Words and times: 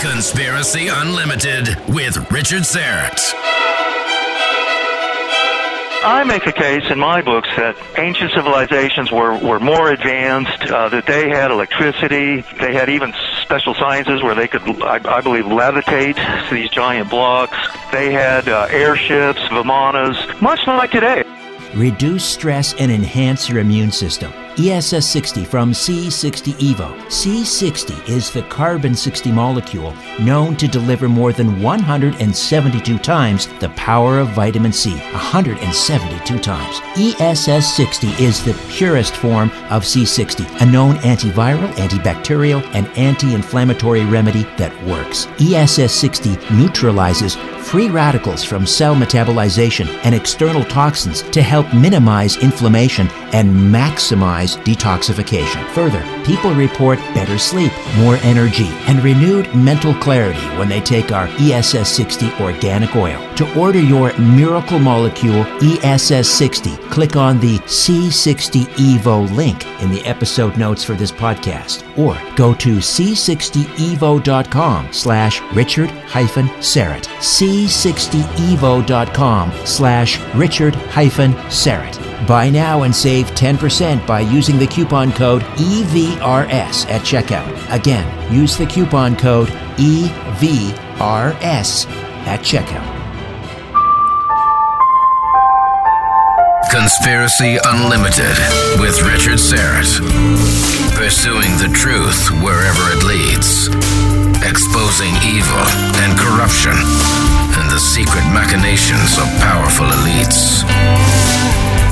Conspiracy 0.00 0.88
Unlimited 0.88 1.76
with 1.88 2.16
Richard 2.30 2.62
Syrett. 2.62 3.34
I 6.04 6.22
make 6.24 6.46
a 6.46 6.52
case 6.52 6.88
in 6.90 6.98
my 6.98 7.22
books 7.22 7.48
that 7.56 7.76
ancient 7.98 8.32
civilizations 8.32 9.10
were, 9.10 9.36
were 9.38 9.58
more 9.58 9.90
advanced, 9.90 10.70
uh, 10.70 10.88
that 10.90 11.06
they 11.06 11.28
had 11.28 11.50
electricity, 11.50 12.42
they 12.60 12.72
had 12.72 12.88
even 12.88 13.12
special 13.42 13.74
sciences 13.74 14.22
where 14.22 14.34
they 14.34 14.46
could, 14.46 14.62
I, 14.82 15.00
I 15.16 15.20
believe, 15.20 15.46
levitate 15.46 16.16
these 16.50 16.70
giant 16.70 17.10
blocks. 17.10 17.56
They 17.90 18.12
had 18.12 18.48
uh, 18.48 18.68
airships, 18.70 19.40
vimanas, 19.48 20.40
much 20.40 20.60
like 20.66 20.92
today. 20.92 21.24
Reduce 21.74 22.24
stress 22.24 22.74
and 22.74 22.92
enhance 22.92 23.48
your 23.48 23.58
immune 23.58 23.90
system. 23.90 24.32
ESS 24.58 25.06
60 25.06 25.44
from 25.44 25.70
C60 25.70 26.52
Evo. 26.54 26.92
C60 27.06 28.08
is 28.08 28.32
the 28.32 28.42
carbon 28.42 28.92
60 28.92 29.30
molecule 29.30 29.94
known 30.18 30.56
to 30.56 30.66
deliver 30.66 31.08
more 31.08 31.32
than 31.32 31.62
172 31.62 32.98
times 32.98 33.46
the 33.60 33.68
power 33.70 34.18
of 34.18 34.30
vitamin 34.30 34.72
C. 34.72 34.90
172 35.12 36.38
times. 36.40 36.80
ESS 36.96 37.76
60 37.76 38.08
is 38.22 38.44
the 38.44 38.54
purest 38.68 39.14
form 39.14 39.50
of 39.70 39.84
C60, 39.84 40.60
a 40.60 40.66
known 40.66 40.96
antiviral, 40.96 41.72
antibacterial, 41.74 42.60
and 42.74 42.88
anti 42.98 43.34
inflammatory 43.34 44.04
remedy 44.06 44.42
that 44.56 44.74
works. 44.84 45.28
ESS 45.40 45.92
60 45.92 46.36
neutralizes 46.52 47.36
free 47.68 47.90
radicals 47.90 48.42
from 48.42 48.66
cell 48.66 48.94
metabolization 48.94 49.86
and 50.02 50.14
external 50.14 50.64
toxins 50.64 51.20
to 51.22 51.42
help 51.42 51.72
minimize 51.74 52.38
inflammation 52.38 53.06
and 53.34 53.54
maximize 53.54 54.47
detoxification. 54.56 55.66
Further, 55.70 56.02
people 56.24 56.52
report 56.54 56.98
better 57.14 57.38
sleep, 57.38 57.72
more 57.96 58.16
energy, 58.16 58.68
and 58.86 59.02
renewed 59.02 59.52
mental 59.54 59.94
clarity 59.94 60.40
when 60.58 60.68
they 60.68 60.80
take 60.80 61.12
our 61.12 61.28
ESS 61.38 61.88
60 61.88 62.32
organic 62.40 62.94
oil. 62.96 63.18
To 63.36 63.58
order 63.58 63.80
your 63.80 64.16
miracle 64.18 64.78
molecule 64.78 65.46
ESS 65.62 66.28
60, 66.28 66.76
click 66.88 67.16
on 67.16 67.40
the 67.40 67.58
C60 67.60 68.64
Evo 68.64 69.34
link 69.36 69.66
in 69.82 69.90
the 69.90 70.04
episode 70.04 70.56
notes 70.56 70.84
for 70.84 70.94
this 70.94 71.12
podcast 71.12 71.84
or 71.98 72.16
go 72.36 72.54
to 72.54 72.78
c60evo.com 72.78 74.92
slash 74.92 75.40
richard 75.52 75.90
hyphen 75.90 76.46
Syrett. 76.58 77.06
c60evo.com 77.18 79.52
slash 79.64 80.18
richard 80.34 80.74
hyphen 80.74 81.32
Syrett. 81.48 82.07
Buy 82.26 82.50
now 82.50 82.82
and 82.82 82.94
save 82.94 83.26
10% 83.32 84.06
by 84.06 84.20
using 84.20 84.58
the 84.58 84.66
coupon 84.66 85.12
code 85.12 85.42
EVRS 85.56 86.88
at 86.90 87.02
checkout. 87.02 87.74
Again, 87.74 88.06
use 88.32 88.56
the 88.56 88.66
coupon 88.66 89.16
code 89.16 89.48
EVRS 89.78 91.88
at 92.26 92.40
checkout. 92.40 92.94
Conspiracy 96.70 97.58
Unlimited 97.64 98.36
with 98.78 99.00
Richard 99.02 99.38
Syrett. 99.38 99.88
Pursuing 100.94 101.56
the 101.56 101.70
truth 101.72 102.30
wherever 102.42 102.82
it 102.92 103.04
leads. 103.04 103.68
Exposing 104.44 105.14
evil 105.24 105.64
and 106.02 106.18
corruption 106.18 106.72
and 106.74 107.70
the 107.70 107.78
secret 107.78 108.24
machinations 108.32 109.18
of 109.18 109.24
powerful 109.40 109.86
elites. 109.86 110.64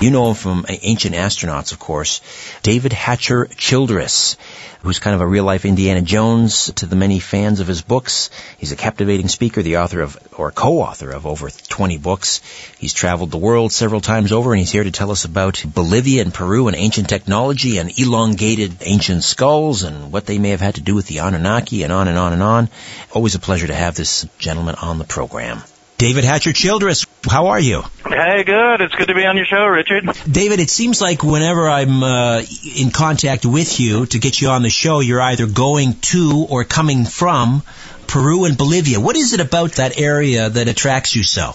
You 0.00 0.10
know 0.10 0.30
him 0.30 0.34
from 0.34 0.64
Ancient 0.66 1.14
Astronauts, 1.14 1.72
of 1.72 1.78
course. 1.78 2.22
David 2.62 2.94
Hatcher 2.94 3.44
Childress, 3.54 4.38
who's 4.80 4.98
kind 4.98 5.14
of 5.14 5.20
a 5.20 5.26
real 5.26 5.44
life 5.44 5.66
Indiana 5.66 6.00
Jones 6.00 6.72
to 6.76 6.86
the 6.86 6.96
many 6.96 7.18
fans 7.18 7.60
of 7.60 7.66
his 7.66 7.82
books. 7.82 8.30
He's 8.56 8.72
a 8.72 8.76
captivating 8.76 9.28
speaker, 9.28 9.60
the 9.60 9.76
author 9.76 10.00
of, 10.00 10.16
or 10.38 10.52
co-author 10.52 11.10
of 11.10 11.26
over 11.26 11.50
20 11.50 11.98
books. 11.98 12.40
He's 12.78 12.94
traveled 12.94 13.30
the 13.30 13.36
world 13.36 13.72
several 13.72 14.00
times 14.00 14.32
over 14.32 14.54
and 14.54 14.58
he's 14.58 14.72
here 14.72 14.84
to 14.84 14.90
tell 14.90 15.10
us 15.10 15.26
about 15.26 15.62
Bolivia 15.66 16.22
and 16.22 16.32
Peru 16.32 16.68
and 16.68 16.76
ancient 16.78 17.10
technology 17.10 17.76
and 17.76 17.92
elongated 17.98 18.78
ancient 18.80 19.22
skulls 19.22 19.82
and 19.82 20.10
what 20.10 20.24
they 20.24 20.38
may 20.38 20.50
have 20.50 20.62
had 20.62 20.76
to 20.76 20.80
do 20.80 20.94
with 20.94 21.08
the 21.08 21.18
Anunnaki 21.18 21.82
and 21.82 21.92
on 21.92 22.08
and 22.08 22.16
on 22.16 22.32
and 22.32 22.42
on. 22.42 22.70
Always 23.12 23.34
a 23.34 23.38
pleasure 23.38 23.66
to 23.66 23.74
have 23.74 23.96
this 23.96 24.26
gentleman 24.38 24.76
on 24.76 24.98
the 24.98 25.04
program. 25.04 25.62
David 26.00 26.24
Hatcher 26.24 26.54
Childress, 26.54 27.04
how 27.28 27.48
are 27.48 27.60
you? 27.60 27.82
Hey, 28.08 28.42
good. 28.42 28.80
It's 28.80 28.94
good 28.94 29.08
to 29.08 29.14
be 29.14 29.26
on 29.26 29.36
your 29.36 29.44
show, 29.44 29.66
Richard. 29.66 30.08
David, 30.24 30.58
it 30.58 30.70
seems 30.70 30.98
like 31.02 31.22
whenever 31.22 31.68
I'm 31.68 32.02
uh, 32.02 32.42
in 32.74 32.90
contact 32.90 33.44
with 33.44 33.78
you 33.78 34.06
to 34.06 34.18
get 34.18 34.40
you 34.40 34.48
on 34.48 34.62
the 34.62 34.70
show, 34.70 35.00
you're 35.00 35.20
either 35.20 35.46
going 35.46 36.00
to 36.12 36.46
or 36.48 36.64
coming 36.64 37.04
from 37.04 37.62
Peru 38.06 38.46
and 38.46 38.56
Bolivia. 38.56 38.98
What 38.98 39.14
is 39.14 39.34
it 39.34 39.40
about 39.40 39.72
that 39.72 40.00
area 40.00 40.48
that 40.48 40.68
attracts 40.68 41.14
you 41.14 41.22
so? 41.22 41.54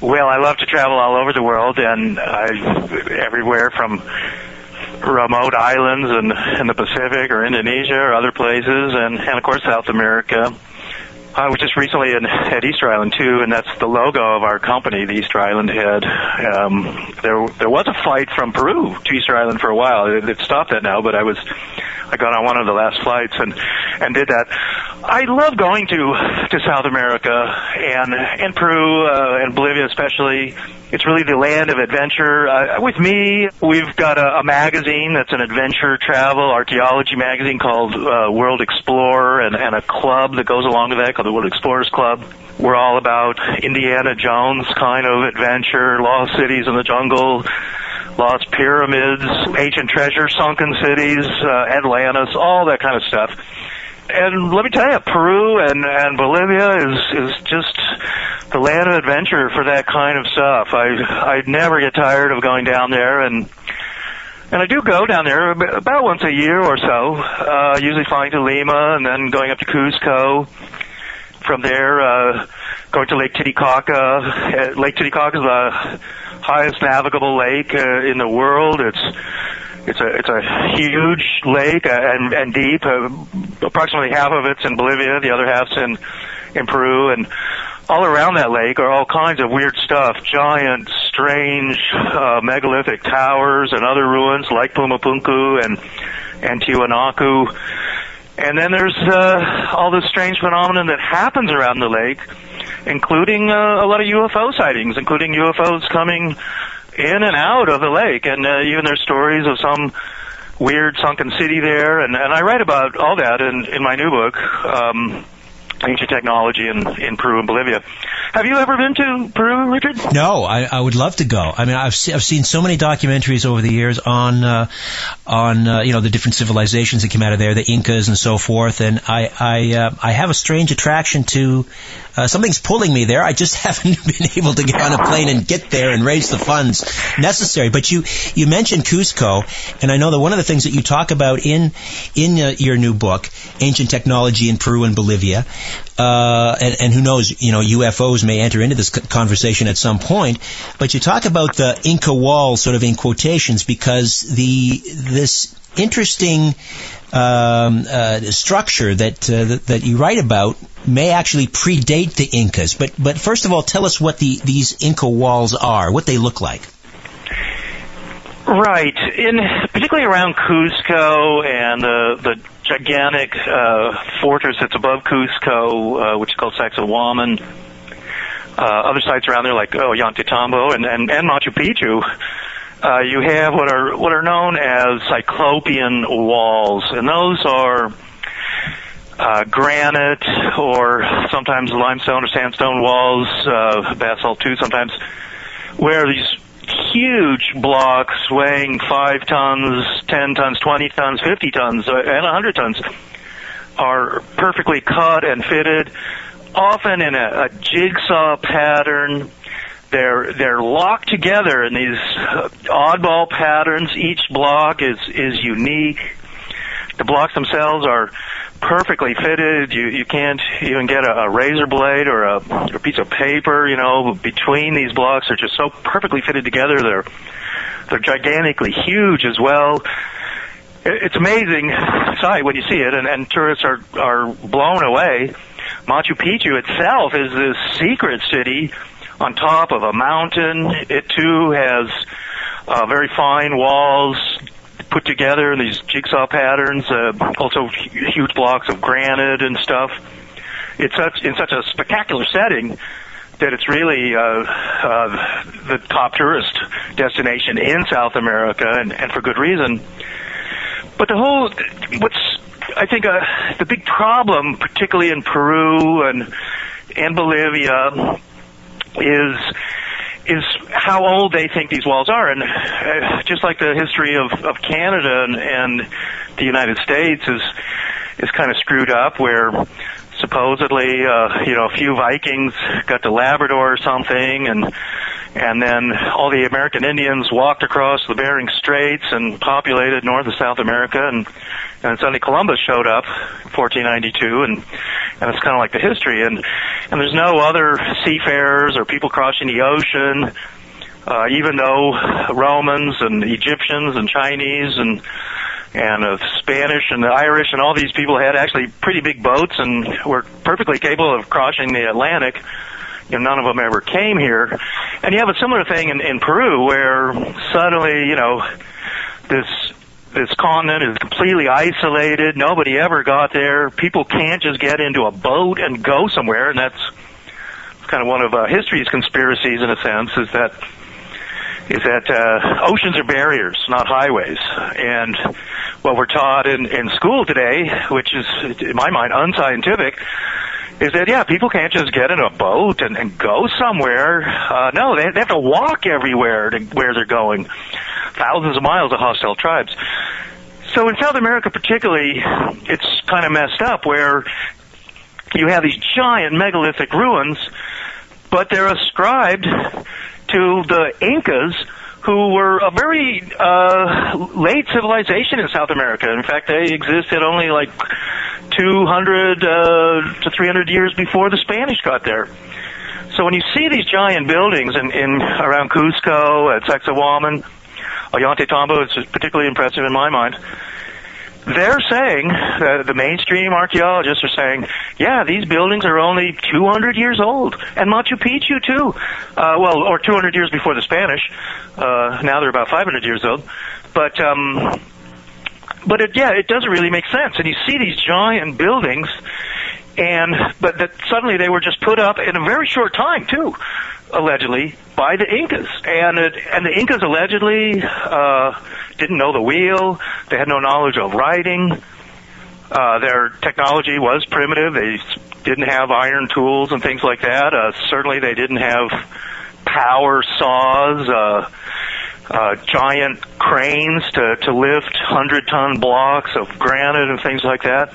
Well, 0.00 0.28
I 0.28 0.36
love 0.36 0.58
to 0.58 0.66
travel 0.66 0.96
all 0.96 1.20
over 1.20 1.32
the 1.32 1.42
world 1.42 1.80
and 1.80 2.20
uh, 2.20 2.46
everywhere 3.18 3.72
from 3.72 4.00
remote 5.04 5.56
islands 5.56 6.08
in, 6.08 6.60
in 6.60 6.66
the 6.68 6.74
Pacific 6.74 7.32
or 7.32 7.44
Indonesia 7.44 7.98
or 7.98 8.14
other 8.14 8.30
places, 8.30 8.94
and, 8.94 9.18
and 9.18 9.38
of 9.38 9.42
course 9.42 9.64
South 9.64 9.88
America. 9.88 10.54
I 11.36 11.50
was 11.50 11.58
just 11.60 11.76
recently 11.76 12.12
in, 12.12 12.24
at 12.24 12.64
Easter 12.64 12.90
Island 12.90 13.14
too, 13.16 13.40
and 13.42 13.52
that's 13.52 13.68
the 13.78 13.86
logo 13.86 14.36
of 14.36 14.42
our 14.42 14.58
company, 14.58 15.04
the 15.04 15.12
Easter 15.12 15.38
Island 15.38 15.68
Head. 15.68 16.02
Um, 16.02 17.12
there, 17.22 17.46
there 17.58 17.68
was 17.68 17.86
a 17.86 18.02
flight 18.02 18.30
from 18.34 18.52
Peru 18.52 18.96
to 19.04 19.14
Easter 19.14 19.36
Island 19.36 19.60
for 19.60 19.68
a 19.68 19.76
while. 19.76 20.06
It, 20.06 20.26
it 20.26 20.38
stopped 20.38 20.70
that 20.70 20.82
now, 20.82 21.02
but 21.02 21.14
I 21.14 21.24
was, 21.24 21.36
I 22.08 22.16
got 22.16 22.32
on 22.32 22.42
one 22.42 22.56
of 22.56 22.66
the 22.66 22.72
last 22.72 23.02
flights 23.02 23.34
and 23.36 23.54
and 24.00 24.14
did 24.14 24.28
that 24.28 24.46
I 25.04 25.24
love 25.24 25.56
going 25.56 25.86
to 25.88 26.48
to 26.50 26.60
South 26.64 26.84
America 26.84 27.30
and 27.30 28.14
and 28.14 28.54
Peru 28.54 29.06
uh, 29.06 29.44
and 29.44 29.54
Bolivia 29.54 29.86
especially. 29.86 30.54
It's 30.96 31.04
really 31.04 31.24
the 31.24 31.36
land 31.36 31.68
of 31.68 31.76
adventure. 31.76 32.48
Uh, 32.48 32.80
with 32.80 32.96
me, 32.98 33.50
we've 33.60 33.94
got 33.96 34.16
a, 34.16 34.40
a 34.40 34.42
magazine 34.42 35.12
that's 35.12 35.30
an 35.30 35.42
adventure 35.42 35.98
travel 36.00 36.48
archaeology 36.50 37.16
magazine 37.16 37.58
called 37.58 37.92
uh, 37.92 38.32
World 38.32 38.62
Explorer, 38.62 39.42
and, 39.42 39.54
and 39.54 39.74
a 39.74 39.82
club 39.82 40.36
that 40.36 40.46
goes 40.46 40.64
along 40.64 40.96
with 40.96 41.04
that 41.04 41.14
called 41.14 41.26
the 41.26 41.34
World 41.34 41.52
Explorers 41.52 41.90
Club. 41.90 42.24
We're 42.58 42.74
all 42.74 42.96
about 42.96 43.36
Indiana 43.62 44.14
Jones 44.14 44.64
kind 44.72 45.04
of 45.04 45.28
adventure, 45.28 46.00
lost 46.00 46.32
cities 46.32 46.64
in 46.66 46.74
the 46.74 46.82
jungle, 46.82 47.44
lost 48.16 48.50
pyramids, 48.50 49.20
ancient 49.52 49.90
treasure, 49.90 50.30
sunken 50.30 50.72
cities, 50.80 51.28
uh, 51.28 51.76
Atlantis, 51.76 52.32
all 52.32 52.72
that 52.72 52.80
kind 52.80 52.96
of 52.96 53.04
stuff 53.04 53.36
and 54.08 54.52
let 54.52 54.64
me 54.64 54.70
tell 54.70 54.90
you, 54.90 55.00
Peru 55.00 55.58
and 55.58 55.84
and 55.84 56.16
Bolivia 56.16 56.76
is 56.76 56.98
is 57.12 57.42
just 57.44 57.78
the 58.52 58.58
land 58.58 58.88
of 58.88 58.94
adventure 58.94 59.50
for 59.50 59.64
that 59.64 59.86
kind 59.86 60.18
of 60.18 60.26
stuff. 60.32 60.68
I 60.72 61.38
I 61.38 61.42
never 61.46 61.80
get 61.80 61.94
tired 61.94 62.32
of 62.32 62.42
going 62.42 62.64
down 62.64 62.90
there, 62.90 63.20
and 63.20 63.48
and 64.52 64.62
I 64.62 64.66
do 64.66 64.80
go 64.82 65.06
down 65.06 65.24
there 65.24 65.50
about 65.50 66.04
once 66.04 66.22
a 66.22 66.32
year 66.32 66.60
or 66.60 66.76
so. 66.78 67.16
Uh, 67.16 67.78
usually 67.80 68.04
flying 68.04 68.30
to 68.30 68.42
Lima 68.42 68.96
and 68.96 69.04
then 69.04 69.30
going 69.30 69.50
up 69.50 69.58
to 69.58 69.66
Cusco. 69.66 70.48
From 71.44 71.62
there, 71.62 72.00
uh, 72.00 72.46
going 72.90 73.06
to 73.06 73.16
Lake 73.16 73.34
Titicaca. 73.34 73.92
Uh, 73.92 74.80
lake 74.80 74.96
Titicaca 74.96 75.36
is 75.36 75.44
the 75.44 76.00
highest 76.42 76.82
navigable 76.82 77.38
lake 77.38 77.72
uh, 77.72 78.04
in 78.04 78.18
the 78.18 78.26
world. 78.28 78.80
It's 78.80 78.98
it's 79.86 80.00
a 80.00 80.06
it's 80.06 80.28
a 80.28 80.76
huge 80.76 81.42
lake 81.44 81.86
uh, 81.86 81.90
and 81.92 82.32
and 82.32 82.54
deep. 82.54 82.84
Uh, 82.84 83.08
approximately 83.66 84.10
half 84.10 84.32
of 84.32 84.44
it's 84.46 84.64
in 84.64 84.76
Bolivia, 84.76 85.20
the 85.20 85.30
other 85.30 85.46
half's 85.46 85.76
in 85.76 85.96
in 86.54 86.66
Peru, 86.66 87.12
and 87.12 87.26
all 87.88 88.04
around 88.04 88.34
that 88.34 88.50
lake 88.50 88.80
are 88.80 88.90
all 88.90 89.04
kinds 89.04 89.40
of 89.40 89.50
weird 89.50 89.76
stuff. 89.76 90.16
Giant, 90.24 90.90
strange, 91.08 91.78
uh, 91.94 92.40
megalithic 92.42 93.02
towers 93.02 93.72
and 93.72 93.84
other 93.84 94.06
ruins 94.06 94.46
like 94.50 94.74
Pumapunku 94.74 95.64
and 95.64 95.78
and 96.42 96.60
Tiwanaku. 96.62 97.56
And 98.38 98.58
then 98.58 98.70
there's 98.70 98.96
uh, 98.96 99.72
all 99.72 99.90
this 99.90 100.04
strange 100.10 100.38
phenomenon 100.40 100.88
that 100.88 101.00
happens 101.00 101.50
around 101.50 101.80
the 101.80 101.88
lake, 101.88 102.20
including 102.86 103.50
uh, 103.50 103.82
a 103.82 103.86
lot 103.86 104.00
of 104.00 104.06
UFO 104.06 104.52
sightings, 104.54 104.98
including 104.98 105.32
UFOs 105.32 105.88
coming 105.88 106.36
in 106.98 107.22
and 107.22 107.36
out 107.36 107.68
of 107.68 107.80
the 107.80 107.90
lake, 107.90 108.26
and 108.26 108.46
uh, 108.46 108.60
even 108.62 108.84
there's 108.84 109.02
stories 109.02 109.46
of 109.46 109.58
some 109.60 109.92
weird 110.58 110.96
sunken 111.02 111.30
city 111.38 111.60
there, 111.60 112.00
and, 112.00 112.14
and 112.16 112.32
I 112.32 112.40
write 112.40 112.60
about 112.60 112.96
all 112.96 113.16
that 113.16 113.40
in, 113.40 113.66
in 113.74 113.82
my 113.82 113.96
new 113.96 114.10
book. 114.10 114.36
Um, 114.64 115.24
ancient 115.86 116.10
technology 116.10 116.68
in, 116.68 117.00
in 117.00 117.16
Peru 117.16 117.38
and 117.38 117.46
Bolivia. 117.46 117.82
Have 118.32 118.44
you 118.44 118.56
ever 118.56 118.76
been 118.76 118.94
to 118.94 119.30
Peru, 119.34 119.72
Richard? 119.72 119.96
No, 120.12 120.44
I, 120.44 120.64
I 120.64 120.80
would 120.80 120.94
love 120.94 121.16
to 121.16 121.24
go. 121.24 121.52
I 121.56 121.64
mean, 121.64 121.76
I've 121.76 121.94
se- 121.94 122.12
I've 122.12 122.24
seen 122.24 122.44
so 122.44 122.60
many 122.60 122.76
documentaries 122.76 123.46
over 123.46 123.62
the 123.62 123.72
years 123.72 123.98
on 123.98 124.44
uh, 124.44 124.68
on 125.26 125.66
uh, 125.66 125.80
you 125.80 125.92
know 125.92 126.00
the 126.00 126.10
different 126.10 126.34
civilizations 126.34 127.02
that 127.02 127.10
came 127.10 127.22
out 127.22 127.32
of 127.32 127.38
there, 127.38 127.54
the 127.54 127.64
Incas 127.64 128.08
and 128.08 128.18
so 128.18 128.36
forth, 128.38 128.80
and 128.80 129.00
I 129.06 129.30
I 129.38 129.74
uh, 129.76 129.94
I 130.02 130.12
have 130.12 130.30
a 130.30 130.34
strange 130.34 130.70
attraction 130.70 131.24
to. 131.24 131.66
Uh, 132.18 132.26
something's 132.26 132.58
pulling 132.58 132.94
me 132.94 133.04
there. 133.04 133.22
I 133.22 133.34
just 133.34 133.54
haven't 133.66 133.98
been 134.06 134.28
able 134.36 134.54
to 134.54 134.62
get 134.62 134.80
on 134.80 134.92
a 134.98 135.04
plane 135.04 135.28
and 135.28 135.46
get 135.46 135.68
there 135.68 135.90
and 135.90 136.02
raise 136.02 136.30
the 136.30 136.38
funds 136.38 136.82
necessary. 137.18 137.68
But 137.68 137.90
you 137.90 138.04
you 138.34 138.46
mentioned 138.46 138.84
Cusco, 138.84 139.42
and 139.82 139.92
I 139.92 139.98
know 139.98 140.10
that 140.10 140.18
one 140.18 140.32
of 140.32 140.38
the 140.38 140.44
things 140.44 140.64
that 140.64 140.70
you 140.70 140.82
talk 140.82 141.10
about 141.10 141.44
in 141.44 141.72
in 142.14 142.40
uh, 142.40 142.54
your 142.56 142.78
new 142.78 142.94
book, 142.94 143.28
Ancient 143.60 143.90
Technology 143.90 144.48
in 144.48 144.56
Peru 144.56 144.84
and 144.84 144.96
Bolivia, 144.96 145.44
uh, 145.98 146.56
and, 146.60 146.76
and, 146.80 146.92
who 146.92 147.00
knows, 147.00 147.42
you 147.42 147.52
know, 147.52 147.60
UFOs 147.60 148.24
may 148.24 148.40
enter 148.40 148.60
into 148.60 148.74
this 148.74 148.90
conversation 148.90 149.66
at 149.66 149.78
some 149.78 149.98
point. 149.98 150.38
But 150.78 150.94
you 150.94 151.00
talk 151.00 151.24
about 151.24 151.56
the 151.56 151.80
Inca 151.84 152.12
wall, 152.12 152.56
sort 152.56 152.76
of 152.76 152.82
in 152.82 152.94
quotations, 152.94 153.64
because 153.64 154.20
the 154.20 154.80
this 154.84 155.54
interesting 155.76 156.54
um, 157.12 157.84
uh, 157.88 158.20
structure 158.20 158.94
that, 158.94 159.30
uh, 159.30 159.58
that, 159.66 159.82
you 159.84 159.96
write 159.96 160.18
about 160.18 160.56
may 160.86 161.10
actually 161.10 161.46
predate 161.46 162.14
the 162.14 162.24
Incas. 162.24 162.74
But 162.74 162.92
but 162.98 163.18
first 163.18 163.44
of 163.44 163.52
all, 163.52 163.62
tell 163.62 163.86
us 163.86 164.00
what 164.00 164.18
the 164.18 164.40
these 164.44 164.82
Inca 164.82 165.08
walls 165.08 165.54
are, 165.54 165.90
what 165.92 166.06
they 166.06 166.18
look 166.18 166.40
like. 166.40 166.62
Right, 168.46 168.96
in 169.16 169.38
particularly 169.72 170.06
around 170.06 170.36
Cusco 170.36 171.44
and 171.44 171.82
the 171.82 172.16
the 172.22 172.55
gigantic 172.66 173.34
uh, 173.36 173.92
fortress 174.20 174.56
that's 174.60 174.74
above 174.74 175.04
Cusco, 175.04 176.14
uh, 176.14 176.18
which 176.18 176.30
is 176.30 176.36
called 176.36 176.54
Sacsayhuaman. 176.54 177.40
Uh, 178.58 178.62
other 178.62 179.00
sites 179.00 179.28
around 179.28 179.44
there, 179.44 179.54
like 179.54 179.74
oh, 179.74 179.90
Ollantaytambo 179.90 180.74
and, 180.74 180.86
and, 180.86 181.10
and 181.10 181.28
Machu 181.28 181.52
Picchu, 181.52 182.02
uh, 182.82 183.00
you 183.00 183.20
have 183.20 183.52
what 183.52 183.70
are 183.70 183.96
what 183.96 184.12
are 184.12 184.22
known 184.22 184.56
as 184.58 185.02
cyclopean 185.08 186.04
walls, 186.08 186.84
and 186.90 187.06
those 187.08 187.44
are 187.44 187.92
uh, 189.18 189.44
granite 189.44 190.24
or 190.58 191.04
sometimes 191.30 191.70
limestone 191.70 192.24
or 192.24 192.28
sandstone 192.28 192.82
walls, 192.82 193.28
uh, 193.46 193.94
basalt 193.94 194.40
too 194.40 194.56
sometimes, 194.56 194.92
where 195.76 196.06
these 196.06 196.26
huge 196.92 197.52
blocks 197.56 198.30
weighing 198.30 198.78
five 198.78 199.26
tons, 199.26 199.84
ten 200.08 200.34
tons, 200.34 200.58
twenty 200.60 200.88
tons, 200.88 201.20
fifty 201.22 201.50
tons, 201.50 201.88
uh, 201.88 201.96
and 201.96 202.26
a 202.26 202.32
hundred 202.32 202.54
tons 202.54 202.80
are 203.78 204.20
perfectly 204.36 204.80
cut 204.80 205.24
and 205.24 205.44
fitted, 205.44 205.90
often 206.54 207.02
in 207.02 207.14
a, 207.14 207.44
a 207.44 207.48
jigsaw 207.60 208.36
pattern. 208.36 209.30
They're 209.90 210.32
they're 210.32 210.60
locked 210.60 211.08
together 211.08 211.62
in 211.62 211.74
these 211.74 211.98
uh, 212.18 212.48
oddball 212.64 213.30
patterns. 213.30 213.90
Each 213.96 214.22
block 214.30 214.82
is 214.82 214.98
is 215.08 215.42
unique. 215.42 216.16
The 216.98 217.04
blocks 217.04 217.34
themselves 217.34 217.86
are 217.86 218.10
perfectly 218.60 219.14
fitted. 219.14 219.72
You 219.72 219.88
you 219.88 220.04
can't 220.04 220.40
even 220.62 220.86
get 220.86 221.04
a, 221.04 221.12
a 221.22 221.30
razor 221.30 221.66
blade 221.66 222.08
or 222.08 222.24
a, 222.24 222.36
a 222.74 222.78
piece 222.78 222.98
of 222.98 223.10
paper. 223.10 223.68
You 223.68 223.76
know, 223.76 224.14
between 224.14 224.74
these 224.74 224.92
blocks 224.92 225.30
are 225.30 225.36
just 225.36 225.56
so 225.56 225.70
perfectly 225.70 226.20
fitted 226.20 226.44
together. 226.44 226.80
They're 226.80 227.04
they're 227.88 227.98
gigantically 227.98 228.72
huge 228.72 229.24
as 229.24 229.38
well. 229.40 229.82
It's 230.84 231.16
amazing 231.16 231.72
sight 232.20 232.44
when 232.44 232.54
you 232.54 232.62
see 232.68 232.76
it, 232.76 232.94
and, 232.94 233.06
and 233.06 233.28
tourists 233.30 233.64
are 233.64 233.80
are 233.98 234.32
blown 234.32 234.84
away. 234.84 235.34
Machu 235.86 236.16
Picchu 236.16 236.58
itself 236.58 237.14
is 237.14 237.32
this 237.32 237.56
secret 237.78 238.20
city 238.30 238.72
on 239.20 239.34
top 239.34 239.72
of 239.72 239.82
a 239.82 239.92
mountain. 239.92 240.66
It 240.88 241.08
too 241.08 241.50
has 241.50 241.90
uh, 242.68 242.86
very 242.86 243.08
fine 243.16 243.56
walls, 243.56 244.16
put 244.90 245.04
together 245.04 245.52
in 245.52 245.58
these 245.58 245.78
jigsaw 245.80 246.26
patterns, 246.26 246.84
uh, 246.90 247.12
also 247.38 247.68
huge 247.68 248.34
blocks 248.34 248.68
of 248.68 248.80
granite 248.80 249.42
and 249.42 249.56
stuff. 249.58 249.90
It's 250.78 250.94
such 250.94 251.22
in 251.22 251.34
such 251.36 251.52
a 251.52 251.62
spectacular 251.70 252.24
setting 252.26 252.78
that 253.38 253.52
it's 253.52 253.68
really 253.68 254.14
uh, 254.14 254.20
uh, 254.20 255.44
the 255.68 255.78
top 255.88 256.14
tourist 256.14 256.58
destination 256.96 257.58
in 257.58 257.84
South 257.90 258.16
America, 258.16 258.66
and, 258.66 258.92
and 258.92 259.12
for 259.12 259.20
good 259.20 259.38
reason. 259.38 259.80
But 260.98 261.08
the 261.08 261.16
whole, 261.16 261.50
what's 262.00 262.38
I 262.76 262.86
think 262.86 263.06
uh, 263.06 263.20
the 263.58 263.66
big 263.66 263.84
problem, 263.84 264.56
particularly 264.56 265.10
in 265.10 265.22
Peru 265.22 266.08
and 266.08 266.32
and 266.96 267.14
Bolivia, 267.14 268.18
is 268.96 269.36
is 270.28 270.44
how 270.70 271.06
old 271.06 271.32
they 271.32 271.48
think 271.48 271.70
these 271.70 271.86
walls 271.86 272.08
are, 272.08 272.30
and 272.30 272.42
uh, 272.42 273.22
just 273.24 273.42
like 273.42 273.58
the 273.58 273.74
history 273.74 274.16
of 274.16 274.44
of 274.44 274.60
Canada 274.60 275.24
and, 275.24 275.36
and 275.36 275.88
the 276.36 276.44
United 276.44 276.78
States 276.78 277.22
is 277.26 277.42
is 278.18 278.30
kind 278.30 278.50
of 278.50 278.56
screwed 278.58 278.90
up, 278.90 279.18
where 279.20 279.52
supposedly 280.20 281.04
uh, 281.04 281.44
you 281.44 281.54
know 281.54 281.66
a 281.66 281.76
few 281.76 281.94
Vikings 281.94 282.54
got 282.86 283.02
to 283.02 283.12
Labrador 283.12 283.74
or 283.74 283.76
something, 283.76 284.48
and 284.48 284.72
and 285.36 285.60
then 285.60 285.92
all 286.16 286.30
the 286.30 286.44
American 286.44 286.84
Indians 286.84 287.30
walked 287.30 287.62
across 287.62 288.00
the 288.08 288.14
Bering 288.14 288.48
Straits 288.56 289.04
and 289.10 289.38
populated 289.38 290.02
North 290.02 290.26
and 290.26 290.34
South 290.38 290.58
America, 290.58 290.98
and 290.98 291.26
and 291.82 291.98
suddenly 291.98 292.20
Columbus 292.20 292.58
showed 292.58 292.86
up, 292.86 293.04
1492, 293.52 294.42
and 294.42 294.64
and 295.20 295.30
it's 295.30 295.40
kind 295.40 295.54
of 295.54 295.60
like 295.60 295.72
the 295.72 295.78
history, 295.78 296.24
and 296.24 296.42
and 296.90 297.00
there's 297.00 297.14
no 297.14 297.38
other 297.38 297.78
seafarers 298.04 298.76
or 298.76 298.86
people 298.86 299.10
crossing 299.10 299.48
the 299.48 299.60
ocean, 299.60 300.32
uh, 301.06 301.26
even 301.30 301.56
though 301.56 302.32
Romans 302.32 302.96
and 303.00 303.22
Egyptians 303.22 303.96
and 303.96 304.08
Chinese 304.08 304.78
and 304.78 305.02
and 305.74 306.02
uh, 306.02 306.16
Spanish 306.38 306.84
and 306.90 307.02
the 307.02 307.08
Irish 307.08 307.48
and 307.52 307.60
all 307.60 307.74
these 307.74 307.92
people 307.92 308.18
had 308.18 308.36
actually 308.36 308.68
pretty 308.80 309.02
big 309.02 309.22
boats 309.22 309.54
and 309.58 309.86
were 310.06 310.22
perfectly 310.44 310.78
capable 310.78 311.14
of 311.14 311.28
crossing 311.28 311.74
the 311.74 311.86
Atlantic. 311.88 312.42
You 313.08 313.18
know, 313.18 313.30
none 313.30 313.38
of 313.38 313.44
them 313.44 313.58
ever 313.64 313.80
came 313.80 314.18
here. 314.18 314.58
And 315.02 315.12
you 315.12 315.20
have 315.20 315.28
a 315.28 315.38
similar 315.38 315.64
thing 315.64 315.88
in, 315.90 316.00
in 316.00 316.18
Peru 316.20 316.66
where 316.66 317.12
suddenly, 317.52 318.08
you 318.08 318.16
know, 318.16 318.42
this 319.28 319.46
this 320.12 320.32
continent 320.34 320.82
is 320.82 320.96
completely 320.96 321.46
isolated. 321.46 322.36
Nobody 322.36 322.78
ever 322.78 323.02
got 323.02 323.34
there. 323.34 323.68
People 323.68 324.04
can't 324.04 324.42
just 324.42 324.58
get 324.58 324.80
into 324.80 325.02
a 325.02 325.10
boat 325.10 325.60
and 325.60 325.84
go 325.84 326.08
somewhere, 326.08 326.48
and 326.48 326.58
that's 326.58 326.80
kind 327.86 328.02
of 328.02 328.08
one 328.08 328.22
of 328.22 328.32
uh, 328.32 328.46
history's 328.46 328.88
conspiracies 328.88 329.60
in 329.60 329.70
a 329.70 329.76
sense. 329.76 330.10
Is 330.16 330.32
that 330.32 330.52
is 331.68 331.82
that 331.82 332.08
uh, 332.08 332.66
oceans 332.70 332.96
are 332.96 333.04
barriers, 333.04 333.58
not 333.68 333.86
highways, 333.88 334.38
and 334.76 335.16
what 335.82 335.96
we're 335.96 336.06
taught 336.06 336.46
in 336.46 336.66
in 336.66 336.88
school 336.90 337.26
today, 337.26 337.68
which 337.90 338.14
is 338.14 338.26
in 338.60 338.74
my 338.74 338.90
mind 338.90 339.12
unscientific, 339.14 339.98
is 340.80 340.92
that 340.92 341.08
yeah, 341.08 341.24
people 341.24 341.48
can't 341.48 341.72
just 341.72 341.92
get 341.92 342.10
in 342.10 342.18
a 342.20 342.30
boat 342.30 342.82
and, 342.82 342.96
and 342.96 343.16
go 343.16 343.48
somewhere. 343.58 344.22
Uh, 344.22 344.70
no, 344.74 344.96
they, 344.96 345.10
they 345.10 345.20
have 345.20 345.28
to 345.28 345.38
walk 345.38 345.86
everywhere 345.86 346.50
to 346.50 346.60
where 346.60 346.92
they're 346.92 347.06
going, 347.06 347.46
thousands 348.14 348.56
of 348.56 348.62
miles 348.62 348.92
of 348.92 348.98
hostile 348.98 349.34
tribes. 349.34 349.74
So 350.74 350.88
in 350.88 350.96
South 351.00 351.14
America, 351.14 351.50
particularly, 351.50 352.22
it's 352.68 353.00
kind 353.06 353.24
of 353.24 353.32
messed 353.32 353.62
up 353.62 353.86
where 353.86 354.24
you 355.34 355.48
have 355.48 355.62
these 355.62 355.78
giant 355.96 356.34
megalithic 356.34 356.92
ruins, 356.92 357.38
but 358.30 358.50
they're 358.50 358.72
ascribed 358.72 359.44
to 359.44 360.62
the 360.66 360.92
Incas 361.00 361.54
who 362.06 362.32
were 362.32 362.58
a 362.58 362.70
very 362.70 363.20
uh, 363.38 364.16
late 364.38 364.66
civilization 364.72 365.40
in 365.40 365.48
South 365.48 365.70
America. 365.70 366.06
In 366.12 366.22
fact, 366.22 366.46
they 366.46 366.72
existed 366.72 367.20
only 367.22 367.50
like 367.50 367.68
200 368.56 369.42
uh, 369.42 370.14
to 370.22 370.30
300 370.30 370.68
years 370.68 370.94
before 370.94 371.30
the 371.30 371.36
Spanish 371.38 371.80
got 371.82 372.04
there. 372.04 372.28
So 373.16 373.24
when 373.24 373.34
you 373.34 373.42
see 373.54 373.68
these 373.68 373.86
giant 373.86 374.28
buildings 374.28 374.76
in, 374.76 374.92
in 374.92 375.20
around 375.20 375.70
Cusco, 375.70 376.54
at 376.54 376.62
Sacsayhuaman, 376.62 377.42
Ollantaytambo 378.12 378.86
is 378.86 379.06
particularly 379.06 379.48
impressive 379.48 379.82
in 379.84 379.92
my 379.92 380.08
mind 380.08 380.36
they're 381.46 381.80
saying, 381.88 382.30
uh, 382.30 382.82
the 382.82 382.94
mainstream 382.94 383.52
archaeologists 383.52 384.24
are 384.24 384.34
saying, 384.36 384.66
yeah, 384.98 385.22
these 385.24 385.44
buildings 385.44 385.84
are 385.84 385.98
only 385.98 386.36
200 386.52 386.96
years 386.96 387.20
old. 387.20 387.54
And 387.76 387.88
Machu 387.88 388.18
Picchu, 388.18 388.62
too. 388.62 388.98
Uh, 389.36 389.56
well, 389.58 389.78
or 389.82 389.98
200 389.98 390.34
years 390.34 390.50
before 390.50 390.74
the 390.74 390.82
Spanish. 390.82 391.30
Uh, 391.76 392.20
now 392.22 392.40
they're 392.40 392.50
about 392.50 392.68
500 392.68 393.04
years 393.04 393.24
old. 393.24 393.48
But, 393.94 394.18
um, 394.20 394.80
but 395.86 396.00
it, 396.00 396.16
yeah, 396.16 396.32
it 396.32 396.48
doesn't 396.48 396.68
really 396.68 396.90
make 396.90 397.06
sense. 397.06 397.36
And 397.38 397.46
you 397.46 397.54
see 397.64 397.78
these 397.78 397.96
giant 397.96 398.58
buildings, 398.58 399.08
and, 399.96 400.34
but 400.60 400.78
that 400.78 400.92
suddenly 401.08 401.36
they 401.36 401.48
were 401.48 401.60
just 401.60 401.80
put 401.80 402.00
up 402.00 402.16
in 402.18 402.36
a 402.36 402.44
very 402.44 402.66
short 402.66 402.92
time, 402.92 403.24
too 403.26 403.54
allegedly 404.12 404.76
by 404.96 405.16
the 405.16 405.26
Incas, 405.28 405.68
and 405.84 406.18
it, 406.18 406.34
and 406.52 406.64
the 406.64 406.72
Incas 406.72 407.02
allegedly 407.02 407.82
uh, 407.82 408.58
didn't 408.96 409.18
know 409.18 409.32
the 409.32 409.42
wheel. 409.42 410.00
They 410.30 410.38
had 410.38 410.48
no 410.48 410.58
knowledge 410.58 410.96
of 410.96 411.12
writing. 411.12 411.70
Uh, 412.70 412.98
their 412.98 413.28
technology 413.28 413.98
was 413.98 414.24
primitive. 414.26 414.74
They 414.74 414.98
didn't 415.44 415.68
have 415.68 415.90
iron 415.90 416.28
tools 416.32 416.72
and 416.72 416.82
things 416.82 417.02
like 417.02 417.20
that. 417.20 417.54
Uh, 417.54 417.72
certainly, 417.90 418.18
they 418.20 418.34
didn't 418.34 418.56
have 418.56 418.88
power 419.64 420.22
saws, 420.38 421.08
uh, 421.08 421.50
uh, 422.28 422.56
giant 422.66 423.20
cranes 423.38 424.02
to 424.12 424.36
to 424.42 424.52
lift 424.52 424.96
hundred 424.96 425.46
ton 425.46 425.78
blocks 425.78 426.30
of 426.34 426.58
granite 426.58 427.08
and 427.08 427.20
things 427.20 427.44
like 427.44 427.62
that. 427.62 427.92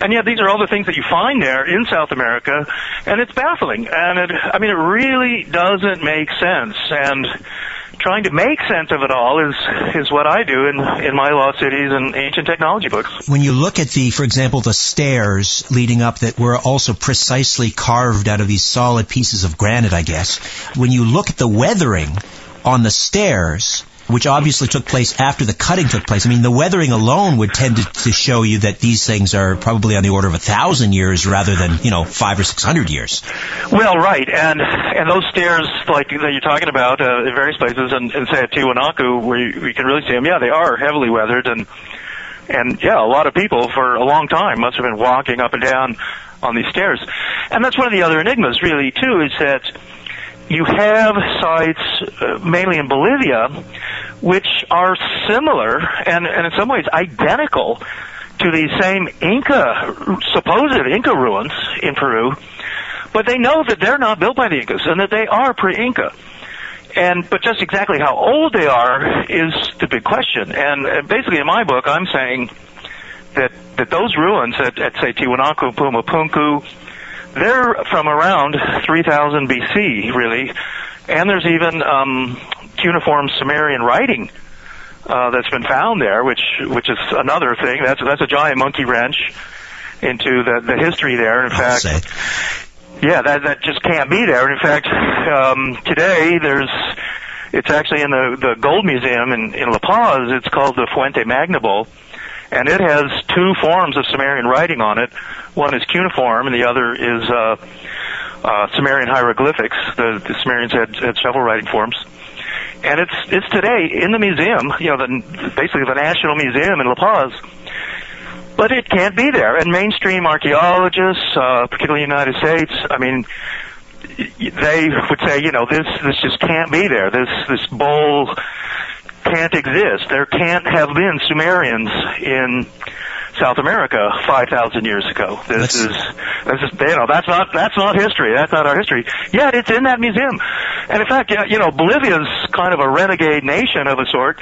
And 0.00 0.12
yet 0.12 0.24
these 0.24 0.40
are 0.40 0.48
all 0.48 0.58
the 0.58 0.66
things 0.66 0.86
that 0.86 0.96
you 0.96 1.04
find 1.08 1.40
there 1.42 1.64
in 1.64 1.86
South 1.86 2.10
America, 2.10 2.66
and 3.06 3.20
it's 3.20 3.32
baffling. 3.32 3.88
And 3.90 4.18
it, 4.18 4.30
I 4.32 4.58
mean, 4.58 4.70
it 4.70 4.74
really 4.74 5.44
doesn't 5.44 6.02
make 6.02 6.28
sense. 6.40 6.76
And 6.90 7.26
trying 7.98 8.24
to 8.24 8.30
make 8.30 8.60
sense 8.68 8.90
of 8.90 9.02
it 9.02 9.10
all 9.10 9.48
is 9.48 9.54
is 9.94 10.10
what 10.10 10.26
I 10.26 10.42
do 10.42 10.66
in 10.66 10.78
in 11.04 11.14
my 11.14 11.30
lost 11.30 11.58
cities 11.58 11.90
and 11.90 12.14
ancient 12.14 12.46
technology 12.46 12.88
books. 12.88 13.28
When 13.28 13.40
you 13.40 13.52
look 13.52 13.78
at 13.78 13.88
the, 13.88 14.10
for 14.10 14.24
example, 14.24 14.60
the 14.60 14.74
stairs 14.74 15.64
leading 15.70 16.02
up 16.02 16.18
that 16.18 16.38
were 16.38 16.58
also 16.58 16.92
precisely 16.92 17.70
carved 17.70 18.28
out 18.28 18.40
of 18.40 18.48
these 18.48 18.62
solid 18.62 19.08
pieces 19.08 19.44
of 19.44 19.56
granite, 19.56 19.92
I 19.92 20.02
guess. 20.02 20.38
When 20.76 20.90
you 20.90 21.04
look 21.04 21.30
at 21.30 21.36
the 21.36 21.48
weathering 21.48 22.10
on 22.64 22.82
the 22.82 22.90
stairs, 22.90 23.84
which 24.06 24.26
obviously 24.26 24.68
took 24.68 24.84
place 24.84 25.18
after 25.18 25.44
the 25.44 25.54
cutting 25.54 25.88
took 25.88 26.06
place. 26.06 26.26
I 26.26 26.28
mean, 26.28 26.42
the 26.42 26.50
weathering 26.50 26.92
alone 26.92 27.38
would 27.38 27.54
tend 27.54 27.76
to, 27.78 27.84
to 27.84 28.12
show 28.12 28.42
you 28.42 28.58
that 28.58 28.78
these 28.78 29.06
things 29.06 29.34
are 29.34 29.56
probably 29.56 29.96
on 29.96 30.02
the 30.02 30.10
order 30.10 30.28
of 30.28 30.34
a 30.34 30.38
thousand 30.38 30.92
years 30.92 31.26
rather 31.26 31.56
than, 31.56 31.78
you 31.82 31.90
know, 31.90 32.04
five 32.04 32.38
or 32.38 32.44
six 32.44 32.62
hundred 32.62 32.90
years. 32.90 33.22
Well, 33.72 33.96
right, 33.96 34.28
and 34.28 34.60
and 34.60 35.08
those 35.08 35.24
stairs, 35.30 35.66
like 35.88 36.08
that 36.08 36.30
you're 36.32 36.40
talking 36.40 36.68
about, 36.68 37.00
uh, 37.00 37.24
in 37.24 37.34
various 37.34 37.56
places, 37.56 37.92
and, 37.92 38.12
and 38.14 38.28
say 38.28 38.40
at 38.40 38.52
Tiwanaku, 38.52 39.24
where 39.24 39.38
you, 39.38 39.68
you 39.68 39.74
can 39.74 39.86
really 39.86 40.02
see 40.06 40.12
them, 40.12 40.26
yeah, 40.26 40.38
they 40.38 40.50
are 40.50 40.76
heavily 40.76 41.10
weathered, 41.10 41.46
and 41.46 41.66
and 42.48 42.82
yeah, 42.82 43.02
a 43.02 43.08
lot 43.08 43.26
of 43.26 43.34
people 43.34 43.70
for 43.70 43.94
a 43.94 44.04
long 44.04 44.28
time 44.28 44.60
must 44.60 44.76
have 44.76 44.84
been 44.84 44.98
walking 44.98 45.40
up 45.40 45.54
and 45.54 45.62
down 45.62 45.96
on 46.42 46.54
these 46.54 46.68
stairs, 46.68 47.00
and 47.50 47.64
that's 47.64 47.78
one 47.78 47.86
of 47.86 47.92
the 47.92 48.02
other 48.02 48.20
enigmas, 48.20 48.60
really, 48.62 48.90
too, 48.90 49.22
is 49.22 49.32
that 49.38 49.62
you 50.48 50.64
have 50.64 51.14
sites, 51.40 51.80
uh, 52.20 52.38
mainly 52.44 52.78
in 52.78 52.88
Bolivia, 52.88 53.48
which 54.20 54.46
are 54.70 54.96
similar 55.28 55.80
and, 56.06 56.26
and 56.26 56.46
in 56.46 56.52
some 56.58 56.68
ways 56.68 56.84
identical 56.92 57.80
to 58.38 58.50
the 58.50 58.68
same 58.80 59.08
Inca, 59.20 60.20
supposed 60.32 60.74
Inca 60.74 61.14
ruins 61.14 61.52
in 61.82 61.94
Peru, 61.94 62.32
but 63.12 63.26
they 63.26 63.38
know 63.38 63.64
that 63.68 63.78
they're 63.80 63.98
not 63.98 64.18
built 64.18 64.36
by 64.36 64.48
the 64.48 64.56
Incas 64.56 64.82
and 64.84 65.00
that 65.00 65.10
they 65.10 65.26
are 65.26 65.54
pre-Inca. 65.54 66.12
And 66.96 67.28
but 67.28 67.42
just 67.42 67.60
exactly 67.60 67.98
how 67.98 68.16
old 68.16 68.52
they 68.52 68.66
are 68.66 69.24
is 69.24 69.52
the 69.80 69.88
big 69.88 70.04
question. 70.04 70.52
And 70.52 70.86
uh, 70.86 71.02
basically, 71.02 71.38
in 71.38 71.46
my 71.46 71.64
book, 71.64 71.88
I'm 71.88 72.06
saying 72.06 72.50
that 73.34 73.50
that 73.76 73.90
those 73.90 74.14
ruins 74.16 74.54
at, 74.58 74.78
at 74.78 74.94
say 75.00 75.12
Tiwanaku, 75.12 75.74
Pumapunku, 75.74 76.64
they're 77.34 77.74
from 77.90 78.08
around 78.08 78.56
3000 78.86 79.48
BC, 79.48 80.14
really, 80.14 80.52
and 81.08 81.28
there's 81.28 81.46
even 81.46 81.82
um, 81.82 82.38
cuneiform 82.76 83.28
Sumerian 83.38 83.82
writing 83.82 84.30
uh, 85.06 85.30
that's 85.30 85.50
been 85.50 85.62
found 85.64 86.00
there, 86.00 86.24
which 86.24 86.40
which 86.60 86.88
is 86.88 86.98
another 87.10 87.56
thing. 87.60 87.82
That's 87.82 88.00
that's 88.04 88.22
a 88.22 88.26
giant 88.26 88.58
monkey 88.58 88.84
wrench 88.84 89.16
into 90.00 90.42
the 90.44 90.60
the 90.64 90.76
history 90.76 91.16
there. 91.16 91.44
In 91.44 91.52
I'll 91.52 91.58
fact, 91.58 91.82
say. 91.82 92.00
yeah, 93.02 93.22
that 93.22 93.42
that 93.44 93.62
just 93.62 93.82
can't 93.82 94.10
be 94.10 94.24
there. 94.26 94.44
And 94.48 94.52
in 94.52 94.58
fact, 94.60 94.86
um, 94.86 95.76
today 95.84 96.38
there's 96.40 96.70
it's 97.52 97.70
actually 97.70 98.02
in 98.02 98.10
the 98.10 98.36
the 98.40 98.54
Gold 98.60 98.84
Museum 98.84 99.32
in 99.32 99.54
in 99.54 99.70
La 99.70 99.78
Paz. 99.78 100.30
It's 100.30 100.48
called 100.48 100.76
the 100.76 100.88
Fuente 100.94 101.24
Magna 101.24 101.60
Bowl, 101.60 101.86
and 102.50 102.68
it 102.68 102.80
has 102.80 103.10
two 103.34 103.54
forms 103.60 103.96
of 103.96 104.06
Sumerian 104.06 104.46
writing 104.46 104.80
on 104.80 104.98
it. 104.98 105.12
One 105.54 105.74
is 105.74 105.84
cuneiform, 105.84 106.46
and 106.46 106.54
the 106.54 106.64
other 106.64 106.94
is 106.94 107.28
uh, 107.30 107.56
uh, 108.44 108.66
Sumerian 108.76 109.08
hieroglyphics. 109.08 109.76
The, 109.96 110.22
the 110.26 110.34
Sumerians 110.42 110.72
had, 110.72 110.94
had 110.96 111.16
several 111.16 111.42
writing 111.42 111.66
forms. 111.66 111.96
And 112.84 113.00
it's 113.00 113.14
it's 113.28 113.48
today 113.48 113.88
in 113.90 114.12
the 114.12 114.18
museum, 114.18 114.74
you 114.78 114.90
know, 114.90 114.98
the, 114.98 115.52
basically 115.56 115.88
the 115.88 115.94
National 115.96 116.36
Museum 116.36 116.80
in 116.80 116.86
La 116.86 116.94
Paz. 116.94 117.32
But 118.56 118.70
it 118.70 118.88
can't 118.88 119.16
be 119.16 119.30
there. 119.30 119.56
And 119.56 119.72
mainstream 119.72 120.26
archaeologists, 120.26 121.34
uh, 121.34 121.66
particularly 121.66 122.04
in 122.04 122.10
the 122.10 122.14
United 122.14 122.36
States, 122.36 122.72
I 122.90 122.98
mean, 122.98 123.24
they 124.38 124.88
would 125.10 125.20
say, 125.26 125.42
you 125.42 125.50
know, 125.50 125.66
this 125.68 125.86
this 126.04 126.20
just 126.22 126.38
can't 126.40 126.70
be 126.70 126.86
there. 126.86 127.10
This 127.10 127.28
this 127.48 127.66
bowl 127.68 128.28
can't 129.24 129.54
exist. 129.54 130.08
There 130.08 130.26
can't 130.26 130.66
have 130.66 130.88
been 130.94 131.20
Sumerians 131.28 131.90
in 132.20 132.66
South 133.40 133.58
America 133.58 133.98
5,000 134.28 134.84
years 134.84 135.04
ago. 135.10 135.40
This 135.48 135.74
That's- 135.74 135.74
is 135.74 136.16
this 136.44 136.60
is 136.72 136.78
you 136.80 136.96
know 136.96 137.06
that's 137.08 137.26
not 137.26 137.48
that's 137.52 137.76
not 137.76 137.96
history. 137.96 138.32
That's 138.36 138.52
not 138.52 138.66
our 138.66 138.76
history. 138.76 139.04
Yet 139.32 139.54
it's 139.54 139.70
in 139.70 139.84
that 139.84 139.98
museum. 139.98 140.38
And 140.88 141.00
in 141.00 141.08
fact, 141.08 141.32
you 141.48 141.58
know, 141.58 141.70
Bolivia's 141.70 142.28
kind 142.52 142.72
of 142.74 142.80
a 142.80 142.88
renegade 142.88 143.42
nation 143.42 143.86
of 143.88 143.98
a 143.98 144.04
sort, 144.12 144.40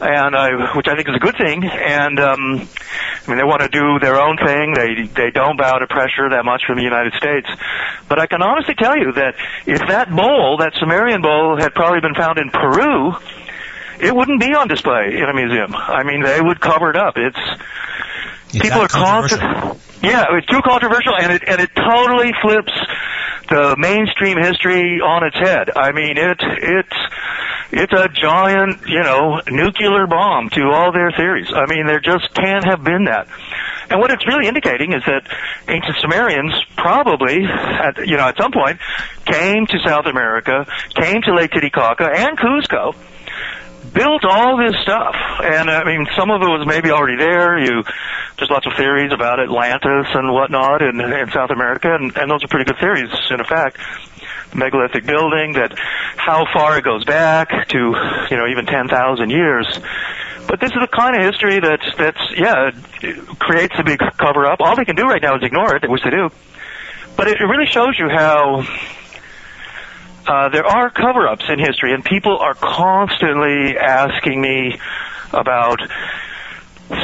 and 0.00 0.36
uh, 0.36 0.72
which 0.76 0.86
I 0.86 0.94
think 0.94 1.08
is 1.08 1.16
a 1.16 1.18
good 1.18 1.36
thing. 1.36 1.64
And 1.64 2.20
um, 2.20 2.68
I 2.68 3.28
mean, 3.28 3.38
they 3.38 3.44
want 3.44 3.62
to 3.62 3.68
do 3.68 3.98
their 3.98 4.20
own 4.20 4.36
thing. 4.36 4.74
They 4.74 5.06
they 5.10 5.30
don't 5.30 5.56
bow 5.58 5.78
to 5.78 5.86
pressure 5.88 6.28
that 6.30 6.44
much 6.44 6.62
from 6.66 6.76
the 6.76 6.84
United 6.84 7.14
States. 7.14 7.48
But 8.08 8.20
I 8.20 8.26
can 8.26 8.42
honestly 8.42 8.74
tell 8.74 8.96
you 8.96 9.12
that 9.14 9.34
if 9.66 9.80
that 9.88 10.14
bowl, 10.14 10.58
that 10.58 10.74
Sumerian 10.78 11.22
bowl, 11.22 11.56
had 11.58 11.74
probably 11.74 12.00
been 12.00 12.14
found 12.14 12.38
in 12.38 12.50
Peru, 12.50 13.14
it 14.00 14.14
wouldn't 14.14 14.40
be 14.40 14.54
on 14.54 14.68
display 14.68 15.16
in 15.16 15.24
a 15.24 15.34
museum. 15.34 15.74
I 15.74 16.02
mean, 16.04 16.22
they 16.22 16.40
would 16.40 16.60
cover 16.60 16.90
it 16.90 16.96
up. 16.96 17.14
It's 17.16 17.38
It's 18.48 18.58
people 18.58 18.80
are 18.80 18.88
that 18.88 18.90
constantly 18.90 19.78
yeah 20.02 20.26
it's 20.30 20.46
too 20.46 20.60
controversial 20.62 21.14
and 21.16 21.32
it 21.32 21.42
and 21.46 21.60
it 21.60 21.70
totally 21.74 22.32
flips 22.40 22.72
the 23.48 23.76
mainstream 23.78 24.38
history 24.38 25.00
on 25.00 25.24
its 25.26 25.36
head 25.36 25.70
i 25.76 25.92
mean 25.92 26.16
it 26.16 26.38
it's 26.40 26.96
it's 27.72 27.92
a 27.92 28.08
giant 28.08 28.80
you 28.86 29.02
know 29.02 29.40
nuclear 29.48 30.06
bomb 30.06 30.50
to 30.50 30.62
all 30.70 30.92
their 30.92 31.10
theories 31.12 31.48
i 31.52 31.66
mean 31.66 31.86
there 31.86 32.00
just 32.00 32.32
can't 32.34 32.64
have 32.64 32.84
been 32.84 33.04
that 33.04 33.26
and 33.90 34.00
what 34.00 34.10
it's 34.10 34.26
really 34.26 34.46
indicating 34.46 34.92
is 34.92 35.02
that 35.06 35.26
ancient 35.66 35.96
Sumerians 35.96 36.52
probably, 36.76 37.42
at, 37.46 37.96
you 38.06 38.18
know, 38.18 38.28
at 38.28 38.36
some 38.36 38.52
point, 38.52 38.78
came 39.24 39.64
to 39.64 39.78
South 39.78 40.04
America, 40.04 40.66
came 40.94 41.22
to 41.22 41.34
Lake 41.34 41.52
Titicaca 41.52 42.04
and 42.14 42.36
Cusco, 42.36 42.94
built 43.92 44.24
all 44.24 44.56
this 44.56 44.74
stuff, 44.82 45.14
and 45.42 45.68
uh, 45.68 45.72
I 45.72 45.84
mean, 45.84 46.06
some 46.16 46.30
of 46.30 46.42
it 46.42 46.46
was 46.46 46.66
maybe 46.66 46.90
already 46.90 47.16
there. 47.16 47.58
You 47.58 47.82
there's 48.38 48.50
lots 48.50 48.66
of 48.66 48.74
theories 48.76 49.12
about 49.12 49.40
Atlantis 49.40 50.06
and 50.14 50.32
whatnot 50.32 50.82
in, 50.82 51.00
in 51.00 51.30
South 51.30 51.50
America, 51.50 51.94
and, 51.94 52.16
and 52.16 52.30
those 52.30 52.44
are 52.44 52.48
pretty 52.48 52.64
good 52.64 52.78
theories. 52.78 53.10
In 53.30 53.44
fact, 53.44 53.78
megalithic 54.54 55.04
building 55.04 55.54
that 55.54 55.72
how 56.16 56.46
far 56.52 56.78
it 56.78 56.84
goes 56.84 57.04
back 57.04 57.68
to 57.68 57.78
you 58.30 58.36
know 58.36 58.46
even 58.46 58.66
10,000 58.66 59.30
years. 59.30 59.66
But 60.46 60.60
this 60.60 60.70
is 60.70 60.78
the 60.80 60.88
kind 60.88 61.14
of 61.16 61.22
history 61.22 61.60
that 61.60 61.80
that's 61.98 62.24
yeah 62.36 62.70
creates 63.38 63.74
a 63.78 63.84
big 63.84 63.98
cover 64.16 64.46
up. 64.46 64.60
All 64.60 64.76
they 64.76 64.84
can 64.84 64.96
do 64.96 65.04
right 65.04 65.20
now 65.20 65.36
is 65.36 65.42
ignore 65.42 65.76
it, 65.76 65.88
which 65.88 66.02
they 66.02 66.10
do. 66.10 66.30
But 67.16 67.28
it 67.28 67.40
really 67.40 67.66
shows 67.66 67.98
you 67.98 68.08
how 68.08 68.62
uh, 70.28 70.48
there 70.50 70.66
are 70.66 70.90
cover-ups 70.90 71.44
in 71.48 71.58
history, 71.58 71.94
and 71.94 72.04
people 72.04 72.38
are 72.38 72.54
constantly 72.54 73.76
asking 73.78 74.40
me 74.40 74.78
about 75.32 75.80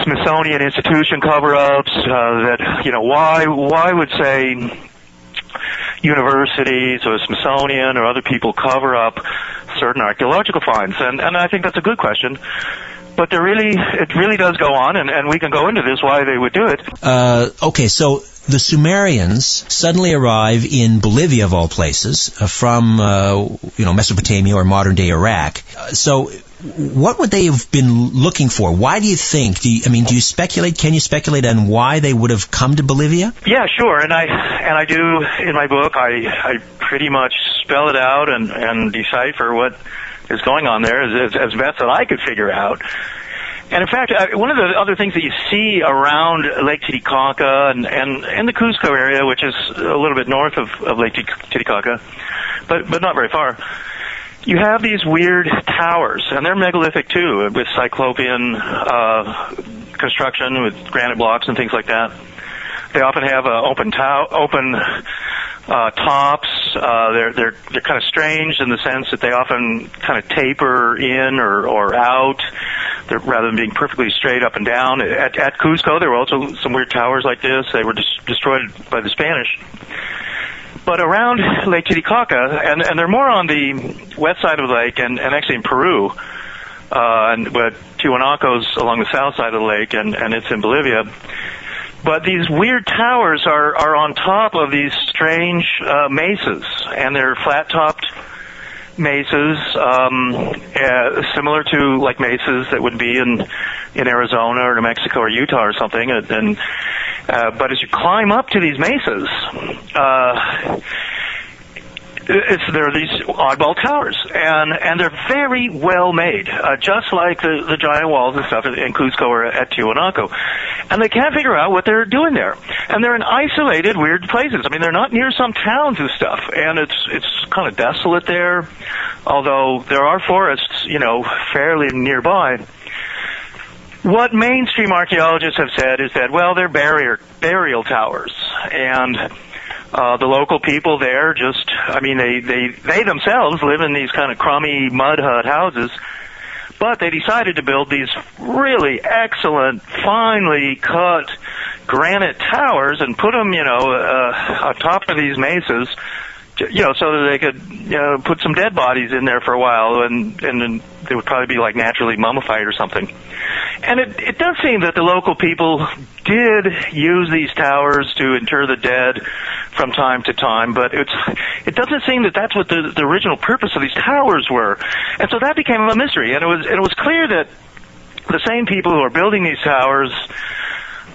Smithsonian 0.02 0.60
institution 0.60 1.20
cover-ups. 1.20 1.90
Uh, 1.90 2.04
that 2.04 2.82
you 2.84 2.92
know 2.92 3.02
why 3.02 3.46
why 3.46 3.92
would 3.92 4.10
say 4.10 4.54
universities 6.02 7.00
or 7.06 7.18
Smithsonian 7.18 7.96
or 7.96 8.04
other 8.04 8.22
people 8.22 8.52
cover 8.52 8.94
up 8.94 9.18
certain 9.78 10.02
archaeological 10.02 10.60
finds, 10.60 10.96
and 10.98 11.20
and 11.20 11.36
I 11.36 11.48
think 11.48 11.64
that's 11.64 11.78
a 11.78 11.82
good 11.82 11.98
question 11.98 12.38
but 13.16 13.30
there 13.30 13.42
really 13.42 13.76
it 13.76 14.14
really 14.14 14.36
does 14.36 14.56
go 14.56 14.74
on, 14.74 14.96
and, 14.96 15.10
and 15.10 15.28
we 15.28 15.38
can 15.38 15.50
go 15.50 15.68
into 15.68 15.82
this 15.82 16.02
why 16.02 16.24
they 16.24 16.36
would 16.36 16.52
do 16.52 16.66
it. 16.66 16.80
Uh, 17.02 17.50
okay, 17.62 17.88
so 17.88 18.22
the 18.46 18.58
Sumerians 18.58 19.46
suddenly 19.72 20.12
arrive 20.12 20.64
in 20.64 21.00
Bolivia, 21.00 21.44
of 21.46 21.54
all 21.54 21.68
places, 21.68 22.36
uh, 22.40 22.46
from 22.46 23.00
uh, 23.00 23.36
you 23.76 23.84
know 23.84 23.92
Mesopotamia 23.92 24.54
or 24.54 24.64
modern 24.64 24.94
day 24.94 25.08
Iraq. 25.08 25.62
Uh, 25.76 25.88
so, 25.88 26.26
what 26.26 27.18
would 27.18 27.30
they 27.30 27.46
have 27.46 27.70
been 27.70 28.10
looking 28.10 28.48
for? 28.48 28.74
Why 28.74 29.00
do 29.00 29.06
you 29.06 29.16
think? 29.16 29.60
Do 29.60 29.70
you, 29.70 29.82
I 29.86 29.88
mean, 29.88 30.04
do 30.04 30.14
you 30.14 30.20
speculate? 30.20 30.76
Can 30.76 30.94
you 30.94 31.00
speculate 31.00 31.46
on 31.46 31.68
why 31.68 32.00
they 32.00 32.12
would 32.12 32.30
have 32.30 32.50
come 32.50 32.76
to 32.76 32.82
Bolivia? 32.82 33.32
Yeah, 33.46 33.66
sure, 33.66 34.00
and 34.00 34.12
I 34.12 34.24
and 34.24 34.76
I 34.76 34.84
do 34.84 35.24
in 35.48 35.54
my 35.54 35.66
book. 35.66 35.96
I 35.96 36.26
I 36.26 36.58
pretty 36.78 37.08
much 37.08 37.34
spell 37.62 37.88
it 37.88 37.96
out 37.96 38.28
and 38.28 38.50
and 38.50 38.92
decipher 38.92 39.54
what 39.54 39.78
is 40.30 40.40
going 40.42 40.66
on 40.66 40.82
there 40.82 41.02
as, 41.02 41.34
as, 41.36 41.52
best 41.54 41.78
that 41.78 41.88
I 41.88 42.04
could 42.04 42.20
figure 42.20 42.50
out. 42.50 42.80
And 43.70 43.82
in 43.82 43.88
fact, 43.88 44.12
uh, 44.12 44.38
one 44.38 44.50
of 44.50 44.56
the 44.56 44.78
other 44.78 44.94
things 44.94 45.14
that 45.14 45.22
you 45.22 45.32
see 45.50 45.82
around 45.82 46.44
Lake 46.64 46.80
Titicaca 46.82 47.70
and, 47.70 47.86
and, 47.86 48.24
and 48.24 48.48
the 48.48 48.52
Cusco 48.52 48.90
area, 48.90 49.24
which 49.24 49.42
is 49.42 49.54
a 49.76 49.96
little 49.96 50.14
bit 50.14 50.28
north 50.28 50.56
of, 50.56 50.68
of 50.82 50.98
Lake 50.98 51.14
Titicaca, 51.14 52.00
but, 52.68 52.90
but 52.90 53.02
not 53.02 53.14
very 53.14 53.28
far, 53.28 53.58
you 54.44 54.58
have 54.58 54.82
these 54.82 55.04
weird 55.04 55.48
towers, 55.66 56.26
and 56.30 56.44
they're 56.44 56.56
megalithic 56.56 57.08
too, 57.08 57.48
with 57.54 57.66
cyclopean 57.74 58.54
uh, 58.54 59.54
construction 59.94 60.62
with 60.62 60.90
granite 60.90 61.16
blocks 61.16 61.48
and 61.48 61.56
things 61.56 61.72
like 61.72 61.86
that. 61.86 62.12
They 62.92 63.00
often 63.00 63.22
have 63.22 63.46
uh, 63.46 63.62
open 63.62 63.90
tow- 63.90 64.28
open 64.30 64.76
uh, 65.66 65.90
tops. 65.90 66.48
Uh, 66.74 67.12
they're 67.12 67.32
they're 67.32 67.54
they're 67.70 67.80
kind 67.80 67.96
of 67.96 68.04
strange 68.04 68.60
in 68.60 68.68
the 68.68 68.78
sense 68.78 69.10
that 69.10 69.20
they 69.20 69.32
often 69.32 69.88
kind 69.88 70.18
of 70.18 70.28
taper 70.28 70.96
in 70.96 71.36
or 71.36 71.66
or 71.66 71.94
out, 71.94 72.42
they're, 73.08 73.18
rather 73.18 73.46
than 73.46 73.56
being 73.56 73.70
perfectly 73.70 74.10
straight 74.10 74.42
up 74.42 74.56
and 74.56 74.66
down. 74.66 75.00
At 75.00 75.38
at 75.38 75.58
Cusco, 75.58 76.00
there 76.00 76.10
were 76.10 76.16
also 76.16 76.54
some 76.56 76.72
weird 76.72 76.90
towers 76.90 77.24
like 77.24 77.40
this. 77.40 77.66
They 77.72 77.82
were 77.82 77.94
dis- 77.94 78.18
destroyed 78.26 78.72
by 78.90 79.00
the 79.00 79.10
Spanish. 79.10 79.58
But 80.84 81.00
around 81.00 81.40
Lake 81.66 81.86
Titicaca, 81.86 82.60
and 82.64 82.82
and 82.82 82.98
they're 82.98 83.08
more 83.08 83.28
on 83.28 83.46
the 83.46 83.72
west 84.18 84.42
side 84.42 84.60
of 84.60 84.68
the 84.68 84.74
lake, 84.74 84.98
and 84.98 85.18
and 85.18 85.34
actually 85.34 85.56
in 85.56 85.62
Peru. 85.62 86.10
Uh, 86.92 87.32
and 87.32 87.52
but 87.52 87.72
Tiwanaku's 87.98 88.76
along 88.76 89.00
the 89.00 89.10
south 89.10 89.36
side 89.36 89.54
of 89.54 89.60
the 89.60 89.66
lake, 89.66 89.94
and 89.94 90.14
and 90.14 90.34
it's 90.34 90.50
in 90.50 90.60
Bolivia 90.60 91.04
but 92.04 92.22
these 92.24 92.48
weird 92.50 92.86
towers 92.86 93.46
are, 93.46 93.76
are 93.76 93.96
on 93.96 94.14
top 94.14 94.54
of 94.54 94.70
these 94.70 94.92
strange 95.08 95.64
uh, 95.84 96.08
mesas, 96.10 96.64
and 96.94 97.16
they're 97.16 97.36
flat 97.36 97.70
topped 97.70 98.06
mesas, 98.96 99.58
um, 99.76 100.34
uh, 100.34 101.22
similar 101.34 101.64
to 101.64 101.98
like 101.98 102.20
mesas 102.20 102.68
that 102.70 102.80
would 102.80 102.98
be 102.98 103.18
in 103.18 103.46
in 103.94 104.08
Arizona 104.08 104.60
or 104.62 104.74
New 104.74 104.82
Mexico 104.82 105.20
or 105.20 105.28
Utah 105.28 105.64
or 105.64 105.72
something. 105.72 106.10
And, 106.10 106.30
and 106.30 106.58
uh, 107.28 107.50
but 107.56 107.72
as 107.72 107.80
you 107.80 107.88
climb 107.90 108.32
up 108.32 108.48
to 108.50 108.60
these 108.60 108.78
mesas, 108.78 109.28
uh, 109.94 110.80
it's 112.28 112.62
there 112.72 112.88
are 112.88 112.92
these 112.92 113.10
oddball 113.28 113.74
towers, 113.80 114.16
and 114.32 114.72
and 114.72 114.98
they're 114.98 115.14
very 115.28 115.68
well 115.68 116.12
made, 116.12 116.48
uh, 116.48 116.76
just 116.76 117.12
like 117.12 117.40
the 117.42 117.64
the 117.68 117.76
giant 117.76 118.08
walls 118.08 118.36
and 118.36 118.44
stuff 118.46 118.64
in 118.64 118.92
Cusco 118.92 119.28
or 119.28 119.44
at 119.44 119.70
Tiwanaku, 119.70 120.32
and 120.90 121.02
they 121.02 121.08
can't 121.08 121.34
figure 121.34 121.56
out 121.56 121.70
what 121.70 121.84
they're 121.84 122.04
doing 122.04 122.34
there, 122.34 122.56
and 122.88 123.04
they're 123.04 123.14
in 123.14 123.22
isolated, 123.22 123.96
weird 123.96 124.28
places. 124.28 124.62
I 124.64 124.68
mean, 124.70 124.80
they're 124.80 124.92
not 124.92 125.12
near 125.12 125.30
some 125.32 125.52
towns 125.52 125.98
and 125.98 126.10
stuff, 126.16 126.40
and 126.54 126.78
it's 126.78 126.96
it's 127.10 127.44
kind 127.50 127.68
of 127.68 127.76
desolate 127.76 128.26
there, 128.26 128.68
although 129.26 129.84
there 129.88 130.04
are 130.04 130.20
forests, 130.20 130.84
you 130.86 130.98
know, 130.98 131.24
fairly 131.52 131.88
nearby. 131.92 132.64
What 134.02 134.34
mainstream 134.34 134.92
archaeologists 134.92 135.58
have 135.58 135.70
said 135.76 136.00
is 136.00 136.12
that 136.14 136.30
well, 136.30 136.54
they're 136.54 136.68
barrier 136.68 137.20
burial 137.40 137.84
towers, 137.84 138.34
and 138.70 139.16
uh, 139.94 140.16
the 140.16 140.26
local 140.26 140.58
people 140.58 140.98
there 140.98 141.34
just, 141.34 141.70
I 141.86 142.00
mean, 142.00 142.18
they, 142.18 142.40
they, 142.40 142.68
they 142.68 143.04
themselves 143.04 143.62
live 143.62 143.80
in 143.80 143.94
these 143.94 144.10
kind 144.10 144.32
of 144.32 144.38
crummy 144.38 144.90
mud 144.90 145.20
hut 145.20 145.46
houses, 145.46 145.90
but 146.80 146.98
they 146.98 147.10
decided 147.10 147.56
to 147.56 147.62
build 147.62 147.90
these 147.90 148.08
really 148.40 149.00
excellent, 149.00 149.82
finely 149.82 150.76
cut 150.76 151.30
granite 151.86 152.38
towers 152.40 153.00
and 153.00 153.16
put 153.16 153.32
them, 153.32 153.52
you 153.52 153.62
know, 153.62 153.92
uh, 153.92 154.66
on 154.66 154.74
top 154.76 155.08
of 155.08 155.16
these 155.16 155.38
mesas 155.38 155.88
you 156.60 156.82
know, 156.82 156.92
so 156.94 157.10
that 157.10 157.28
they 157.30 157.38
could 157.38 157.60
you 157.70 157.98
know, 157.98 158.18
put 158.24 158.40
some 158.40 158.52
dead 158.52 158.74
bodies 158.74 159.12
in 159.12 159.24
there 159.24 159.40
for 159.40 159.54
a 159.54 159.58
while, 159.58 160.02
and 160.02 160.42
and 160.42 160.60
then 160.60 160.82
they 161.08 161.14
would 161.14 161.24
probably 161.24 161.52
be 161.52 161.60
like 161.60 161.74
naturally 161.74 162.16
mummified 162.16 162.66
or 162.66 162.72
something. 162.72 163.12
And 163.82 164.00
it 164.00 164.20
it 164.20 164.38
does 164.38 164.56
seem 164.62 164.80
that 164.80 164.94
the 164.94 165.02
local 165.02 165.34
people 165.34 165.86
did 166.24 166.66
use 166.92 167.30
these 167.30 167.52
towers 167.54 168.12
to 168.14 168.34
inter 168.34 168.66
the 168.66 168.76
dead 168.76 169.20
from 169.76 169.90
time 169.90 170.22
to 170.24 170.32
time, 170.32 170.74
but 170.74 170.94
it's 170.94 171.12
it 171.66 171.74
doesn't 171.74 172.02
seem 172.06 172.22
that 172.22 172.34
that's 172.34 172.54
what 172.54 172.68
the 172.68 172.92
the 172.94 173.02
original 173.02 173.36
purpose 173.36 173.74
of 173.74 173.82
these 173.82 173.94
towers 173.94 174.48
were, 174.50 174.78
and 175.18 175.28
so 175.30 175.38
that 175.40 175.56
became 175.56 175.80
a 175.82 175.96
mystery. 175.96 176.34
And 176.34 176.42
it 176.44 176.46
was 176.46 176.66
it 176.66 176.80
was 176.80 176.94
clear 176.94 177.28
that 177.28 177.48
the 178.28 178.40
same 178.46 178.66
people 178.66 178.92
who 178.92 179.00
are 179.00 179.10
building 179.10 179.44
these 179.44 179.60
towers 179.62 180.12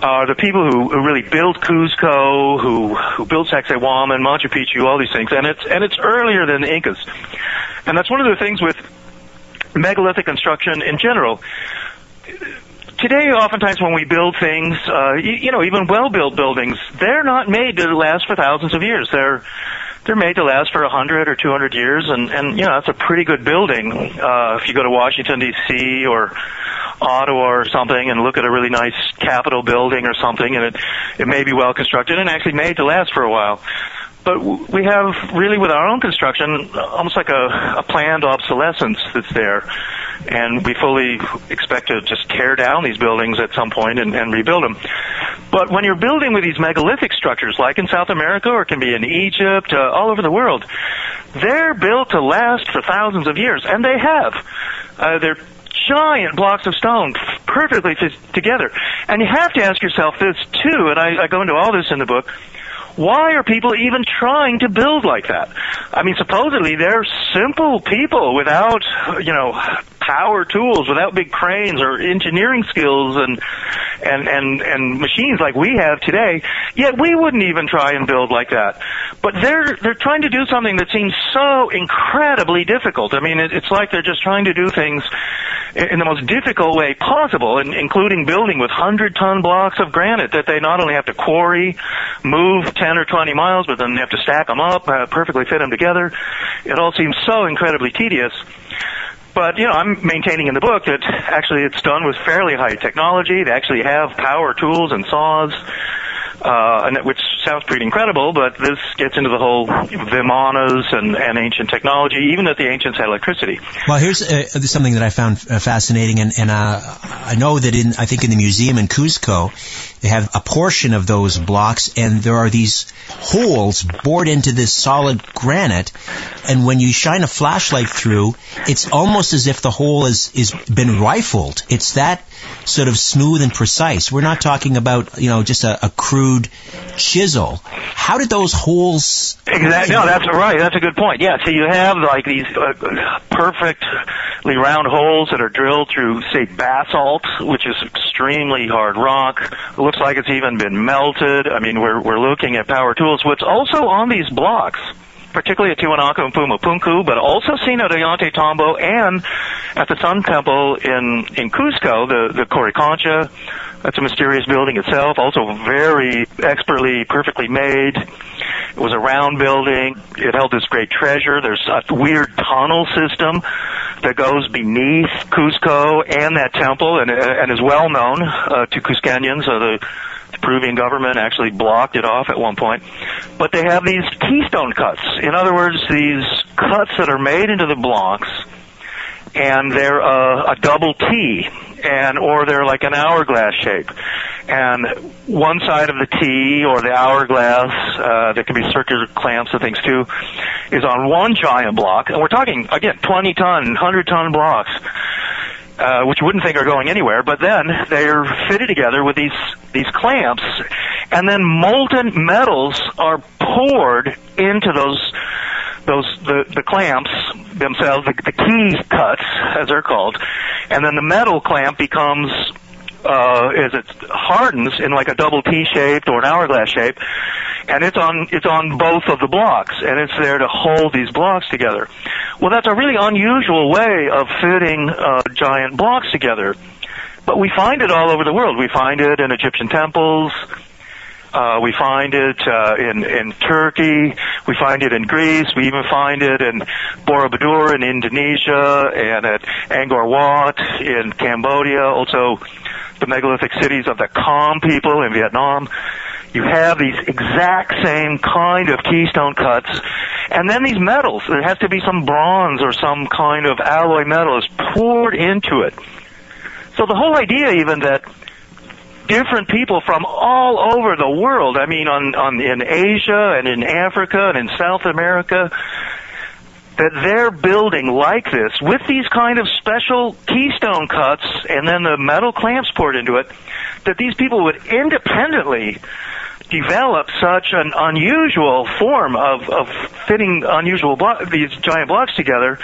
are 0.01 0.27
the 0.27 0.35
people 0.35 0.69
who, 0.69 0.89
who 0.89 1.05
really 1.05 1.21
built 1.21 1.57
Cuzco, 1.59 2.61
who 2.61 2.95
who 2.95 3.25
built 3.25 3.47
Sacsayhuaman, 3.47 4.21
Machu 4.21 4.47
Picchu, 4.47 4.85
all 4.85 4.97
these 4.97 5.11
things, 5.11 5.31
and 5.31 5.45
it's 5.45 5.65
and 5.69 5.83
it's 5.83 5.97
earlier 5.99 6.45
than 6.45 6.61
the 6.61 6.73
Incas, 6.73 6.97
and 7.85 7.97
that's 7.97 8.09
one 8.09 8.21
of 8.21 8.27
the 8.27 8.43
things 8.43 8.61
with 8.61 8.77
megalithic 9.75 10.25
construction 10.25 10.81
in 10.81 10.97
general. 10.97 11.41
Today, 12.97 13.31
oftentimes 13.31 13.79
when 13.81 13.93
we 13.93 14.03
build 14.03 14.35
things, 14.39 14.75
uh, 14.87 15.13
you, 15.13 15.31
you 15.31 15.51
know, 15.51 15.63
even 15.63 15.87
well-built 15.87 16.35
buildings, 16.35 16.77
they're 16.99 17.23
not 17.23 17.47
made 17.47 17.77
to 17.77 17.95
last 17.95 18.27
for 18.27 18.35
thousands 18.35 18.73
of 18.73 18.83
years. 18.83 19.09
They're 19.11 19.43
they're 20.05 20.15
made 20.15 20.35
to 20.35 20.43
last 20.43 20.71
for 20.71 20.81
a 20.81 20.87
100 20.87 21.27
or 21.27 21.35
200 21.35 21.73
years, 21.73 22.09
and, 22.09 22.29
and 22.29 22.57
you 22.57 22.65
know, 22.65 22.79
that's 22.79 22.87
a 22.87 22.93
pretty 22.93 23.25
good 23.25 23.43
building. 23.43 23.91
Uh, 23.91 24.57
if 24.59 24.67
you 24.67 24.73
go 24.73 24.83
to 24.83 24.89
Washington, 24.89 25.39
D.C., 25.39 26.05
or 26.07 26.31
Ottawa 27.01 27.47
or 27.47 27.65
something 27.65 28.09
and 28.09 28.21
look 28.21 28.37
at 28.37 28.45
a 28.45 28.51
really 28.51 28.69
nice 28.69 28.95
Capitol 29.17 29.63
building 29.63 30.05
or 30.05 30.13
something, 30.13 30.55
and 30.55 30.65
it, 30.65 30.75
it 31.19 31.27
may 31.27 31.43
be 31.43 31.53
well 31.53 31.73
constructed 31.73 32.19
and 32.19 32.29
actually 32.29 32.53
made 32.53 32.77
to 32.77 32.85
last 32.85 33.13
for 33.13 33.23
a 33.23 33.29
while. 33.29 33.61
But 34.23 34.43
we 34.43 34.83
have 34.83 35.33
really 35.33 35.57
with 35.57 35.71
our 35.71 35.87
own 35.87 36.01
construction 36.01 36.69
almost 36.75 37.15
like 37.15 37.29
a, 37.29 37.75
a 37.79 37.83
planned 37.83 38.23
obsolescence 38.25 38.99
that's 39.13 39.33
there. 39.33 39.67
And 40.27 40.65
we 40.65 40.73
fully 40.73 41.17
expect 41.49 41.87
to 41.87 42.01
just 42.01 42.29
tear 42.29 42.55
down 42.57 42.83
these 42.83 42.97
buildings 42.97 43.39
at 43.39 43.53
some 43.53 43.69
point 43.71 43.97
and, 43.97 44.13
and 44.13 44.33
rebuild 44.33 44.63
them. 44.65 44.77
But 45.51 45.71
when 45.71 45.85
you're 45.85 45.95
building 45.95 46.33
with 46.33 46.43
these 46.43 46.59
megalithic 46.59 47.13
structures, 47.13 47.55
like 47.57 47.77
in 47.77 47.87
South 47.87 48.09
America 48.09 48.49
or 48.49 48.63
it 48.63 48.67
can 48.67 48.79
be 48.79 48.93
in 48.93 49.05
Egypt, 49.05 49.71
uh, 49.71 49.89
all 49.93 50.11
over 50.11 50.21
the 50.21 50.31
world, 50.31 50.65
they're 51.33 51.73
built 51.73 52.09
to 52.11 52.21
last 52.21 52.69
for 52.69 52.81
thousands 52.81 53.27
of 53.27 53.37
years, 53.37 53.65
and 53.65 53.83
they 53.83 53.97
have. 53.97 54.33
Uh, 54.97 55.19
they're 55.19 55.37
giant 55.87 56.35
blocks 56.35 56.67
of 56.67 56.75
stone 56.75 57.13
perfectly 57.45 57.95
t- 57.95 58.15
together. 58.33 58.71
And 59.07 59.21
you 59.21 59.27
have 59.27 59.53
to 59.53 59.63
ask 59.63 59.81
yourself 59.81 60.15
this 60.19 60.35
too, 60.51 60.87
and 60.89 60.99
I, 60.99 61.23
I 61.23 61.27
go 61.27 61.41
into 61.41 61.53
all 61.53 61.71
this 61.71 61.91
in 61.91 61.99
the 61.99 62.05
book. 62.05 62.29
Why 62.95 63.35
are 63.35 63.43
people 63.43 63.75
even 63.75 64.03
trying 64.03 64.59
to 64.59 64.69
build 64.69 65.05
like 65.05 65.27
that? 65.27 65.49
I 65.93 66.03
mean, 66.03 66.15
supposedly 66.17 66.75
they're 66.75 67.05
simple 67.33 67.79
people 67.79 68.35
without, 68.35 68.83
you 69.19 69.31
know, 69.31 69.53
power 70.09 70.43
tools, 70.43 70.89
without 70.89 71.13
big 71.13 71.29
cranes 71.29 71.79
or 71.79 72.01
engineering 72.01 72.63
skills 72.69 73.15
and 73.15 73.39
and 74.01 74.27
and 74.27 74.61
and 74.61 74.99
machines 74.99 75.39
like 75.39 75.55
we 75.55 75.77
have 75.77 75.99
today. 76.01 76.41
Yet 76.75 76.99
we 76.99 77.13
wouldn't 77.13 77.43
even 77.43 77.67
try 77.67 77.93
and 77.93 78.07
build 78.07 78.31
like 78.31 78.49
that. 78.49 78.81
But 79.21 79.35
they're 79.41 79.77
they're 79.81 79.99
trying 79.99 80.23
to 80.23 80.29
do 80.29 80.45
something 80.49 80.77
that 80.77 80.87
seems 80.91 81.13
so 81.33 81.69
incredibly 81.69 82.65
difficult. 82.65 83.13
I 83.13 83.19
mean, 83.19 83.39
it, 83.39 83.53
it's 83.53 83.69
like 83.69 83.91
they're 83.91 84.01
just 84.01 84.23
trying 84.23 84.45
to 84.45 84.53
do 84.53 84.69
things 84.69 85.03
in 85.75 85.99
the 85.99 86.05
most 86.05 86.25
difficult 86.25 86.75
way 86.75 86.95
possible, 86.95 87.59
including 87.59 88.25
building 88.25 88.57
with 88.57 88.71
hundred 88.71 89.15
ton 89.15 89.41
blocks 89.41 89.77
of 89.79 89.91
granite 89.91 90.31
that 90.31 90.45
they 90.47 90.59
not 90.59 90.81
only 90.81 90.95
have 90.95 91.05
to 91.05 91.13
quarry, 91.13 91.77
move 92.23 92.73
10 92.73 92.97
or 92.97 93.05
20 93.05 93.33
miles, 93.35 93.67
but 93.67 93.77
then 93.77 93.93
they 93.93 94.01
have 94.01 94.09
to 94.09 94.21
stack 94.23 94.47
them 94.47 94.59
up, 94.59 94.87
uh, 94.89 95.05
perfectly 95.05 95.45
fit 95.45 95.59
them 95.59 95.69
together. 95.69 96.11
It 96.65 96.79
all 96.79 96.91
seems 96.93 97.15
so 97.27 97.45
incredibly 97.45 97.91
tedious. 97.91 98.33
But, 99.33 99.57
you 99.57 99.65
know, 99.65 99.73
I'm 99.73 100.05
maintaining 100.05 100.47
in 100.47 100.53
the 100.53 100.59
book 100.59 100.85
that 100.85 101.03
actually 101.03 101.63
it's 101.63 101.81
done 101.81 102.05
with 102.05 102.15
fairly 102.17 102.55
high 102.55 102.75
technology. 102.75 103.43
They 103.43 103.51
actually 103.51 103.83
have 103.83 104.17
power 104.17 104.53
tools 104.53 104.91
and 104.91 105.05
saws 105.05 105.53
uh, 106.41 106.89
which 107.03 107.19
sounds 107.43 107.63
pretty 107.65 107.85
incredible, 107.85 108.33
but 108.33 108.57
this 108.57 108.79
gets 108.97 109.17
into 109.17 109.29
the 109.29 109.37
whole 109.37 109.67
Vimanas 109.67 110.93
and, 110.93 111.15
and 111.15 111.37
ancient 111.37 111.69
technology, 111.69 112.31
even 112.33 112.45
that 112.45 112.57
the 112.57 112.67
ancients 112.67 112.97
had 112.97 113.07
electricity. 113.07 113.59
Well, 113.87 113.97
here's 113.97 114.21
uh, 114.21 114.43
something 114.47 114.93
that 114.93 115.03
I 115.03 115.09
found 115.09 115.45
uh, 115.49 115.59
fascinating, 115.59 116.19
and, 116.19 116.31
and 116.37 116.51
uh, 116.51 116.79
I 117.03 117.35
know 117.35 117.59
that 117.59 117.75
in 117.75 117.93
I 117.97 118.05
think 118.05 118.23
in 118.23 118.29
the 118.29 118.37
museum 118.37 118.77
in 118.77 118.87
Cuzco, 118.87 119.51
they 120.01 120.09
have 120.09 120.29
a 120.35 120.39
portion 120.39 120.93
of 120.93 121.07
those 121.07 121.37
blocks, 121.37 121.93
and 121.97 122.21
there 122.21 122.35
are 122.35 122.49
these 122.49 122.91
holes 123.09 123.83
bored 124.03 124.27
into 124.27 124.51
this 124.51 124.73
solid 124.73 125.21
granite, 125.33 125.91
and 126.47 126.65
when 126.65 126.79
you 126.79 126.93
shine 126.93 127.23
a 127.23 127.27
flashlight 127.27 127.89
through, 127.89 128.35
it's 128.67 128.89
almost 128.91 129.33
as 129.33 129.47
if 129.47 129.61
the 129.61 129.71
hole 129.71 130.05
is 130.05 130.31
is 130.35 130.51
been 130.73 130.99
rifled. 130.99 131.63
It's 131.69 131.93
that 131.93 132.23
sort 132.65 132.87
of 132.87 132.97
smooth 132.97 133.41
and 133.41 133.53
precise. 133.53 134.11
We're 134.11 134.21
not 134.21 134.41
talking 134.41 134.77
about, 134.77 135.17
you 135.19 135.29
know, 135.29 135.43
just 135.43 135.63
a, 135.63 135.85
a 135.85 135.89
crude 135.89 136.28
chisel. 136.97 137.61
How 137.63 138.17
did 138.17 138.29
those 138.29 138.53
holes? 138.53 139.37
Exactly. 139.47 139.95
No, 139.95 140.05
that's 140.05 140.27
right. 140.27 140.57
That's 140.57 140.75
a 140.75 140.79
good 140.79 140.95
point. 140.95 141.21
Yeah. 141.21 141.37
So 141.43 141.51
you 141.51 141.63
have 141.69 141.97
like 141.97 142.25
these 142.25 142.45
uh, 142.45 143.19
perfectly 143.29 144.55
round 144.55 144.87
holes 144.87 145.29
that 145.31 145.41
are 145.41 145.49
drilled 145.49 145.89
through, 145.93 146.21
say, 146.33 146.45
basalt, 146.45 147.23
which 147.41 147.65
is 147.65 147.75
extremely 147.83 148.67
hard 148.67 148.97
rock. 148.97 149.41
It 149.41 149.79
looks 149.79 149.97
like 149.97 150.17
it's 150.17 150.29
even 150.29 150.57
been 150.57 150.85
melted. 150.85 151.47
I 151.47 151.59
mean, 151.59 151.79
we're 151.79 152.01
we're 152.01 152.19
looking 152.19 152.55
at 152.55 152.67
power 152.67 152.93
tools. 152.93 153.23
What's 153.23 153.43
also 153.43 153.87
on 153.87 154.09
these 154.09 154.29
blocks 154.29 154.79
particularly 155.33 155.71
at 155.71 155.77
Tiwanaku 155.77 156.25
and 156.25 156.33
Pumapunku, 156.33 157.05
but 157.05 157.17
also 157.17 157.55
seen 157.65 157.81
at 157.81 157.91
Ollantaytambo 157.91 158.81
and 158.81 159.23
at 159.75 159.87
the 159.87 159.95
Sun 160.01 160.23
Temple 160.23 160.75
in, 160.75 161.25
in 161.37 161.49
Cusco, 161.49 162.07
the, 162.07 162.33
the 162.33 162.45
Coricancha. 162.45 163.29
That's 163.81 163.97
a 163.97 164.01
mysterious 164.01 164.45
building 164.45 164.75
itself, 164.77 165.17
also 165.17 165.53
very 165.63 166.27
expertly, 166.43 167.05
perfectly 167.05 167.47
made. 167.47 167.95
It 167.95 168.77
was 168.77 168.93
a 168.93 168.99
round 168.99 169.39
building. 169.39 169.95
It 170.17 170.35
held 170.35 170.51
this 170.51 170.65
great 170.65 170.89
treasure. 170.89 171.41
There's 171.41 171.65
a 171.67 171.93
weird 171.93 172.35
tunnel 172.35 172.85
system 172.87 173.41
that 174.01 174.15
goes 174.15 174.47
beneath 174.49 175.09
Cusco 175.31 176.03
and 176.07 176.35
that 176.37 176.53
temple 176.53 176.99
and, 176.99 177.09
and 177.09 177.51
is 177.51 177.61
well 177.61 177.89
known 177.89 178.21
uh, 178.21 178.65
to 178.65 178.81
Cuscanians. 178.81 179.47
Uh, 179.47 179.59
the 179.59 179.87
Peruvian 180.41 180.75
government 180.75 181.17
actually 181.17 181.51
blocked 181.51 181.95
it 181.95 182.05
off 182.05 182.29
at 182.29 182.37
one 182.37 182.55
point. 182.55 182.83
But 183.37 183.51
they 183.51 183.63
have 183.63 183.85
these 183.85 184.03
keystone 184.19 184.73
cuts. 184.73 185.01
In 185.21 185.35
other 185.35 185.53
words, 185.53 185.77
these 185.89 186.23
cuts 186.55 186.91
that 186.97 187.09
are 187.09 187.19
made 187.19 187.49
into 187.49 187.65
the 187.65 187.75
blocks, 187.75 188.29
and 189.35 189.71
they're 189.71 189.99
a, 189.99 190.51
a 190.51 190.55
double 190.55 190.93
T, 190.93 191.47
and 191.83 192.17
or 192.17 192.45
they're 192.45 192.65
like 192.65 192.83
an 192.83 192.93
hourglass 192.93 193.53
shape. 193.61 193.89
And 194.47 195.13
one 195.27 195.59
side 195.59 195.89
of 195.89 195.97
the 195.97 196.07
T 196.19 196.65
or 196.65 196.81
the 196.81 196.91
hourglass, 196.91 197.71
uh, 197.99 198.33
there 198.33 198.43
can 198.43 198.55
be 198.55 198.63
circular 198.71 199.05
clamps 199.07 199.51
and 199.53 199.61
things 199.61 199.77
too, 199.81 200.05
is 200.71 200.83
on 200.83 201.07
one 201.07 201.35
giant 201.35 201.75
block. 201.75 202.09
And 202.09 202.19
we're 202.19 202.29
talking 202.29 202.67
again 202.71 202.97
20 202.97 203.33
ton, 203.35 203.63
100 203.65 204.07
ton 204.07 204.31
blocks 204.31 204.71
uh, 205.79 206.03
which 206.05 206.19
you 206.21 206.25
wouldn't 206.25 206.43
think 206.43 206.57
are 206.57 206.65
going 206.65 206.89
anywhere, 206.89 207.23
but 207.23 207.39
then 207.39 207.65
they're 207.89 208.25
fitted 208.49 208.67
together 208.67 209.03
with 209.03 209.15
these 209.15 209.37
these 209.71 209.87
clamps, 209.93 210.43
and 211.11 211.27
then 211.27 211.41
molten 211.43 212.11
metals 212.13 212.79
are 212.97 213.19
poured 213.39 214.17
into 214.37 214.71
those 214.73 215.13
those 215.85 216.05
the 216.25 216.43
the 216.53 216.63
clamps 216.63 217.09
themselves, 217.53 218.05
the, 218.05 218.13
the 218.23 218.31
key 218.31 218.75
cuts 218.89 219.23
as 219.59 219.67
they're 219.67 219.81
called, 219.81 220.17
and 220.69 220.83
then 220.83 220.95
the 220.95 221.01
metal 221.01 221.41
clamp 221.41 221.77
becomes 221.77 222.31
uh, 223.05 223.49
as 223.49 223.73
it 223.73 223.85
hardens 224.09 224.73
in 224.79 224.91
like 224.91 225.07
a 225.07 225.15
double 225.15 225.41
T 225.41 225.65
shaped 225.73 226.09
or 226.09 226.19
an 226.19 226.25
hourglass 226.25 226.69
shape, 226.69 226.97
and 227.67 227.83
it's 227.83 227.97
on 227.97 228.27
it's 228.31 228.45
on 228.45 228.77
both 228.77 229.03
of 229.07 229.19
the 229.19 229.27
blocks, 229.27 229.75
and 229.79 229.99
it's 229.99 230.13
there 230.19 230.37
to 230.37 230.47
hold 230.47 230.93
these 230.93 231.11
blocks 231.11 231.47
together. 231.49 231.89
Well, 232.39 232.51
that's 232.51 232.67
a 232.67 232.75
really 232.75 232.95
unusual 232.99 233.69
way 233.71 234.09
of 234.11 234.27
fitting 234.41 234.89
uh, 234.89 235.23
giant 235.33 235.77
blocks 235.77 236.11
together, 236.11 236.55
but 237.25 237.37
we 237.37 237.51
find 237.55 237.81
it 237.81 237.91
all 237.91 238.09
over 238.11 238.23
the 238.23 238.33
world. 238.33 238.57
We 238.57 238.69
find 238.71 239.01
it 239.01 239.19
in 239.19 239.31
Egyptian 239.31 239.67
temples. 239.67 240.31
Uh, 241.31 241.59
we 241.61 241.71
find 241.77 242.13
it 242.15 242.41
uh, 242.47 242.75
in 242.79 243.03
in 243.03 243.33
Turkey. 243.33 244.15
We 244.47 244.55
find 244.59 244.81
it 244.81 244.93
in 244.93 245.03
Greece. 245.03 245.47
We 245.55 245.67
even 245.67 245.83
find 245.89 246.23
it 246.23 246.41
in 246.41 246.59
Borobudur 247.05 247.75
in 247.75 247.83
Indonesia 247.83 248.89
and 248.95 249.25
at 249.25 249.41
Angkor 249.69 250.09
Wat 250.09 250.59
in 250.81 251.11
Cambodia. 251.13 251.83
Also, 251.83 252.39
the 252.99 253.07
megalithic 253.07 253.51
cities 253.61 253.87
of 253.87 253.97
the 253.97 254.07
Kham 254.07 254.59
people 254.61 255.03
in 255.03 255.13
Vietnam. 255.13 255.69
You 256.33 256.43
have 256.43 256.77
these 256.77 256.95
exact 257.07 257.73
same 257.83 258.19
kind 258.19 258.69
of 258.69 258.79
keystone 258.83 259.33
cuts, 259.33 259.69
and 260.29 260.49
then 260.49 260.63
these 260.63 260.79
metals. 260.79 261.23
There 261.27 261.41
has 261.41 261.57
to 261.59 261.69
be 261.69 261.79
some 261.81 262.05
bronze 262.05 262.61
or 262.61 262.71
some 262.73 263.07
kind 263.07 263.45
of 263.45 263.59
alloy 263.59 264.05
metal 264.05 264.37
is 264.37 264.47
poured 264.73 265.15
into 265.15 265.61
it. 265.61 265.73
So 266.77 266.85
the 266.85 266.95
whole 266.95 267.15
idea, 267.15 267.51
even 267.59 267.79
that 267.81 268.03
different 269.09 269.49
people 269.49 269.81
from 269.85 270.05
all 270.05 270.59
over 270.73 270.95
the 270.95 271.09
world. 271.09 271.57
I 271.57 271.65
mean, 271.65 271.89
on, 271.89 272.15
on 272.15 272.39
in 272.39 272.61
Asia 272.61 273.35
and 273.37 273.47
in 273.47 273.63
Africa 273.63 274.31
and 274.33 274.37
in 274.37 274.57
South 274.57 274.85
America, 274.85 275.51
that 276.77 276.91
they're 277.03 277.31
building 277.31 277.87
like 277.87 278.31
this 278.31 278.53
with 278.61 278.81
these 278.87 279.05
kind 279.09 279.37
of 279.37 279.49
special 279.59 280.15
keystone 280.27 280.87
cuts 280.87 281.25
and 281.49 281.67
then 281.67 281.83
the 281.83 281.97
metal 281.97 282.31
clamps 282.31 282.71
poured 282.71 282.95
into 282.95 283.17
it, 283.17 283.27
that 283.85 283.97
these 283.97 284.15
people 284.15 284.45
would 284.45 284.65
independently 284.65 285.81
develop 286.49 287.07
such 287.19 287.47
an 287.51 287.73
unusual 287.75 288.65
form 288.79 289.15
of, 289.15 289.49
of 289.49 289.67
fitting 290.07 290.43
unusual 290.47 290.95
blo- 290.95 291.25
these 291.29 291.51
giant 291.61 291.89
blocks 291.89 292.15
together, 292.15 292.57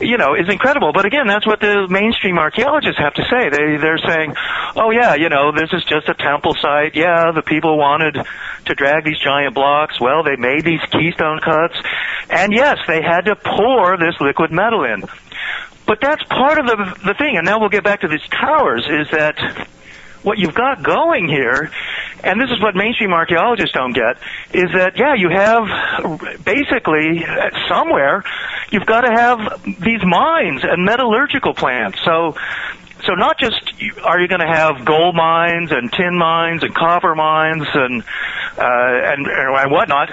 you 0.00 0.16
know, 0.16 0.34
is 0.34 0.48
incredible. 0.48 0.92
But 0.92 1.04
again, 1.04 1.26
that's 1.26 1.46
what 1.46 1.60
the 1.60 1.86
mainstream 1.88 2.38
archaeologists 2.38 2.98
have 2.98 3.14
to 3.14 3.22
say. 3.30 3.48
They 3.50 3.76
they're 3.76 3.98
saying, 3.98 4.34
oh 4.76 4.90
yeah, 4.90 5.14
you 5.14 5.28
know, 5.28 5.52
this 5.52 5.70
is 5.72 5.84
just 5.84 6.08
a 6.08 6.14
temple 6.14 6.54
site. 6.60 6.96
Yeah, 6.96 7.32
the 7.32 7.42
people 7.42 7.78
wanted 7.78 8.16
to 8.66 8.74
drag 8.74 9.04
these 9.04 9.18
giant 9.18 9.54
blocks. 9.54 10.00
Well, 10.00 10.22
they 10.22 10.36
made 10.36 10.64
these 10.64 10.80
keystone 10.90 11.40
cuts, 11.40 11.76
and 12.28 12.52
yes, 12.52 12.78
they 12.86 13.02
had 13.02 13.26
to 13.26 13.36
pour 13.36 13.96
this 13.98 14.20
liquid 14.20 14.50
metal 14.50 14.84
in. 14.84 15.04
But 15.86 15.98
that's 16.00 16.22
part 16.24 16.58
of 16.58 16.66
the 16.66 16.76
the 17.04 17.14
thing. 17.14 17.36
And 17.36 17.44
now 17.44 17.60
we'll 17.60 17.68
get 17.68 17.84
back 17.84 18.00
to 18.02 18.08
these 18.08 18.26
towers. 18.30 18.86
Is 18.88 19.10
that 19.10 19.36
what 20.22 20.38
you've 20.38 20.54
got 20.54 20.82
going 20.82 21.28
here, 21.28 21.70
and 22.22 22.40
this 22.40 22.50
is 22.50 22.60
what 22.60 22.74
mainstream 22.74 23.12
archaeologists 23.12 23.72
don't 23.74 23.94
get, 23.94 24.18
is 24.52 24.70
that, 24.74 24.98
yeah, 24.98 25.14
you 25.14 25.30
have 25.30 26.44
basically 26.44 27.24
somewhere, 27.68 28.22
you've 28.70 28.86
got 28.86 29.02
to 29.02 29.10
have 29.10 29.62
these 29.64 30.04
mines 30.04 30.62
and 30.62 30.84
metallurgical 30.84 31.54
plants. 31.54 31.98
So, 32.04 32.36
so 33.04 33.14
not 33.14 33.38
just 33.38 33.72
are 34.04 34.20
you 34.20 34.28
going 34.28 34.42
to 34.42 34.52
have 34.52 34.84
gold 34.84 35.14
mines 35.14 35.72
and 35.72 35.90
tin 35.90 36.16
mines 36.18 36.62
and 36.62 36.74
copper 36.74 37.14
mines 37.14 37.66
and, 37.72 38.02
uh, 38.02 39.12
and, 39.12 39.26
and 39.26 39.72
whatnot, 39.72 40.10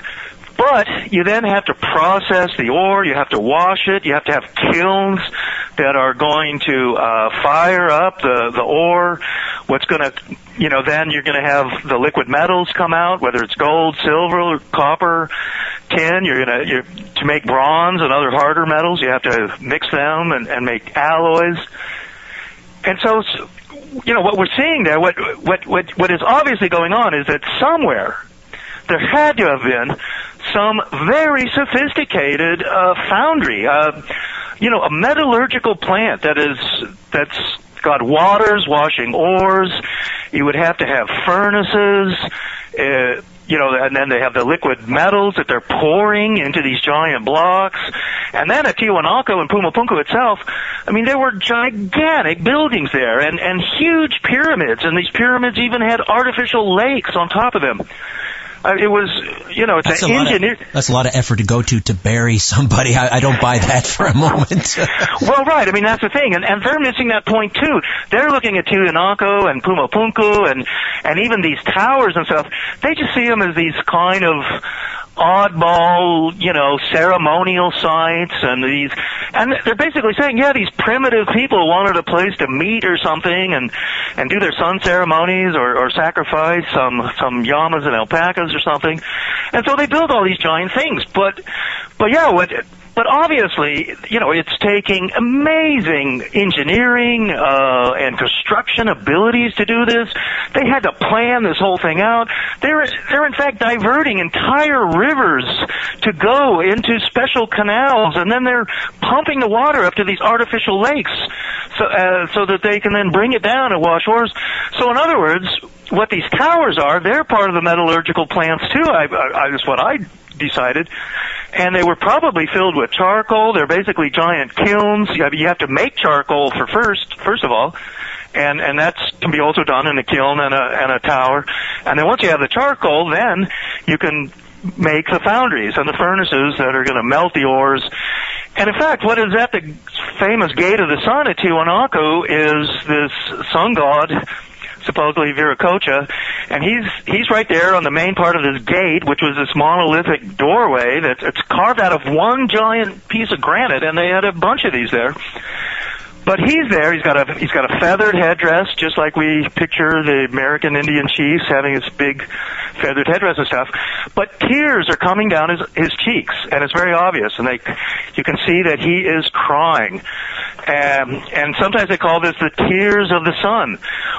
but 0.57 1.13
you 1.13 1.23
then 1.23 1.43
have 1.43 1.65
to 1.65 1.73
process 1.75 2.49
the 2.57 2.69
ore, 2.69 3.05
you 3.05 3.13
have 3.13 3.29
to 3.29 3.39
wash 3.39 3.87
it, 3.87 4.05
you 4.05 4.13
have 4.13 4.25
to 4.25 4.33
have 4.33 4.55
kilns 4.55 5.19
that 5.77 5.95
are 5.95 6.15
going 6.15 6.59
to 6.59 6.95
uh, 6.95 7.29
fire 7.43 7.89
up 7.89 8.21
the, 8.21 8.51
the 8.55 8.61
ore. 8.61 9.19
What's 9.67 9.85
going 9.85 10.01
to, 10.01 10.13
you 10.57 10.69
know, 10.69 10.81
then 10.83 11.11
you're 11.11 11.21
going 11.21 11.41
to 11.41 11.47
have 11.47 11.87
the 11.87 11.97
liquid 11.97 12.27
metals 12.27 12.71
come 12.73 12.93
out, 12.93 13.21
whether 13.21 13.43
it's 13.43 13.53
gold, 13.55 13.97
silver, 14.03 14.59
copper, 14.71 15.29
tin. 15.89 16.25
You're 16.25 16.43
going 16.43 16.67
to, 16.67 16.83
to 17.15 17.25
make 17.25 17.45
bronze 17.45 18.01
and 18.01 18.11
other 18.11 18.31
harder 18.31 18.65
metals, 18.65 19.01
you 19.01 19.09
have 19.09 19.21
to 19.23 19.55
mix 19.61 19.89
them 19.91 20.31
and, 20.31 20.47
and 20.47 20.65
make 20.65 20.97
alloys. 20.97 21.57
And 22.83 22.97
so, 23.03 23.21
you 24.05 24.13
know, 24.13 24.21
what 24.21 24.37
we're 24.37 24.47
seeing 24.57 24.83
there, 24.83 24.99
what, 24.99 25.15
what, 25.43 25.67
what, 25.67 25.97
what 25.97 26.11
is 26.11 26.21
obviously 26.25 26.69
going 26.69 26.93
on 26.93 27.13
is 27.13 27.27
that 27.27 27.41
somewhere 27.59 28.17
there 28.87 28.99
had 28.99 29.37
to 29.37 29.45
have 29.45 29.61
been 29.61 29.97
some 30.53 30.81
very 31.07 31.49
sophisticated 31.53 32.63
uh, 32.63 32.95
foundry. 33.09 33.67
Uh, 33.67 34.01
you 34.59 34.69
know, 34.69 34.81
a 34.81 34.89
metallurgical 34.91 35.75
plant 35.75 36.23
that 36.23 36.37
is 36.37 36.57
that's 37.11 37.37
got 37.81 38.01
waters 38.01 38.65
washing 38.67 39.13
ores. 39.13 39.71
You 40.31 40.45
would 40.45 40.55
have 40.55 40.77
to 40.77 40.85
have 40.85 41.07
furnaces. 41.25 42.17
Uh, 42.77 43.21
you 43.47 43.57
know, 43.57 43.69
and 43.73 43.95
then 43.95 44.09
they 44.09 44.19
have 44.19 44.33
the 44.33 44.43
liquid 44.43 44.87
metals 44.87 45.35
that 45.37 45.47
they're 45.47 45.61
pouring 45.61 46.37
into 46.37 46.61
these 46.61 46.81
giant 46.81 47.23
blocks. 47.23 47.79
And 48.33 48.51
then 48.51 48.65
at 48.65 48.77
Tiwanaku 48.77 49.39
and 49.39 49.49
Pumapunku 49.49 50.01
itself, 50.01 50.39
I 50.85 50.91
mean, 50.91 51.05
there 51.05 51.17
were 51.17 51.31
gigantic 51.31 52.43
buildings 52.43 52.89
there 52.91 53.21
and, 53.21 53.39
and 53.39 53.61
huge 53.79 54.19
pyramids, 54.21 54.83
and 54.83 54.97
these 54.97 55.09
pyramids 55.11 55.57
even 55.57 55.81
had 55.81 56.01
artificial 56.01 56.75
lakes 56.75 57.11
on 57.15 57.29
top 57.29 57.55
of 57.55 57.61
them. 57.61 57.87
Uh, 58.65 58.75
it 58.79 58.87
was, 58.87 59.09
you 59.55 59.65
know, 59.65 59.77
it's 59.77 59.87
That's 59.87 60.03
an 60.03 60.11
a, 60.11 60.15
engineer. 60.15 60.53
of, 60.53 60.59
that's 60.73 60.89
a 60.89 60.93
lot 60.93 61.05
of 61.05 61.15
effort 61.15 61.37
to 61.37 61.43
go 61.43 61.61
to 61.61 61.79
to 61.81 61.93
bury 61.93 62.37
somebody. 62.37 62.95
I, 62.95 63.17
I 63.17 63.19
don't 63.19 63.39
buy 63.39 63.59
that 63.59 63.85
for 63.87 64.05
a 64.05 64.13
moment. 64.15 64.77
Well, 65.21 65.43
right. 65.45 65.67
I 65.67 65.71
mean, 65.71 65.83
that's 65.83 66.01
the 66.01 66.09
thing, 66.09 66.35
and 66.35 66.45
and 66.45 66.61
they're 66.63 66.79
missing 66.79 67.09
that 67.09 67.25
point 67.25 67.53
too. 67.53 67.81
They're 68.11 68.29
looking 68.29 68.57
at 68.57 68.65
Tiwanaku 68.65 69.49
and 69.49 69.63
Pumapunku 69.63 70.49
and 70.49 70.65
and 71.03 71.19
even 71.19 71.41
these 71.41 71.57
towers 71.63 72.13
and 72.15 72.25
stuff. 72.25 72.47
They 72.81 72.93
just 72.95 73.13
see 73.15 73.27
them 73.27 73.41
as 73.41 73.55
these 73.55 73.73
kind 73.85 74.23
of 74.23 74.43
oddball, 75.17 76.33
you 76.39 76.53
know, 76.53 76.77
ceremonial 76.91 77.71
sites 77.71 78.33
and 78.41 78.63
these, 78.63 78.91
and 79.33 79.53
they're 79.65 79.75
basically 79.75 80.13
saying, 80.19 80.37
yeah, 80.37 80.53
these 80.53 80.69
primitive 80.77 81.27
people 81.33 81.67
wanted 81.67 81.97
a 81.97 82.03
place 82.03 82.35
to 82.37 82.47
meet 82.47 82.85
or 82.85 82.97
something 82.97 83.53
and 83.53 83.71
and 84.15 84.29
do 84.29 84.39
their 84.39 84.53
sun 84.53 84.79
ceremonies 84.81 85.55
or 85.55 85.77
or 85.77 85.89
sacrifice 85.91 86.63
some 86.73 87.01
some 87.19 87.43
llamas 87.43 87.85
and 87.85 87.95
alpacas 87.95 88.53
or 88.53 88.59
something, 88.59 89.01
and 89.53 89.65
so 89.65 89.75
they 89.75 89.87
build 89.87 90.11
all 90.11 90.23
these 90.23 90.37
giant 90.37 90.71
things. 90.71 91.03
But 91.13 91.41
but 91.97 92.11
yeah, 92.11 92.31
what 92.31 92.51
but 92.97 93.05
obviously, 93.05 93.93
you 94.09 94.19
know, 94.19 94.31
it's 94.31 94.49
taking 94.57 95.11
amazing 95.15 96.23
engineering 96.33 97.29
uh, 97.29 97.93
and 97.93 98.17
construction 98.17 98.87
abilities 98.87 99.53
to 99.53 99.65
do 99.65 99.85
this. 99.85 100.09
They 100.55 100.65
had 100.65 100.81
to 100.81 100.93
plan 100.93 101.43
this 101.43 101.59
whole 101.59 101.77
thing 101.77 102.01
out. 102.01 102.27
They're 102.63 102.87
they're 103.11 103.27
in 103.27 103.33
fact 103.33 103.59
diverting 103.59 104.17
entire 104.17 104.97
rivers 104.97 105.45
to 106.01 106.11
go 106.11 106.61
into 106.61 106.99
special 107.05 107.45
canals, 107.45 108.15
and 108.17 108.31
then 108.31 108.43
they're 108.43 108.65
pumping 108.99 109.41
the 109.41 109.47
water 109.47 109.83
up 109.83 109.93
to 110.01 110.03
these 110.03 110.19
artificial 110.19 110.81
lakes, 110.81 111.13
so 111.77 111.85
uh, 111.85 112.25
so 112.33 112.47
that 112.47 112.61
they 112.63 112.79
can 112.79 112.93
then 112.93 113.11
bring 113.11 113.33
it 113.33 113.43
down 113.43 113.73
and 113.73 113.79
wash 113.79 114.07
ores. 114.07 114.33
So 114.79 114.89
in 114.89 114.97
other 114.97 115.19
words, 115.19 115.45
what 115.91 116.09
these 116.09 116.27
towers 116.31 116.79
are, 116.79 116.99
they're 116.99 117.23
part 117.23 117.49
of 117.49 117.53
the 117.53 117.61
metallurgical 117.61 118.25
plants 118.25 118.63
too. 118.73 118.89
I, 118.89 119.05
I, 119.05 119.45
I 119.45 119.51
that's 119.51 119.67
what 119.67 119.79
I 119.79 119.99
decided. 120.37 120.89
And 121.53 121.75
they 121.75 121.83
were 121.83 121.95
probably 121.95 122.45
filled 122.51 122.75
with 122.75 122.91
charcoal. 122.91 123.53
They're 123.53 123.67
basically 123.67 124.09
giant 124.09 124.55
kilns. 124.55 125.09
You 125.13 125.47
have, 125.47 125.57
to 125.59 125.67
make 125.67 125.95
charcoal 125.95 126.51
for 126.51 126.67
first, 126.67 127.19
first 127.19 127.43
of 127.43 127.51
all. 127.51 127.75
And, 128.33 128.61
and 128.61 128.79
that 128.79 128.95
can 129.21 129.31
be 129.31 129.39
also 129.39 129.63
done 129.63 129.87
in 129.87 129.97
a 129.97 130.03
kiln 130.03 130.39
and 130.39 130.53
a, 130.53 130.63
and 130.83 130.91
a 130.91 130.99
tower. 130.99 131.45
And 131.85 131.97
then 131.97 132.05
once 132.05 132.21
you 132.21 132.29
have 132.29 132.39
the 132.39 132.49
charcoal, 132.49 133.09
then 133.09 133.47
you 133.87 133.97
can 133.97 134.31
make 134.77 135.07
the 135.07 135.19
foundries 135.23 135.73
and 135.77 135.87
the 135.87 135.93
furnaces 135.97 136.57
that 136.57 136.75
are 136.75 136.83
going 136.83 136.97
to 136.97 137.03
melt 137.03 137.33
the 137.33 137.45
ores. 137.45 137.83
And 138.55 138.69
in 138.69 138.75
fact, 138.75 139.05
what 139.05 139.17
is 139.19 139.33
at 139.37 139.51
the 139.51 139.61
famous 140.19 140.51
Gate 140.53 140.79
of 140.79 140.89
the 140.89 141.01
Sun 141.05 141.27
at 141.27 141.37
Tiwanaku 141.37 142.25
is 142.25 142.67
this 142.87 143.47
sun 143.51 143.73
god 143.73 144.11
supposedly 144.87 145.33
Viracocha, 145.33 146.09
and 146.49 146.63
he's 146.63 146.89
he's 147.05 147.29
right 147.29 147.47
there 147.47 147.75
on 147.75 147.83
the 147.83 147.91
main 147.91 148.15
part 148.15 148.35
of 148.35 148.41
this 148.41 148.63
gate, 148.63 149.05
which 149.05 149.19
was 149.21 149.37
this 149.37 149.53
monolithic 149.55 150.35
doorway 150.35 150.99
that's 151.01 151.21
it's 151.21 151.41
carved 151.47 151.79
out 151.79 151.93
of 151.93 152.01
one 152.11 152.47
giant 152.49 153.07
piece 153.07 153.31
of 153.31 153.39
granite, 153.39 153.83
and 153.83 153.95
they 153.95 154.07
had 154.07 154.25
a 154.25 154.31
bunch 154.31 154.63
of 154.65 154.73
these 154.73 154.89
there. 154.89 155.13
But 156.27 156.41
he's 156.41 156.69
there. 156.69 156.91
He's 156.91 157.03
got 157.03 157.15
a 157.15 157.33
he's 157.35 157.51
got 157.51 157.73
a 157.73 157.79
feathered 157.79 158.13
headdress, 158.13 158.75
just 158.75 158.97
like 158.97 159.15
we 159.15 159.47
picture 159.55 160.03
the 160.03 160.27
American 160.29 160.75
Indian 160.75 161.07
chiefs 161.07 161.45
having 161.47 161.73
this 161.75 161.87
big 161.97 162.21
feathered 162.81 163.07
headdress 163.07 163.37
and 163.37 163.47
stuff. 163.47 163.69
But 164.13 164.37
tears 164.41 164.89
are 164.89 164.97
coming 164.97 165.29
down 165.29 165.51
his 165.51 165.61
his 165.73 165.91
cheeks, 166.03 166.35
and 166.51 166.65
it's 166.65 166.73
very 166.73 166.93
obvious. 166.93 167.31
And 167.37 167.47
they, 167.47 167.61
you 168.15 168.25
can 168.25 168.35
see 168.45 168.63
that 168.63 168.77
he 168.77 169.07
is 169.07 169.25
crying. 169.29 170.01
Um, 170.67 171.23
and 171.31 171.55
sometimes 171.61 171.87
they 171.87 171.97
call 171.97 172.19
this 172.19 172.35
the 172.41 172.51
tears 172.67 173.09
of 173.09 173.23
the 173.23 173.33
sun. 173.41 173.77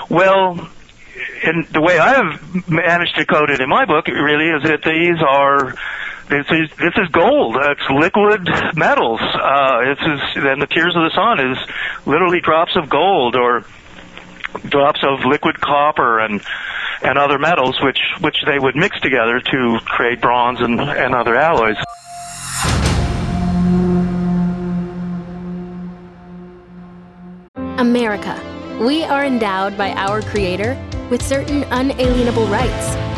Well, 0.09 0.67
in 1.45 1.67
the 1.73 1.83
way 1.83 1.99
I 1.99 2.15
have 2.23 2.71
managed 2.71 3.17
to 3.17 3.27
code 3.27 3.51
it 3.51 3.61
in 3.61 3.69
my 3.69 3.85
book, 3.85 4.09
really, 4.09 4.49
is 4.49 4.63
that 4.63 4.81
these 4.83 5.21
are 5.21 5.75
this 6.29 6.47
is 6.51 6.71
this 6.77 6.93
is 6.97 7.09
gold. 7.09 7.57
It's 7.59 7.89
liquid 7.91 8.49
metals. 8.77 9.21
Uh, 9.21 9.81
this 9.81 9.99
is 9.99 10.43
then 10.45 10.59
the 10.59 10.67
tears 10.67 10.95
of 10.95 11.03
the 11.03 11.13
sun 11.15 11.41
is 11.41 11.59
literally 12.07 12.41
drops 12.41 12.77
of 12.77 12.91
gold 12.91 13.35
or 13.35 13.65
drops 14.69 15.01
of 15.03 15.25
liquid 15.25 15.59
copper 15.61 16.21
and 16.21 16.43
and 17.03 17.17
other 17.19 17.39
metals, 17.39 17.81
which 17.83 18.01
which 18.21 18.37
they 18.47 18.59
would 18.59 18.77
mix 18.77 19.01
together 19.01 19.41
to 19.41 19.79
create 19.87 20.21
bronze 20.21 20.61
and 20.61 20.81
and 20.81 21.15
other 21.15 21.35
alloys. 21.35 21.77
America. 27.79 28.39
We 28.81 29.03
are 29.05 29.25
endowed 29.25 29.79
by 29.79 29.93
our 29.93 30.21
Creator 30.23 30.77
with 31.11 31.23
certain 31.23 31.65
unalienable 31.71 32.47
rights 32.47 33.18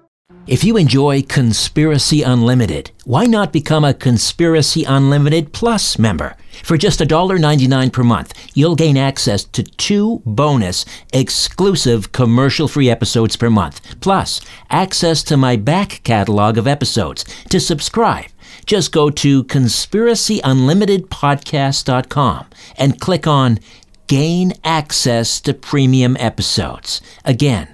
If 0.51 0.63
you 0.65 0.75
enjoy 0.75 1.21
Conspiracy 1.21 2.23
Unlimited, 2.23 2.91
why 3.05 3.25
not 3.25 3.53
become 3.53 3.85
a 3.85 3.93
Conspiracy 3.93 4.83
Unlimited 4.83 5.53
Plus 5.53 5.97
member? 5.97 6.35
For 6.61 6.75
just 6.75 6.99
$1.99 6.99 7.93
per 7.93 8.03
month, 8.03 8.33
you'll 8.53 8.75
gain 8.75 8.97
access 8.97 9.45
to 9.45 9.63
two 9.63 10.21
bonus 10.25 10.83
exclusive 11.13 12.11
commercial 12.11 12.67
free 12.67 12.89
episodes 12.89 13.37
per 13.37 13.49
month, 13.49 13.79
plus 14.01 14.41
access 14.69 15.23
to 15.23 15.37
my 15.37 15.55
back 15.55 16.01
catalog 16.03 16.57
of 16.57 16.67
episodes. 16.67 17.23
To 17.49 17.61
subscribe, 17.61 18.25
just 18.65 18.91
go 18.91 19.09
to 19.09 19.45
conspiracyunlimitedpodcast.com 19.45 22.45
and 22.77 22.99
click 22.99 23.25
on 23.25 23.59
gain 24.07 24.51
access 24.65 25.39
to 25.39 25.53
premium 25.53 26.17
episodes. 26.19 26.99
Again, 27.23 27.73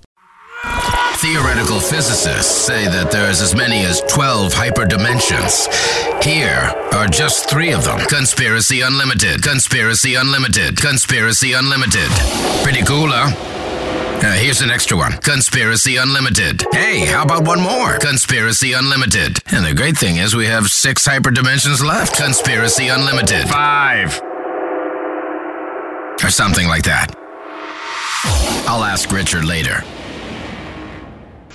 Theoretical 0.63 1.79
physicists 1.79 2.65
say 2.65 2.85
that 2.87 3.09
there's 3.11 3.41
as 3.41 3.55
many 3.55 3.83
as 3.83 4.01
12 4.01 4.53
hyperdimensions. 4.53 5.65
Here 6.23 6.71
are 6.93 7.07
just 7.07 7.49
three 7.49 7.71
of 7.73 7.83
them 7.83 7.99
Conspiracy 8.07 8.81
Unlimited, 8.81 9.41
Conspiracy 9.41 10.15
Unlimited, 10.15 10.79
Conspiracy 10.79 11.53
Unlimited. 11.53 12.09
Pretty 12.63 12.83
cool, 12.83 13.09
huh? 13.09 13.33
Uh, 14.23 14.33
here's 14.33 14.61
an 14.61 14.69
extra 14.69 14.95
one 14.95 15.13
Conspiracy 15.13 15.97
Unlimited. 15.97 16.63
Hey, 16.71 17.05
how 17.05 17.23
about 17.23 17.45
one 17.45 17.59
more? 17.61 17.97
Conspiracy 17.97 18.73
Unlimited. 18.73 19.39
And 19.51 19.65
the 19.65 19.73
great 19.73 19.97
thing 19.97 20.17
is, 20.17 20.35
we 20.35 20.45
have 20.45 20.67
six 20.67 21.07
hyperdimensions 21.07 21.83
left. 21.83 22.17
Conspiracy 22.17 22.87
Unlimited. 22.87 23.49
Five. 23.49 24.21
Or 26.23 26.29
something 26.29 26.67
like 26.67 26.83
that. 26.83 27.15
I'll 28.67 28.83
ask 28.83 29.11
Richard 29.11 29.43
later. 29.43 29.83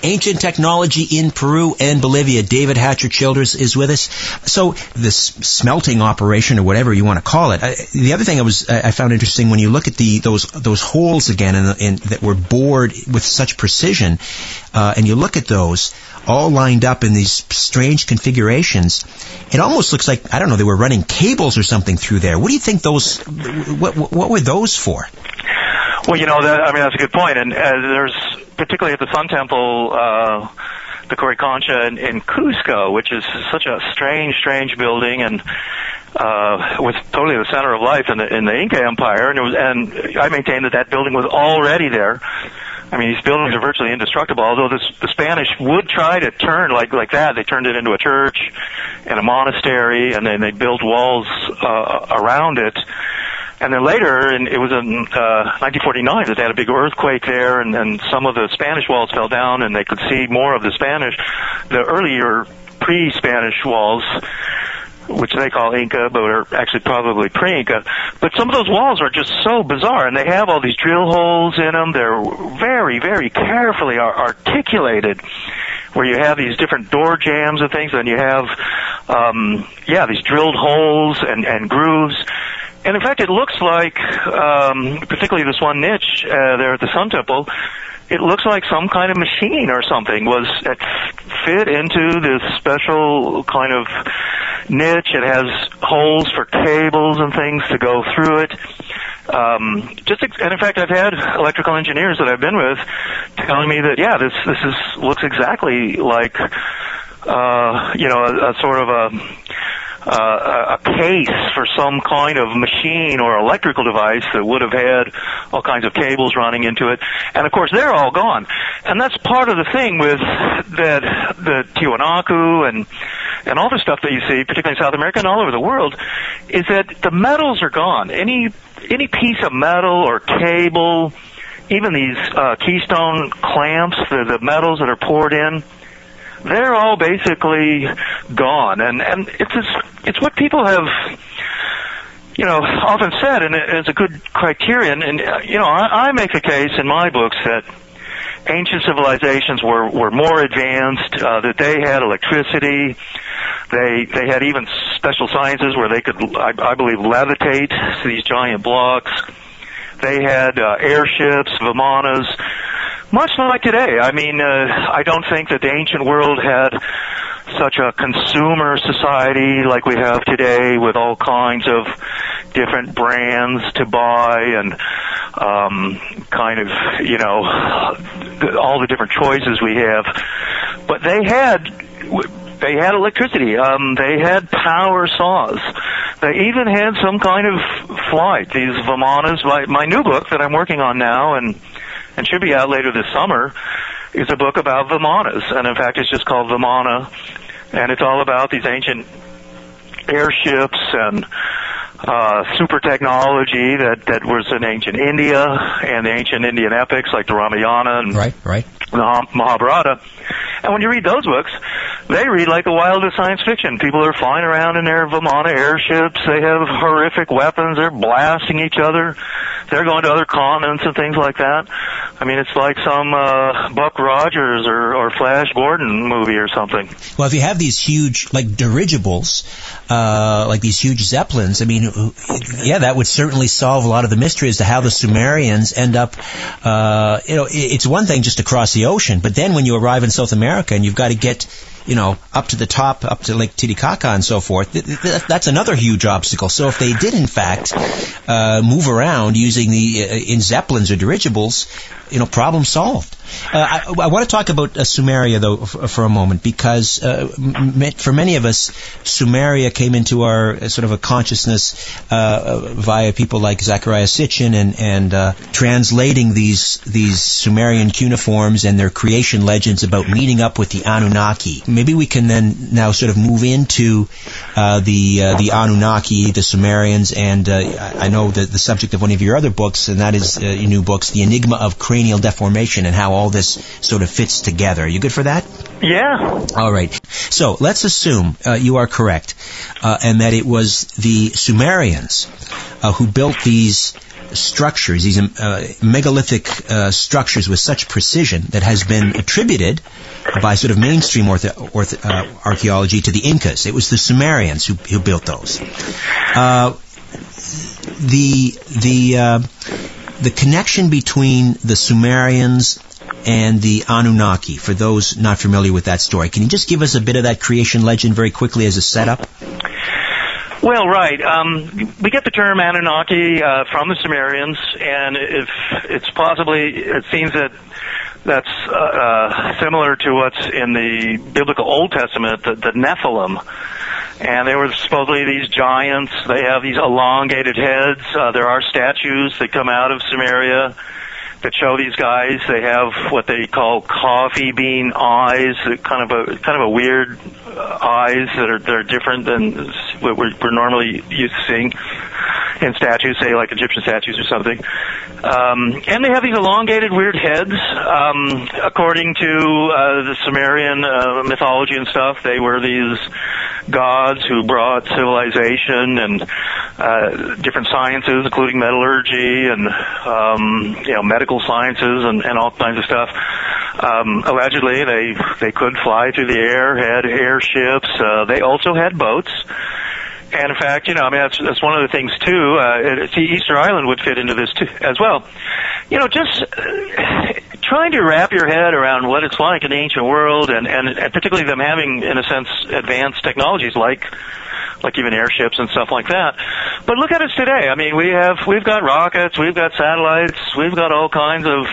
Ancient 0.03 0.39
technology 0.39 1.17
in 1.17 1.31
Peru 1.31 1.75
and 1.79 2.01
Bolivia. 2.01 2.43
David 2.43 2.77
Hatcher 2.77 3.09
Childress 3.09 3.55
is 3.55 3.75
with 3.75 3.89
us. 3.89 4.09
So 4.49 4.73
this 4.95 5.17
smelting 5.17 6.01
operation, 6.01 6.59
or 6.59 6.63
whatever 6.63 6.93
you 6.93 7.03
want 7.03 7.17
to 7.17 7.23
call 7.23 7.51
it. 7.51 7.63
I, 7.63 7.75
the 7.93 8.13
other 8.13 8.23
thing 8.23 8.39
I 8.39 8.43
was 8.43 8.69
I 8.69 8.91
found 8.91 9.13
interesting 9.13 9.49
when 9.49 9.59
you 9.59 9.69
look 9.69 9.87
at 9.87 9.95
the 9.95 10.19
those 10.19 10.43
those 10.43 10.81
holes 10.81 11.29
again 11.29 11.55
in, 11.55 11.75
in 11.79 11.95
that 12.07 12.21
were 12.21 12.35
bored 12.35 12.93
with 13.11 13.23
such 13.23 13.57
precision, 13.57 14.19
uh, 14.73 14.93
and 14.95 15.07
you 15.07 15.15
look 15.15 15.37
at 15.37 15.47
those 15.47 15.93
all 16.27 16.49
lined 16.49 16.83
up 16.83 17.03
in 17.03 17.13
these 17.13 17.45
strange 17.49 18.05
configurations. 18.05 19.05
It 19.51 19.59
almost 19.59 19.93
looks 19.93 20.07
like 20.07 20.33
I 20.33 20.39
don't 20.39 20.49
know 20.49 20.57
they 20.57 20.63
were 20.63 20.77
running 20.77 21.03
cables 21.03 21.57
or 21.57 21.63
something 21.63 21.97
through 21.97 22.19
there. 22.19 22.37
What 22.37 22.49
do 22.49 22.53
you 22.53 22.59
think 22.59 22.81
those? 22.81 23.19
What 23.23 23.95
what 23.95 24.29
were 24.29 24.41
those 24.41 24.75
for? 24.75 25.07
Well, 26.07 26.17
you 26.17 26.25
know, 26.25 26.41
that, 26.41 26.61
I 26.61 26.71
mean, 26.71 26.83
that's 26.83 26.95
a 26.95 26.99
good 26.99 27.11
point. 27.11 27.37
And 27.37 27.51
uh, 27.51 27.57
there's, 27.57 28.15
particularly 28.55 28.93
at 28.93 28.99
the 28.99 29.11
Sun 29.13 29.27
Temple, 29.27 29.91
uh, 29.91 30.47
the 31.09 31.17
Coricancha 31.17 31.87
in, 31.87 31.97
in 31.97 32.21
Cusco, 32.21 32.93
which 32.93 33.11
is 33.11 33.25
such 33.51 33.65
a 33.65 33.79
strange, 33.91 34.35
strange 34.35 34.77
building 34.77 35.21
and 35.21 35.41
uh, 36.15 36.77
was 36.79 36.95
totally 37.11 37.35
the 37.35 37.45
center 37.51 37.73
of 37.73 37.81
life 37.81 38.05
in 38.07 38.19
the, 38.19 38.27
in 38.33 38.45
the 38.45 38.55
Inca 38.55 38.81
Empire. 38.81 39.29
And, 39.29 39.37
it 39.37 39.41
was, 39.41 39.55
and 39.57 40.17
I 40.17 40.29
maintain 40.29 40.63
that 40.63 40.71
that 40.71 40.89
building 40.89 41.13
was 41.13 41.25
already 41.25 41.89
there. 41.89 42.21
I 42.91 42.97
mean, 42.97 43.13
these 43.13 43.23
buildings 43.23 43.53
are 43.53 43.59
virtually 43.59 43.91
indestructible. 43.91 44.43
Although 44.43 44.69
this, 44.69 44.99
the 45.01 45.09
Spanish 45.09 45.49
would 45.59 45.89
try 45.89 46.19
to 46.19 46.31
turn 46.31 46.71
like 46.71 46.93
like 46.93 47.11
that, 47.11 47.35
they 47.35 47.43
turned 47.43 47.67
it 47.67 47.75
into 47.75 47.91
a 47.91 47.97
church 47.97 48.37
and 49.05 49.19
a 49.19 49.23
monastery, 49.23 50.13
and 50.13 50.25
then 50.25 50.39
they 50.39 50.51
built 50.51 50.81
walls 50.83 51.27
uh, 51.61 52.07
around 52.11 52.59
it. 52.59 52.77
And 53.59 53.73
then 53.73 53.83
later, 53.83 54.29
and 54.29 54.47
it 54.47 54.59
was 54.59 54.71
in 54.71 55.07
uh, 55.11 55.57
1949 55.59 56.27
that 56.27 56.37
they 56.37 56.43
had 56.43 56.51
a 56.51 56.55
big 56.55 56.69
earthquake 56.69 57.25
there, 57.25 57.59
and, 57.59 57.73
and 57.75 57.99
some 58.11 58.27
of 58.27 58.35
the 58.35 58.47
Spanish 58.53 58.85
walls 58.87 59.09
fell 59.11 59.27
down, 59.27 59.63
and 59.63 59.75
they 59.75 59.83
could 59.83 59.99
see 60.09 60.27
more 60.29 60.55
of 60.55 60.61
the 60.61 60.71
Spanish, 60.75 61.17
the 61.69 61.81
earlier 61.81 62.45
pre-Spanish 62.79 63.65
walls 63.65 64.03
which 65.09 65.33
they 65.35 65.49
call 65.49 65.73
Inca, 65.73 66.09
but 66.11 66.21
are 66.21 66.55
actually 66.55 66.81
probably 66.81 67.29
pre-Inca. 67.29 67.83
But 68.19 68.31
some 68.35 68.49
of 68.49 68.55
those 68.55 68.69
walls 68.69 69.01
are 69.01 69.09
just 69.09 69.31
so 69.43 69.63
bizarre, 69.63 70.07
and 70.07 70.15
they 70.15 70.25
have 70.25 70.49
all 70.49 70.61
these 70.61 70.75
drill 70.75 71.09
holes 71.11 71.57
in 71.57 71.71
them. 71.71 71.91
They're 71.91 72.23
very, 72.59 72.99
very 72.99 73.29
carefully 73.29 73.97
articulated, 73.97 75.21
where 75.93 76.05
you 76.05 76.17
have 76.17 76.37
these 76.37 76.57
different 76.57 76.91
door 76.91 77.17
jambs 77.17 77.61
and 77.61 77.71
things, 77.71 77.91
and 77.93 78.07
you 78.07 78.17
have, 78.17 78.45
um, 79.09 79.67
yeah, 79.87 80.05
these 80.05 80.21
drilled 80.23 80.55
holes 80.55 81.17
and, 81.21 81.45
and 81.45 81.69
grooves. 81.69 82.15
And 82.85 82.95
in 82.95 83.01
fact, 83.01 83.19
it 83.19 83.29
looks 83.29 83.59
like, 83.59 83.99
um, 84.27 84.99
particularly 85.09 85.43
this 85.43 85.59
one 85.61 85.81
niche 85.81 86.23
uh, 86.25 86.57
there 86.57 86.73
at 86.73 86.79
the 86.79 86.89
Sun 86.93 87.09
Temple, 87.09 87.47
it 88.09 88.21
looks 88.21 88.45
like 88.45 88.63
some 88.69 88.87
kind 88.87 89.11
of 89.11 89.17
machine 89.17 89.69
or 89.69 89.83
something 89.83 90.23
was 90.23 90.47
fit 91.43 91.67
into 91.67 92.21
this 92.21 92.41
special 92.57 93.43
kind 93.43 93.73
of 93.73 93.85
niche. 94.69 95.13
It 95.13 95.23
has 95.23 95.69
holes 95.81 96.29
for 96.31 96.45
cables 96.45 97.17
and 97.19 97.33
things 97.33 97.63
to 97.69 97.77
go 97.77 98.03
through 98.15 98.39
it. 98.43 98.51
Um, 99.29 99.89
just 100.05 100.21
and 100.21 100.53
in 100.53 100.59
fact, 100.59 100.77
I've 100.77 100.89
had 100.89 101.13
electrical 101.13 101.75
engineers 101.75 102.17
that 102.19 102.27
I've 102.29 102.39
been 102.39 102.55
with 102.55 102.79
telling 103.37 103.67
me 103.67 103.81
that 103.81 103.97
yeah, 103.97 104.17
this 104.17 104.33
this 104.45 104.57
is 104.63 105.03
looks 105.03 105.23
exactly 105.23 105.97
like 105.97 106.39
uh, 107.25 107.93
you 107.95 108.07
know 108.07 108.23
a, 108.23 108.51
a 108.51 108.53
sort 108.61 108.79
of 108.79 108.89
a 108.89 109.09
uh, 110.07 110.77
a 110.79 110.97
case 110.97 111.29
for 111.53 111.65
some 111.75 111.99
kind 112.01 112.37
of 112.37 112.55
machine 112.55 113.19
or 113.19 113.37
electrical 113.39 113.83
device 113.83 114.23
that 114.33 114.43
would 114.43 114.61
have 114.61 114.71
had 114.71 115.13
all 115.51 115.61
kinds 115.61 115.85
of 115.85 115.93
cables 115.93 116.35
running 116.35 116.63
into 116.63 116.89
it. 116.89 116.99
And 117.33 117.45
of 117.45 117.51
course, 117.51 117.71
they're 117.71 117.93
all 117.93 118.11
gone. 118.11 118.47
And 118.85 118.99
that's 118.99 119.17
part 119.17 119.49
of 119.49 119.57
the 119.57 119.67
thing 119.71 119.99
with 119.99 120.19
that 120.77 121.01
the 121.37 121.63
Tiwanaku 121.75 122.69
and 122.69 122.85
and 123.45 123.59
all 123.59 123.69
the 123.69 123.79
stuff 123.79 123.99
that 124.03 124.11
you 124.11 124.19
see, 124.27 124.43
particularly 124.43 124.77
in 124.77 124.83
South 124.83 124.93
America 124.93 125.19
and 125.19 125.27
all 125.27 125.41
over 125.41 125.51
the 125.51 125.59
world, 125.59 125.95
is 126.49 126.65
that 126.67 127.01
the 127.01 127.11
metals 127.11 127.61
are 127.61 127.69
gone. 127.69 128.11
Any 128.11 128.49
any 128.89 129.07
piece 129.07 129.43
of 129.43 129.51
metal 129.53 130.03
or 130.07 130.19
cable, 130.19 131.13
even 131.69 131.93
these 131.93 132.17
uh, 132.35 132.55
keystone 132.55 133.29
clamps, 133.31 133.97
the, 134.09 134.37
the 134.37 134.39
metals 134.41 134.79
that 134.79 134.89
are 134.89 134.95
poured 134.95 135.33
in, 135.33 135.63
they're 136.43 136.75
all 136.75 136.97
basically 136.97 137.87
gone, 138.33 138.81
and 138.81 139.01
and 139.01 139.27
it's 139.27 139.67
it's 140.05 140.21
what 140.21 140.35
people 140.35 140.65
have 140.65 140.87
you 142.37 142.45
know, 142.45 142.59
often 142.59 143.11
said, 143.19 143.41
and 143.41 143.55
it's 143.55 143.89
a 143.89 143.93
good 143.93 144.23
criterion. 144.31 145.01
And 145.01 145.19
uh, 145.19 145.39
you 145.43 145.57
know, 145.57 145.65
I, 145.65 146.09
I 146.09 146.11
make 146.11 146.35
a 146.35 146.39
case 146.39 146.69
in 146.77 146.87
my 146.87 147.09
books 147.09 147.35
that 147.43 147.63
ancient 148.47 148.83
civilizations 148.85 149.63
were 149.63 149.89
were 149.89 150.11
more 150.11 150.41
advanced, 150.43 151.15
uh, 151.15 151.41
that 151.41 151.55
they 151.57 151.81
had 151.81 152.03
electricity, 152.03 152.95
they 153.71 154.05
they 154.05 154.27
had 154.27 154.43
even 154.43 154.67
special 154.95 155.27
sciences 155.27 155.75
where 155.75 155.89
they 155.89 156.01
could, 156.01 156.15
I, 156.35 156.53
I 156.57 156.75
believe, 156.75 156.99
levitate 156.99 157.73
these 158.05 158.23
giant 158.23 158.63
blocks. 158.63 159.11
They 160.01 160.21
had 160.21 160.59
uh, 160.59 160.77
airships, 160.79 161.51
vimanas, 161.59 162.27
much 163.11 163.31
like 163.37 163.61
today. 163.61 163.99
I 163.99 164.11
mean, 164.11 164.41
uh, 164.41 164.91
I 164.91 165.03
don't 165.03 165.25
think 165.29 165.49
that 165.49 165.61
the 165.61 165.73
ancient 165.73 166.05
world 166.05 166.39
had 166.41 166.69
such 167.57 167.77
a 167.77 167.93
consumer 167.93 168.77
society 168.77 169.63
like 169.63 169.85
we 169.85 169.95
have 169.95 170.23
today 170.25 170.77
with 170.77 170.95
all 170.95 171.15
kinds 171.15 171.65
of 171.67 171.87
different 172.53 172.93
brands 172.93 173.63
to 173.73 173.85
buy 173.85 174.41
and 174.41 174.73
um, 175.39 175.99
kind 176.29 176.59
of, 176.59 176.67
you 177.05 177.17
know, 177.17 177.43
all 178.59 178.79
the 178.81 178.87
different 178.87 179.11
choices 179.11 179.61
we 179.61 179.75
have. 179.75 180.05
But 180.87 181.03
they 181.03 181.23
had 181.23 181.63
they 182.59 182.73
had 182.73 182.95
electricity. 182.95 183.55
Um, 183.57 183.95
they 183.95 184.19
had 184.19 184.49
power 184.49 185.07
saws. 185.07 185.59
They 186.21 186.47
even 186.49 186.67
had 186.67 186.95
some 187.03 187.19
kind 187.19 187.45
of 187.47 187.59
flight. 188.09 188.49
These 188.51 188.75
Vimanas. 188.85 189.43
My, 189.45 189.65
my 189.67 189.85
new 189.85 190.03
book 190.03 190.29
that 190.31 190.41
I'm 190.41 190.53
working 190.53 190.81
on 190.81 190.97
now 190.97 191.35
and 191.35 191.55
and 192.17 192.27
should 192.27 192.41
be 192.41 192.53
out 192.53 192.69
later 192.69 192.91
this 192.91 193.05
summer, 193.13 193.53
is 194.13 194.29
a 194.29 194.35
book 194.35 194.57
about 194.57 194.89
Vimanas. 194.89 195.55
And 195.55 195.67
in 195.67 195.75
fact, 195.75 195.97
it's 195.97 196.09
just 196.09 196.25
called 196.25 196.49
Vimana. 196.49 197.09
And 197.71 197.91
it's 197.91 198.01
all 198.01 198.21
about 198.21 198.49
these 198.49 198.65
ancient 198.65 199.05
airships 200.09 200.79
and 200.93 201.25
uh, 201.99 202.43
super 202.57 202.79
technology 202.79 203.75
that, 203.77 204.03
that 204.07 204.23
was 204.23 204.51
in 204.51 204.63
ancient 204.63 204.97
India 204.97 205.43
and 205.45 206.05
the 206.05 206.11
ancient 206.11 206.45
Indian 206.45 206.73
epics 206.73 207.09
like 207.11 207.27
the 207.27 207.35
Ramayana 207.35 207.99
and 207.99 208.15
right, 208.15 208.33
right. 208.43 208.65
The 208.91 209.27
Mahabharata. 209.35 210.01
And 210.63 210.73
when 210.73 210.81
you 210.81 210.89
read 210.89 211.03
those 211.03 211.25
books, 211.25 211.51
they 212.07 212.27
read 212.27 212.47
like 212.47 212.63
the 212.63 212.73
wildest 212.73 213.15
science 213.15 213.41
fiction. 213.45 213.77
People 213.79 214.03
are 214.03 214.13
flying 214.13 214.43
around 214.45 214.77
in 214.77 214.85
their 214.85 215.07
Vimana 215.07 215.49
airships. 215.49 216.19
They 216.25 216.41
have 216.41 216.67
horrific 216.67 217.29
weapons. 217.29 217.77
They're 217.77 217.91
blasting 217.91 218.59
each 218.59 218.77
other. 218.81 219.15
They're 219.69 219.83
going 219.83 220.03
to 220.03 220.11
other 220.11 220.25
continents 220.25 220.83
and 220.85 220.95
things 220.95 221.17
like 221.17 221.37
that. 221.37 221.67
I 222.19 222.25
mean, 222.25 222.39
it's 222.39 222.55
like 222.55 222.77
some 222.79 223.13
uh, 223.13 223.69
Buck 223.73 223.99
Rogers 223.99 224.65
or, 224.65 224.95
or 224.95 225.11
Flash 225.11 225.51
Gordon 225.53 226.07
movie 226.07 226.37
or 226.37 226.47
something. 226.47 226.89
Well, 227.17 227.27
if 227.27 227.33
you 227.33 227.41
have 227.41 227.59
these 227.59 227.77
huge, 227.77 228.33
like 228.33 228.55
dirigibles, 228.55 229.43
uh, 229.89 230.45
like 230.47 230.61
these 230.61 230.79
huge 230.79 231.03
zeppelins, 231.03 231.61
I 231.61 231.65
mean, 231.65 231.83
yeah, 232.63 232.79
that 232.79 232.95
would 232.95 233.07
certainly 233.07 233.47
solve 233.47 233.83
a 233.83 233.89
lot 233.89 234.05
of 234.05 234.09
the 234.09 234.15
mystery 234.15 234.47
as 234.47 234.57
to 234.57 234.63
how 234.63 234.79
the 234.79 234.91
Sumerians 234.91 235.73
end 235.73 235.97
up. 235.97 236.15
Uh, 236.63 237.19
you 237.25 237.35
know, 237.35 237.47
it's 237.49 237.85
one 237.85 238.05
thing 238.05 238.21
just 238.21 238.37
to 238.37 238.43
cross 238.45 238.76
the 238.77 238.85
ocean, 238.85 239.19
but 239.19 239.35
then 239.35 239.53
when 239.53 239.65
you 239.65 239.75
arrive 239.75 240.03
in 240.03 240.11
South 240.11 240.31
America 240.31 240.75
and 240.75 240.85
you've 240.85 240.95
got 240.95 241.09
to 241.09 241.15
get 241.15 241.45
you 241.87 241.95
know, 241.95 242.17
up 242.33 242.47
to 242.49 242.57
the 242.57 242.65
top, 242.65 243.05
up 243.05 243.23
to 243.23 243.35
Lake 243.35 243.55
Titicaca 243.55 244.09
and 244.09 244.23
so 244.23 244.39
forth, 244.41 244.73
th- 244.73 244.85
th- 244.85 245.23
that's 245.27 245.47
another 245.47 245.73
huge 245.75 246.05
obstacle. 246.05 246.49
So 246.49 246.67
if 246.67 246.79
they 246.79 246.93
did, 246.93 247.13
in 247.13 247.27
fact, 247.27 247.73
uh, 248.27 248.61
move 248.63 248.89
around 248.89 249.37
using 249.37 249.71
the 249.71 250.07
uh, 250.09 250.15
in 250.15 250.41
zeppelins 250.41 250.91
or 250.91 250.97
dirigibles, 250.97 251.67
you 252.11 252.19
know, 252.19 252.25
problem 252.25 252.65
solved. 252.65 253.15
Uh, 253.53 253.57
I, 253.59 253.93
I, 254.03 254.07
want 254.07 254.23
to 254.23 254.29
talk 254.33 254.47
about 254.47 254.77
uh, 254.77 254.81
Sumeria 254.81 255.41
though 255.41 255.63
f- 255.63 255.91
for 255.91 256.05
a 256.05 256.09
moment 256.09 256.43
because 256.43 257.03
uh, 257.03 257.29
m- 257.37 257.91
for 257.91 258.13
many 258.13 258.37
of 258.37 258.45
us, 258.45 258.71
Sumeria 259.03 259.73
came 259.73 259.95
into 259.95 260.21
our 260.21 260.53
uh, 260.53 260.69
sort 260.69 260.85
of 260.85 260.91
a 260.91 260.97
consciousness 260.97 261.75
uh, 262.09 262.73
via 262.73 263.11
people 263.11 263.41
like 263.41 263.59
Zecharia 263.59 264.07
Sitchin 264.07 264.53
and 264.53 264.79
and 264.79 265.35
translating 265.53 266.33
these 266.33 266.77
these 266.79 267.21
Sumerian 267.21 267.89
cuneiforms 267.89 268.63
and 268.63 268.79
their 268.79 268.89
creation 268.89 269.45
legends 269.45 269.83
about 269.83 270.07
meeting 270.09 270.39
up 270.41 270.57
with 270.57 270.69
the 270.69 270.83
Anunnaki. 270.85 271.63
Maybe 271.77 271.93
we 271.93 272.07
can 272.07 272.27
then 272.27 272.69
now 272.71 272.91
sort 272.91 273.11
of 273.11 273.17
move 273.17 273.43
into 273.43 274.07
the 274.55 275.35
the 275.41 275.49
Anunnaki, 275.53 276.31
the 276.31 276.41
Sumerians, 276.41 277.13
and 277.13 277.47
I 277.47 278.09
know 278.09 278.31
that 278.31 278.51
the 278.51 278.59
subject 278.69 278.93
of 278.95 279.01
one 279.01 279.11
of 279.11 279.21
your 279.21 279.37
other 279.37 279.51
books, 279.51 279.87
and 279.87 279.99
that 279.99 280.15
is 280.15 280.41
your 280.41 280.69
new 280.75 280.81
books, 280.81 281.11
The 281.11 281.21
Enigma 281.21 281.57
of 281.57 281.77
Cranial 281.77 282.19
Deformation 282.19 282.85
and 282.87 282.95
how 282.95 283.13
all 283.13 283.29
this 283.29 283.49
sort 283.81 284.01
of 284.01 284.09
fits 284.09 284.41
together. 284.41 284.83
Are 284.83 284.87
you 284.87 284.99
good 284.99 285.13
for 285.13 285.23
that? 285.23 285.45
Yeah. 285.81 286.45
All 286.55 286.71
right. 286.71 286.91
So 287.09 287.57
let's 287.59 287.83
assume 287.83 288.35
uh, 288.45 288.53
you 288.53 288.77
are 288.77 288.87
correct, 288.87 289.35
uh, 289.83 289.97
and 290.03 290.21
that 290.21 290.33
it 290.33 290.45
was 290.45 290.85
the 290.97 291.29
Sumerians 291.29 292.27
uh, 292.81 292.91
who 292.91 293.05
built 293.07 293.37
these 293.43 293.93
structures, 294.33 295.03
these 295.03 295.19
uh, 295.39 295.67
megalithic 295.81 296.71
uh, 296.71 296.91
structures 296.91 297.47
with 297.49 297.59
such 297.59 297.87
precision 297.87 298.41
that 298.49 298.63
has 298.63 298.83
been 298.83 299.15
attributed 299.15 299.81
by 300.41 300.55
sort 300.55 300.71
of 300.71 300.77
mainstream 300.77 301.25
ortho- 301.25 301.53
ortho- 301.71 302.03
uh, 302.03 302.27
archaeology 302.45 303.01
to 303.01 303.11
the 303.11 303.19
Incas. 303.19 303.65
It 303.65 303.73
was 303.73 303.89
the 303.89 303.97
Sumerians 303.97 304.65
who, 304.65 304.73
who 304.75 304.99
built 304.99 305.25
those. 305.25 305.59
the 307.99 308.51
the 308.81 309.47
the 310.21 310.31
connection 310.31 310.89
between 310.89 311.53
the 311.63 311.75
Sumerians 311.75 312.79
and 313.25 313.61
the 313.61 313.83
Anunnaki, 313.87 314.57
for 314.57 314.73
those 314.73 315.17
not 315.17 315.37
familiar 315.37 315.73
with 315.73 315.85
that 315.85 316.01
story. 316.01 316.29
Can 316.29 316.43
you 316.43 316.49
just 316.49 316.67
give 316.69 316.81
us 316.81 316.95
a 316.95 317.01
bit 317.01 317.15
of 317.15 317.23
that 317.23 317.39
creation 317.39 317.83
legend 317.83 318.15
very 318.15 318.31
quickly 318.31 318.65
as 318.65 318.77
a 318.77 318.81
setup? 318.81 319.27
Well, 320.67 320.85
right. 320.89 321.21
Um, 321.21 321.95
we 322.03 322.09
get 322.09 322.25
the 322.25 322.31
term 322.31 322.59
Anunnaki 322.59 323.41
uh, 323.41 323.63
from 323.71 323.87
the 323.87 323.95
Sumerians, 324.03 324.57
and 324.77 325.15
if 325.15 325.47
it's 325.89 326.09
possibly, 326.09 326.75
it 326.75 327.05
seems 327.09 327.31
that 327.31 327.53
that's 328.25 328.51
uh, 328.67 328.75
uh, 328.75 329.59
similar 329.61 329.95
to 329.95 330.11
what's 330.11 330.45
in 330.51 330.73
the 330.73 331.23
biblical 331.31 331.63
Old 331.63 331.93
Testament, 331.93 332.43
the, 332.43 332.55
the 332.55 332.73
Nephilim. 332.75 333.39
And 334.19 334.45
they 334.45 334.57
were 334.57 334.73
supposedly 334.73 335.23
these 335.23 335.47
giants. 335.47 336.11
They 336.27 336.43
have 336.43 336.61
these 336.61 336.75
elongated 336.75 337.55
heads. 337.55 338.03
Uh, 338.13 338.33
there 338.33 338.49
are 338.49 338.61
statues 338.61 339.39
that 339.39 339.53
come 339.53 339.69
out 339.69 339.93
of 339.93 340.01
Sumeria 340.01 340.75
that 341.41 341.53
show 341.53 341.77
these 341.77 341.95
guys. 341.95 342.39
They 342.47 342.61
have 342.61 343.11
what 343.11 343.27
they 343.27 343.47
call 343.47 343.81
coffee 343.81 344.51
bean 344.51 344.91
eyes, 344.95 345.55
kind 345.83 346.11
of 346.11 346.11
a 346.11 346.37
kind 346.37 346.61
of 346.61 346.67
a 346.67 346.69
weird 346.69 347.19
uh, 347.45 347.77
eyes 347.81 348.27
that 348.35 348.49
are 348.49 348.59
that 348.59 348.73
are 348.73 348.83
different 348.83 349.25
than 349.25 349.67
what 350.01 350.17
we're, 350.17 350.33
we're 350.41 350.51
normally 350.51 351.03
used 351.09 351.35
to 351.35 351.43
seeing 351.47 351.73
in 352.61 352.73
statues, 352.75 353.17
say 353.21 353.33
like 353.33 353.51
Egyptian 353.51 353.81
statues 353.83 354.19
or 354.19 354.23
something. 354.23 354.59
Um, 355.23 355.81
and 355.87 356.03
they 356.03 356.09
have 356.09 356.23
these 356.23 356.37
elongated, 356.37 356.91
weird 356.91 357.15
heads. 357.15 357.51
Um, 357.51 358.47
according 358.63 359.15
to 359.15 359.25
uh, 359.25 360.03
the 360.03 360.15
Sumerian 360.25 360.83
uh, 360.83 361.23
mythology 361.23 361.75
and 361.75 361.87
stuff, 361.87 362.21
they 362.23 362.39
were 362.39 362.61
these 362.61 362.99
gods 363.69 364.23
who 364.27 364.43
brought 364.45 364.87
civilization 364.87 365.97
and 365.97 366.21
uh, 366.77 367.35
different 367.41 367.67
sciences, 367.67 368.23
including 368.25 368.59
metallurgy 368.59 369.47
and 369.49 369.67
um, 370.05 370.77
you 370.85 370.93
know 370.93 371.03
medical 371.03 371.41
sciences 371.41 372.05
and, 372.05 372.23
and 372.23 372.37
all 372.37 372.51
kinds 372.51 372.77
of 372.77 372.85
stuff. 372.85 373.09
Um, 373.79 374.23
allegedly, 374.25 374.85
they 374.85 375.13
they 375.39 375.51
could 375.51 375.77
fly 375.83 376.11
through 376.13 376.27
the 376.27 376.39
air, 376.39 376.77
had 376.77 377.05
airships. 377.05 377.89
Uh, 377.99 378.25
they 378.25 378.41
also 378.41 378.73
had 378.73 378.97
boats. 378.97 379.31
And 380.33 380.51
in 380.51 380.57
fact, 380.59 380.87
you 380.87 380.93
know, 380.93 381.01
I 381.01 381.09
mean, 381.09 381.21
that's, 381.21 381.39
that's 381.39 381.63
one 381.63 381.81
of 381.81 381.89
the 381.89 381.91
things 381.91 382.11
too. 382.19 382.57
Uh, 382.59 383.07
see, 383.15 383.33
Easter 383.35 383.55
Island 383.57 383.87
would 383.87 384.01
fit 384.01 384.17
into 384.17 384.33
this 384.35 384.51
too, 384.53 384.67
as 384.81 384.99
well. 384.99 385.25
You 385.89 385.99
know, 385.99 386.07
just 386.07 386.43
uh, 386.43 387.33
trying 387.61 387.91
to 387.93 388.01
wrap 388.01 388.31
your 388.33 388.47
head 388.47 388.73
around 388.73 389.07
what 389.07 389.23
it's 389.23 389.39
like 389.39 389.63
in 389.63 389.71
the 389.71 389.77
ancient 389.77 390.05
world, 390.05 390.49
and, 390.49 390.67
and, 390.67 390.89
and 390.89 391.13
particularly 391.13 391.47
them 391.47 391.59
having, 391.59 392.03
in 392.03 392.17
a 392.17 392.23
sense, 392.23 392.49
advanced 392.69 393.23
technologies 393.23 393.75
like 393.75 394.03
like 394.83 394.97
even 394.99 395.11
airships 395.11 395.57
and 395.57 395.69
stuff 395.69 395.89
like 395.91 396.07
that. 396.07 396.35
But 396.85 396.97
look 396.97 397.11
at 397.11 397.21
us 397.21 397.31
today. 397.35 397.67
I 397.67 397.75
mean, 397.75 397.95
we 397.95 398.09
have 398.09 398.45
we've 398.47 398.63
got 398.63 398.83
rockets, 398.83 399.37
we've 399.37 399.55
got 399.55 399.71
satellites, 399.71 400.37
we've 400.55 400.75
got 400.75 400.91
all 400.91 401.09
kinds 401.09 401.47
of 401.47 401.65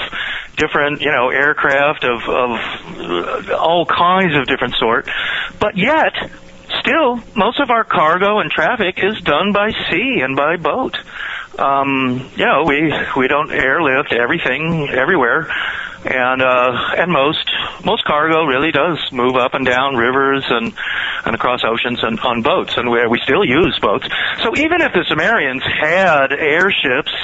different, 0.56 1.00
you 1.00 1.10
know, 1.10 1.28
aircraft 1.28 2.04
of 2.04 2.22
of 2.28 3.50
all 3.50 3.84
kinds 3.86 4.34
of 4.36 4.46
different 4.46 4.74
sort. 4.76 5.08
But 5.60 5.76
yet, 5.76 6.14
still, 6.84 7.20
most 7.34 7.60
of 7.60 7.70
our 7.70 7.84
cargo 7.84 8.38
and 8.40 8.50
traffic 8.50 8.98
is 9.02 9.20
done 9.22 9.52
by 9.52 9.70
sea 9.90 10.20
and 10.22 10.36
by 10.36 10.56
boat. 10.56 10.96
Um, 11.58 12.30
you 12.36 12.44
know, 12.44 12.64
we 12.66 12.92
we 13.16 13.28
don't 13.28 13.50
airlift 13.52 14.12
everything 14.12 14.88
everywhere, 14.90 15.48
and 16.04 16.42
uh, 16.42 16.94
and 16.98 17.12
most 17.12 17.48
most 17.84 18.04
cargo 18.04 18.44
really 18.44 18.72
does 18.72 18.98
move 19.12 19.36
up 19.36 19.54
and 19.54 19.64
down 19.64 19.96
rivers 19.96 20.44
and 20.48 20.74
and 21.24 21.34
across 21.34 21.62
oceans 21.64 22.02
and 22.02 22.18
on 22.20 22.42
boats, 22.42 22.76
and 22.76 22.90
where 22.90 23.08
we 23.08 23.20
still 23.20 23.44
use 23.44 23.78
boats. 23.80 24.06
So 24.42 24.56
even 24.56 24.80
if 24.82 24.92
the 24.92 25.04
Sumerians 25.08 25.62
had 25.62 26.32
airships, 26.32 27.14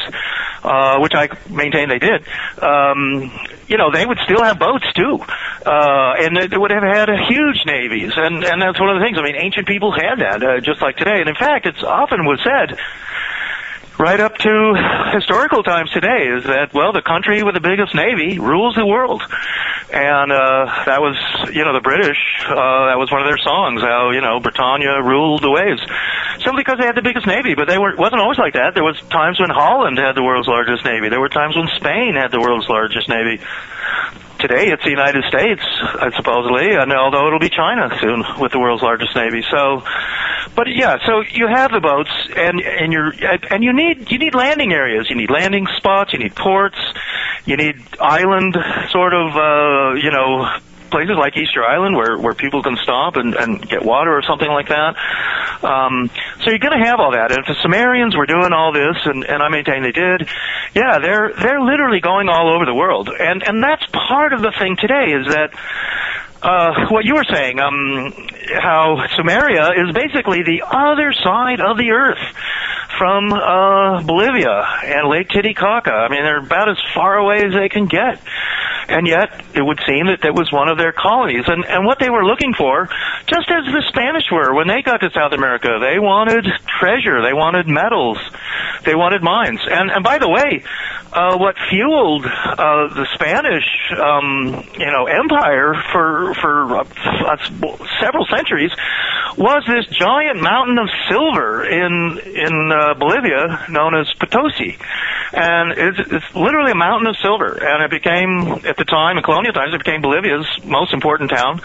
uh, 0.63 0.99
which 0.99 1.13
I 1.15 1.29
maintain 1.49 1.89
they 1.89 1.99
did, 1.99 2.27
um, 2.63 3.33
you 3.69 3.77
know, 3.77 3.91
they 3.93 4.05
would 4.05 4.19
still 4.25 4.43
have 4.43 4.59
boats 4.59 4.87
too, 4.93 5.19
uh, 5.65 6.13
and 6.19 6.37
they 6.37 6.57
would 6.57 6.71
have 6.71 6.83
had 6.83 7.09
huge 7.29 7.63
navies, 7.67 8.13
and 8.17 8.45
and 8.45 8.61
that's 8.63 8.81
one 8.81 8.91
of 8.91 8.99
the 8.99 9.05
things. 9.05 9.19
I 9.19 9.23
mean, 9.23 9.37
ancient 9.37 9.67
people 9.67 9.93
had 9.93 10.21
that, 10.21 10.43
uh, 10.43 10.61
just 10.61 10.83
like 10.83 10.97
today, 10.97 11.21
and 11.21 11.29
in 11.29 11.37
fact, 11.37 11.67
it's 11.67 11.83
often 11.83 12.25
was 12.25 12.41
said 12.43 12.79
right 14.01 14.19
up 14.19 14.35
to 14.39 15.13
historical 15.13 15.63
times 15.63 15.91
today 15.91 16.33
is 16.33 16.45
that 16.45 16.73
well 16.73 16.91
the 16.91 17.03
country 17.03 17.43
with 17.43 17.53
the 17.53 17.61
biggest 17.61 17.95
navy 17.95 18.39
rules 18.39 18.75
the 18.75 18.87
world. 18.87 19.21
And 19.93 20.33
uh 20.33 20.65
that 20.89 21.05
was 21.05 21.21
you 21.53 21.65
know 21.65 21.75
the 21.75 21.85
british 21.85 22.17
uh 22.49 22.89
that 22.89 22.97
was 22.97 23.13
one 23.13 23.21
of 23.21 23.29
their 23.29 23.37
songs 23.37 23.83
how 23.83 24.11
you 24.17 24.23
know 24.23 24.41
britannia 24.41 25.03
ruled 25.05 25.43
the 25.43 25.51
waves. 25.51 25.85
Simply 26.41 26.65
because 26.65 26.81
they 26.81 26.87
had 26.87 26.97
the 26.97 27.05
biggest 27.05 27.27
navy 27.27 27.55
but 27.55 27.69
they 27.69 27.77
were 27.77 27.95
wasn't 27.95 28.25
always 28.25 28.39
like 28.39 28.55
that. 28.55 28.73
There 28.73 28.85
was 28.85 28.97
times 29.13 29.39
when 29.39 29.51
holland 29.51 29.99
had 29.99 30.17
the 30.17 30.25
world's 30.25 30.49
largest 30.49 30.83
navy. 30.83 31.13
There 31.13 31.21
were 31.21 31.29
times 31.29 31.55
when 31.55 31.69
spain 31.77 32.17
had 32.17 32.33
the 32.33 32.41
world's 32.41 32.69
largest 32.73 33.07
navy 33.07 33.45
today 34.41 34.69
it's 34.73 34.83
the 34.83 34.91
United 34.91 35.25
States, 35.25 35.63
uh, 35.83 36.11
supposedly, 36.17 36.75
and 36.75 36.93
although 36.93 37.27
it'll 37.27 37.39
be 37.39 37.51
China 37.51 37.89
soon 38.01 38.25
with 38.41 38.53
the 38.53 38.59
world's 38.59 38.83
largest 38.83 39.15
navy. 39.15 39.45
So, 39.51 39.83
but 40.55 40.67
yeah, 40.69 40.99
so 41.07 41.23
you 41.31 41.47
have 41.47 41.71
the 41.71 41.81
boats, 41.81 42.11
and 42.37 42.61
and 42.61 42.93
you're 42.93 43.13
and 43.51 43.63
you 43.63 43.73
need 43.73 44.11
you 44.11 44.19
need 44.19 44.35
landing 44.35 44.73
areas, 44.73 45.09
you 45.11 45.17
need 45.17 45.31
landing 45.31 45.67
spots, 45.77 46.13
you 46.13 46.19
need 46.19 46.35
ports, 46.35 46.79
you 47.45 47.57
need 47.57 47.77
island 48.01 48.57
sort 48.91 49.15
of 49.15 49.37
uh, 49.37 49.95
you 49.95 50.11
know 50.11 50.49
places 50.91 51.17
like 51.19 51.37
Easter 51.37 51.65
Island 51.65 51.97
where 51.97 52.19
where 52.19 52.35
people 52.35 52.63
can 52.63 52.77
stop 52.83 53.17
and 53.17 53.35
and 53.35 53.67
get 53.69 53.85
water 53.85 54.17
or 54.17 54.23
something 54.23 54.49
like 54.49 54.69
that. 54.69 54.97
Um, 55.65 56.11
so 56.43 56.51
you're 56.51 56.59
going 56.59 56.79
to 56.79 56.87
have 56.87 57.01
all 57.01 57.13
that. 57.13 57.33
And 57.33 57.41
if 57.41 57.47
the 57.47 57.57
Sumerians 57.63 58.17
were 58.17 58.27
doing 58.27 58.53
all 58.53 58.73
this, 58.73 58.97
and 59.05 59.25
and 59.25 59.43
I 59.43 59.49
maintain 59.49 59.83
they 59.83 59.93
did, 59.93 60.29
yeah, 60.75 60.99
they're 60.99 61.33
they're 61.35 61.61
literally 61.61 62.01
going 62.01 62.29
all 62.29 62.55
over 62.55 62.65
the 62.65 62.75
world, 62.75 63.09
and 63.09 63.43
and 63.43 63.63
that's 63.63 63.85
part 63.87 64.33
of 64.33 64.43
the 64.43 64.53
thing 64.59 64.77
today 64.77 65.13
is 65.13 65.27
that 65.33 65.51
uh, 66.43 66.87
what 66.89 67.05
you 67.05 67.15
were 67.15 67.25
saying, 67.25 67.61
um, 67.61 68.13
how 68.57 68.97
Sumeria 69.19 69.73
is 69.77 69.95
basically 69.95 70.43
the 70.43 70.63
other 70.67 71.13
side 71.13 71.61
of 71.61 71.77
the 71.77 71.91
earth 71.91 72.23
from 72.99 73.33
uh, 73.33 74.03
Bolivia 74.03 74.65
and 74.85 75.09
Lake 75.09 75.29
Titicaca. 75.29 75.91
I 75.91 76.09
mean, 76.09 76.23
they're 76.23 76.45
about 76.45 76.71
as 76.71 76.79
far 76.95 77.17
away 77.17 77.45
as 77.45 77.53
they 77.53 77.69
can 77.69 77.87
get. 77.87 78.21
And 78.91 79.07
yet, 79.07 79.45
it 79.55 79.63
would 79.63 79.79
seem 79.87 80.07
that 80.07 80.23
that 80.23 80.35
was 80.35 80.51
one 80.53 80.69
of 80.69 80.77
their 80.77 80.93
colonies. 80.93 81.45
And, 81.47 81.65
and 81.65 81.87
what 81.87 82.01
they 82.01 82.11
were 82.11 82.25
looking 82.25 82.55
for, 82.55 82.89
just 83.27 83.49
as 83.49 83.65
the 83.71 83.85
Spanish 83.89 84.25
were 84.33 84.53
when 84.53 84.67
they 84.67 84.83
got 84.83 84.99
to 84.99 85.11
South 85.15 85.33
America, 85.33 85.79
they 85.81 85.99
wanted 85.99 86.45
treasure, 86.81 87.23
they 87.23 87.33
wanted 87.33 87.69
metals, 87.69 88.19
they 88.85 88.95
wanted 88.95 89.23
mines. 89.23 89.61
And, 89.63 89.91
and 89.91 90.03
by 90.03 90.19
the 90.19 90.29
way, 90.29 90.65
uh, 91.13 91.37
what 91.37 91.57
fueled 91.69 92.25
uh, 92.25 92.89
the 92.95 93.07
Spanish, 93.15 93.65
um, 93.99 94.65
you 94.79 94.87
know, 94.87 95.07
empire 95.07 95.75
for 95.93 96.35
for 96.35 96.77
uh, 96.77 97.37
several 98.01 98.27
centuries 98.27 98.71
was 99.37 99.65
this 99.67 99.87
giant 99.87 100.41
mountain 100.41 100.79
of 100.79 100.89
silver 101.09 101.65
in 101.65 102.19
in 102.25 102.73
uh, 102.73 102.95
Bolivia 102.95 103.67
known 103.69 103.95
as 103.97 104.13
Potosi, 104.15 104.79
and 105.33 105.73
it's, 105.73 105.99
it's 105.99 106.35
literally 106.35 106.73
a 106.73 106.77
mountain 106.77 107.09
of 107.09 107.17
silver. 107.23 107.59
And 107.61 107.83
it 107.83 107.91
became 107.91 108.65
at 108.67 108.77
the 108.77 108.85
time 108.85 109.17
in 109.17 109.23
colonial 109.23 109.53
times 109.53 109.75
it 109.75 109.79
became 109.79 110.03
Bolivia's 110.03 110.47
most 110.65 110.93
important 110.93 111.31
town. 111.31 111.61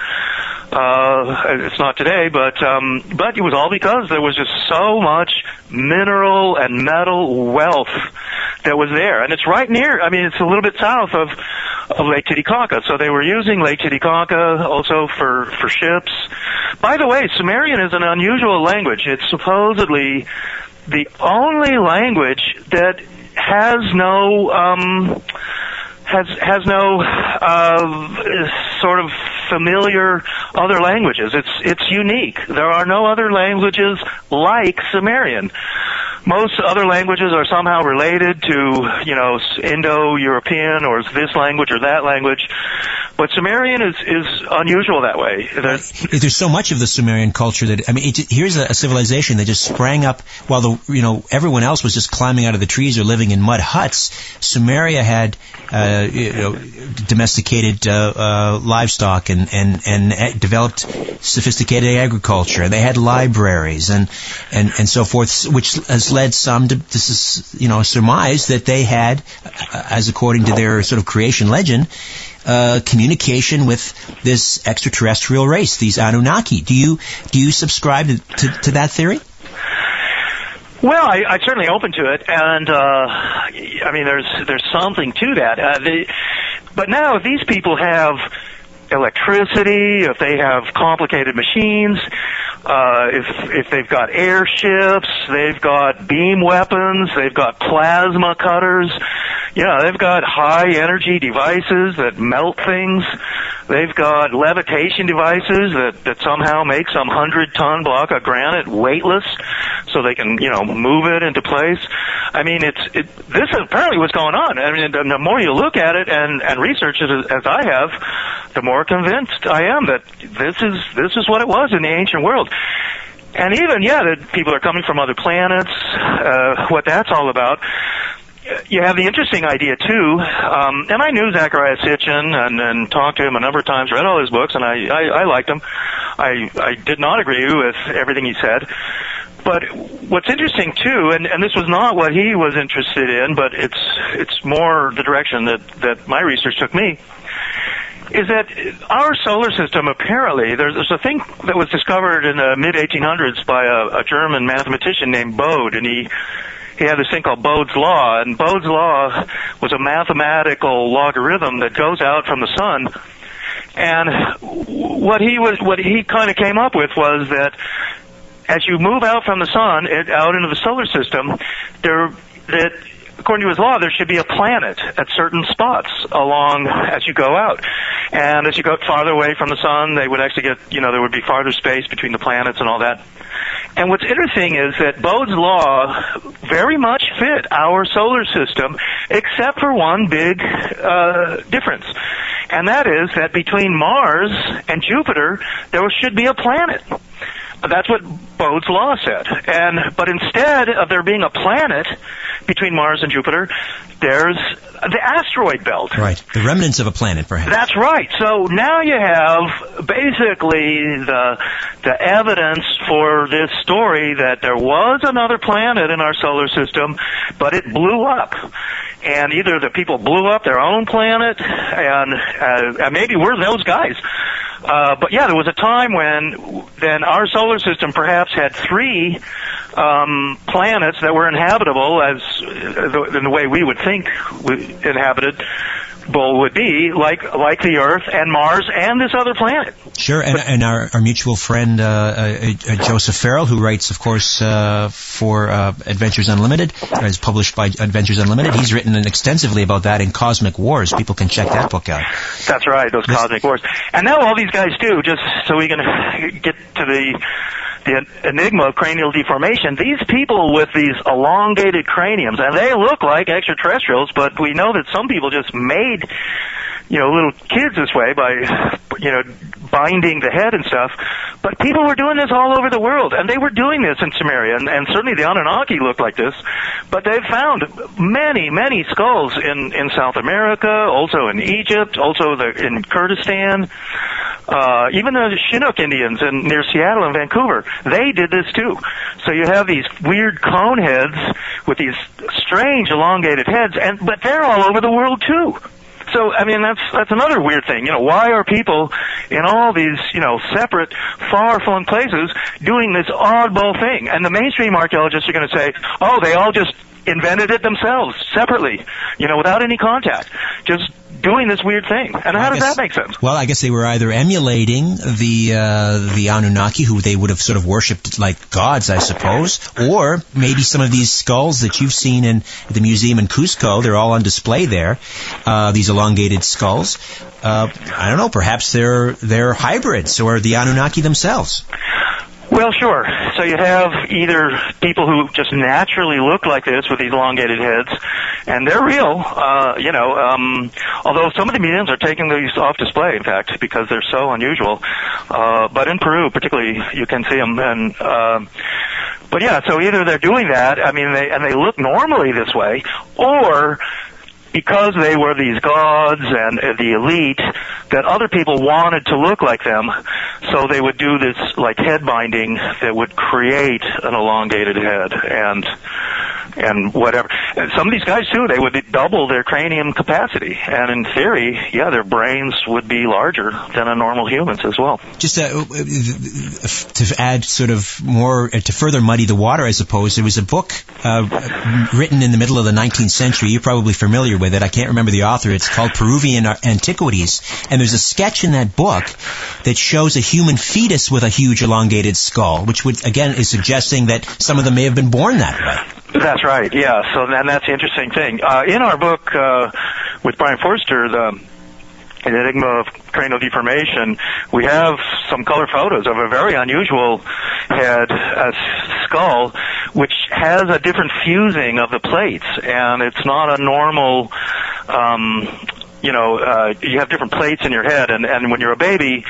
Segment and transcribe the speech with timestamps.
[0.76, 4.99] Uh, it's not today, but um, but it was all because there was just so
[4.99, 5.32] much
[5.71, 7.95] mineral and metal wealth
[8.65, 10.01] that was there, and it's right near.
[10.01, 11.30] I mean, it's a little bit south of
[11.91, 16.11] of Lake Titicaca, so they were using Lake Titicaca also for for ships.
[16.82, 19.03] By the way, Sumerian is an unusual language.
[19.07, 20.28] It's supposedly
[20.89, 22.99] the only language that
[23.36, 25.21] has no um,
[26.05, 28.49] has has no uh,
[28.81, 29.11] sort of
[29.49, 31.33] familiar other languages.
[31.33, 32.39] It's it's unique.
[32.47, 33.99] There are no other languages
[34.29, 35.51] like Sumerian
[36.25, 42.03] most other languages are somehow related to, you know, Indo-European or this language or that
[42.03, 42.49] language.
[43.17, 45.47] But Sumerian is, is unusual that way.
[45.53, 48.73] There's, There's so much of the Sumerian culture that, I mean, it, here's a, a,
[48.73, 52.55] civilization that just sprang up while the, you know, everyone else was just climbing out
[52.55, 54.09] of the trees or living in mud huts.
[54.39, 55.37] Sumeria had,
[55.71, 56.55] uh, you know,
[57.07, 60.79] domesticated, uh, uh, livestock and, and, and developed
[61.21, 62.69] sophisticated agriculture.
[62.69, 64.09] They had libraries and,
[64.51, 68.65] and, and so forth, which has led some to this is you know surmise that
[68.65, 71.87] they had, uh, as according to their sort of creation legend,
[72.45, 73.93] uh, communication with
[74.23, 76.61] this extraterrestrial race, these Anunnaki.
[76.61, 76.99] Do you
[77.31, 79.19] do you subscribe to, to, to that theory?
[80.86, 85.33] Well, I, I'm certainly open to it, and uh, I mean, there's there's something to
[85.38, 85.57] that.
[85.57, 86.05] Uh, the,
[86.75, 88.17] but now, these people have
[88.91, 91.97] electricity, if they have complicated machines,
[92.66, 98.91] uh, if if they've got airships, they've got beam weapons, they've got plasma cutters,
[99.55, 103.05] yeah, they've got high energy devices that melt things.
[103.68, 109.26] They've got levitation devices that, that somehow make some hundred ton block of granite weightless
[109.89, 111.80] so they can, you know, move it into place.
[112.36, 114.59] I mean, it's, it, this is apparently what's going on.
[114.59, 117.63] I mean, the more you look at it and, and research it as, as I
[117.63, 117.89] have,
[118.53, 121.95] the more convinced I am that this is, this is what it was in the
[121.95, 122.51] ancient world.
[123.35, 127.59] And even, yeah, that people are coming from other planets, uh, what that's all about
[128.69, 133.17] you have the interesting idea too, um, and I knew Zecharia Sitchin and, and talked
[133.17, 135.49] to him a number of times, read all his books, and I, I, I liked
[135.49, 135.61] him.
[136.17, 138.69] I, I did not agree with everything he said.
[139.43, 139.63] But
[140.09, 143.77] what's interesting too, and, and this was not what he was interested in, but it's
[144.13, 146.97] it's more the direction that that my research took me,
[148.11, 148.47] is that
[148.89, 153.45] our solar system apparently there's, there's a thing that was discovered in the mid 1800s
[153.45, 156.07] by a, a German mathematician named Bode, and he
[156.77, 159.23] he had this thing called Bode's law, and Bode's law
[159.61, 162.87] was a mathematical logarithm that goes out from the sun.
[163.75, 164.09] And
[164.67, 167.53] what he was, what he kind of came up with was that
[168.49, 171.37] as you move out from the sun, it, out into the solar system,
[171.81, 172.11] there
[172.47, 172.73] that
[173.18, 177.13] according to his law, there should be a planet at certain spots along as you
[177.13, 177.63] go out.
[178.11, 180.91] And as you go farther away from the sun, they would actually get, you know,
[180.91, 183.01] there would be farther space between the planets and all that.
[183.78, 186.01] And what's interesting is that Bode's law
[186.47, 188.78] very much fit our solar system,
[189.09, 191.86] except for one big uh, difference.
[192.49, 194.32] And that is that between Mars
[194.68, 195.39] and Jupiter,
[195.72, 196.82] there should be a planet.
[197.68, 198.01] That's what
[198.38, 199.28] Bode's law said.
[199.47, 201.88] And but instead of there being a planet
[202.47, 203.49] between Mars and Jupiter,
[204.01, 204.38] there's
[204.82, 205.97] the asteroid belt.
[205.97, 206.22] Right.
[206.34, 207.49] The remnants of a planet, perhaps.
[207.49, 208.09] That's right.
[208.20, 211.38] So now you have basically the
[211.84, 216.97] the evidence for this story that there was another planet in our solar system,
[217.39, 218.34] but it blew up.
[219.03, 223.61] And either the people blew up their own planet, and, uh, and maybe we're those
[223.63, 223.93] guys.
[224.63, 229.19] Uh, but yeah, there was a time when then our solar system perhaps had three
[229.75, 234.07] um, planets that were inhabitable as uh, in the way we would think
[234.85, 235.41] inhabited
[236.07, 239.73] would be like like the Earth and Mars and this other planet.
[239.97, 243.99] Sure, and, and our, our mutual friend uh, uh, uh, Joseph Farrell, who writes, of
[243.99, 248.53] course, uh, for uh, Adventures Unlimited, is published by Adventures Unlimited.
[248.55, 250.93] He's written extensively about that in Cosmic Wars.
[250.93, 252.03] People can check that book out.
[252.47, 253.61] That's right, those Cosmic Wars.
[253.93, 255.79] And now all these guys do, just so we can
[256.41, 257.19] get to the
[257.86, 263.29] the enigma of cranial deformation, these people with these elongated craniums, and they look like
[263.29, 266.03] extraterrestrials, but we know that some people just made
[266.89, 268.31] you know, little kids this way by,
[268.99, 269.23] you know,
[269.71, 270.91] binding the head and stuff.
[271.41, 274.11] But people were doing this all over the world, and they were doing this in
[274.11, 276.33] Sumeria, and, and certainly the Anunnaki looked like this.
[276.89, 277.63] But they've found
[277.99, 283.69] many, many skulls in in South America, also in Egypt, also the, in Kurdistan.
[284.47, 288.77] Uh, even the Chinook Indians in near Seattle and Vancouver, they did this too.
[289.25, 291.17] So you have these weird cone heads
[291.67, 291.95] with these
[292.45, 295.57] strange elongated heads, and but they're all over the world too.
[296.16, 297.86] So, I mean, that's that's another weird thing.
[297.86, 298.89] You know, why are people
[299.30, 300.93] in all these, you know, separate,
[301.30, 302.32] far-flung places
[302.63, 304.07] doing this oddball thing?
[304.07, 306.74] And the mainstream archaeologists are going to say, oh, they all just
[307.05, 308.86] invented it themselves, separately,
[309.18, 310.30] you know, without any contact.
[310.63, 310.89] Just
[311.26, 312.13] doing this weird thing.
[312.13, 313.21] And how does that make sense?
[313.21, 317.41] Well, I guess they were either emulating the uh, the Anunnaki, who they would have
[317.41, 321.93] sort of worshipped like gods, I suppose, or maybe some of these skulls that you've
[321.93, 323.82] seen in the museum in Cusco.
[323.82, 324.99] They're all on display there.
[325.45, 326.97] Uh, these elongated skulls.
[327.43, 328.30] Uh, I don't know.
[328.30, 331.65] Perhaps they're they're hybrids or the Anunnaki themselves.
[332.55, 333.05] Well, sure.
[333.35, 337.89] So you have either people who just naturally look like this with these elongated heads,
[338.47, 339.21] and they're real.
[339.25, 340.71] Uh, you know, um,
[341.03, 344.31] although some of the museums are taking these off display, in fact, because they're so
[344.31, 344.81] unusual.
[345.29, 347.59] Uh, but in Peru, particularly, you can see them.
[347.59, 348.39] And uh,
[349.29, 350.79] but yeah, so either they're doing that.
[350.79, 352.83] I mean, they and they look normally this way,
[353.17, 353.79] or
[354.55, 357.41] because they were these gods and uh, the elite,
[357.91, 359.91] that other people wanted to look like them,
[360.49, 365.11] so they would do this like head binding that would create an elongated head.
[365.11, 365.67] And
[366.57, 367.29] and whatever.
[367.55, 371.59] And some of these guys too, they would double their cranium capacity, and in theory,
[371.73, 374.99] yeah, their brains would be larger than a normal human's as well.
[375.17, 380.15] Just uh, to add sort of more uh, to further muddy the water, I suppose
[380.15, 380.71] there was a book
[381.03, 383.49] uh, written in the middle of the 19th century.
[383.49, 384.63] You're probably familiar with it.
[384.63, 385.51] I can't remember the author.
[385.51, 389.05] It's called Peruvian Antiquities, and there's a sketch in that book
[389.63, 394.07] that shows a human fetus with a huge elongated skull, which would again is suggesting
[394.07, 396.19] that some of them may have been born that way.
[396.19, 396.73] That's right.
[396.73, 397.01] Yeah.
[397.13, 398.41] So and that's the interesting thing.
[398.43, 399.71] Uh, in our book uh,
[400.23, 401.39] with Brien Foerster, the
[402.26, 404.17] an enigma of cranial deformation,
[404.51, 404.95] we have
[405.30, 407.19] some color photos of a very unusual
[407.69, 408.51] head, a
[409.03, 409.53] skull,
[409.93, 414.32] which has a different fusing of the plates, and it's not a normal
[414.88, 415.47] um,
[416.05, 418.78] you know, uh, you have different plates in your head, and and when you're a
[418.78, 419.26] baby,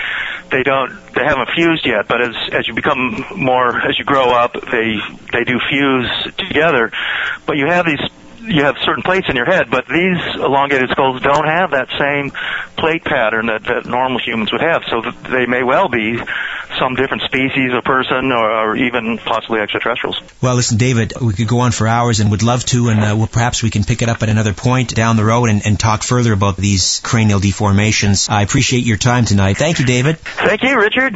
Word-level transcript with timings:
they 0.51 0.61
don't, 0.61 0.91
they 1.13 1.23
haven't 1.23 1.49
fused 1.55 1.85
yet. 1.85 2.05
But 2.05 2.21
as 2.21 2.35
as 2.51 2.67
you 2.67 2.73
become 2.73 3.23
more, 3.33 3.79
as 3.87 3.97
you 3.97 4.03
grow 4.03 4.31
up, 4.31 4.53
they 4.53 4.97
they 5.31 5.45
do 5.45 5.57
fuse 5.69 6.09
together. 6.37 6.91
But 7.45 7.55
you 7.55 7.67
have 7.67 7.85
these 7.85 8.01
you 8.47 8.63
have 8.63 8.75
certain 8.83 9.03
plates 9.03 9.27
in 9.29 9.35
your 9.35 9.45
head, 9.45 9.69
but 9.69 9.87
these 9.87 10.17
elongated 10.35 10.89
skulls 10.91 11.21
don't 11.21 11.47
have 11.47 11.71
that 11.71 11.89
same 11.97 12.31
plate 12.77 13.03
pattern 13.03 13.47
that, 13.47 13.63
that 13.63 13.85
normal 13.85 14.19
humans 14.19 14.51
would 14.51 14.61
have. 14.61 14.83
So 14.89 15.01
they 15.29 15.45
may 15.45 15.63
well 15.63 15.89
be 15.89 16.17
some 16.77 16.95
different 16.95 17.23
species 17.23 17.73
of 17.73 17.83
person 17.83 18.31
or, 18.31 18.51
or, 18.51 18.75
even 18.75 19.17
possibly 19.17 19.59
extraterrestrials. 19.61 20.19
Well, 20.41 20.55
listen, 20.55 20.77
David, 20.77 21.13
we 21.21 21.33
could 21.33 21.47
go 21.47 21.59
on 21.59 21.71
for 21.71 21.87
hours 21.87 22.19
and 22.19 22.31
would 22.31 22.43
love 22.43 22.65
to, 22.65 22.89
and 22.89 22.99
uh, 22.99 23.15
well, 23.15 23.27
perhaps 23.27 23.63
we 23.63 23.69
can 23.69 23.83
pick 23.83 24.01
it 24.01 24.09
up 24.09 24.21
at 24.23 24.29
another 24.29 24.53
point 24.53 24.93
down 24.93 25.15
the 25.15 25.23
road 25.23 25.49
and, 25.49 25.65
and 25.65 25.79
talk 25.79 26.03
further 26.03 26.33
about 26.33 26.57
these 26.57 26.99
cranial 27.01 27.39
deformations. 27.39 28.29
I 28.29 28.41
appreciate 28.41 28.85
your 28.85 28.97
time 28.97 29.25
tonight. 29.25 29.57
Thank 29.57 29.79
you, 29.79 29.85
David. 29.85 30.17
Thank 30.19 30.63
you, 30.63 30.77
Richard. 30.77 31.15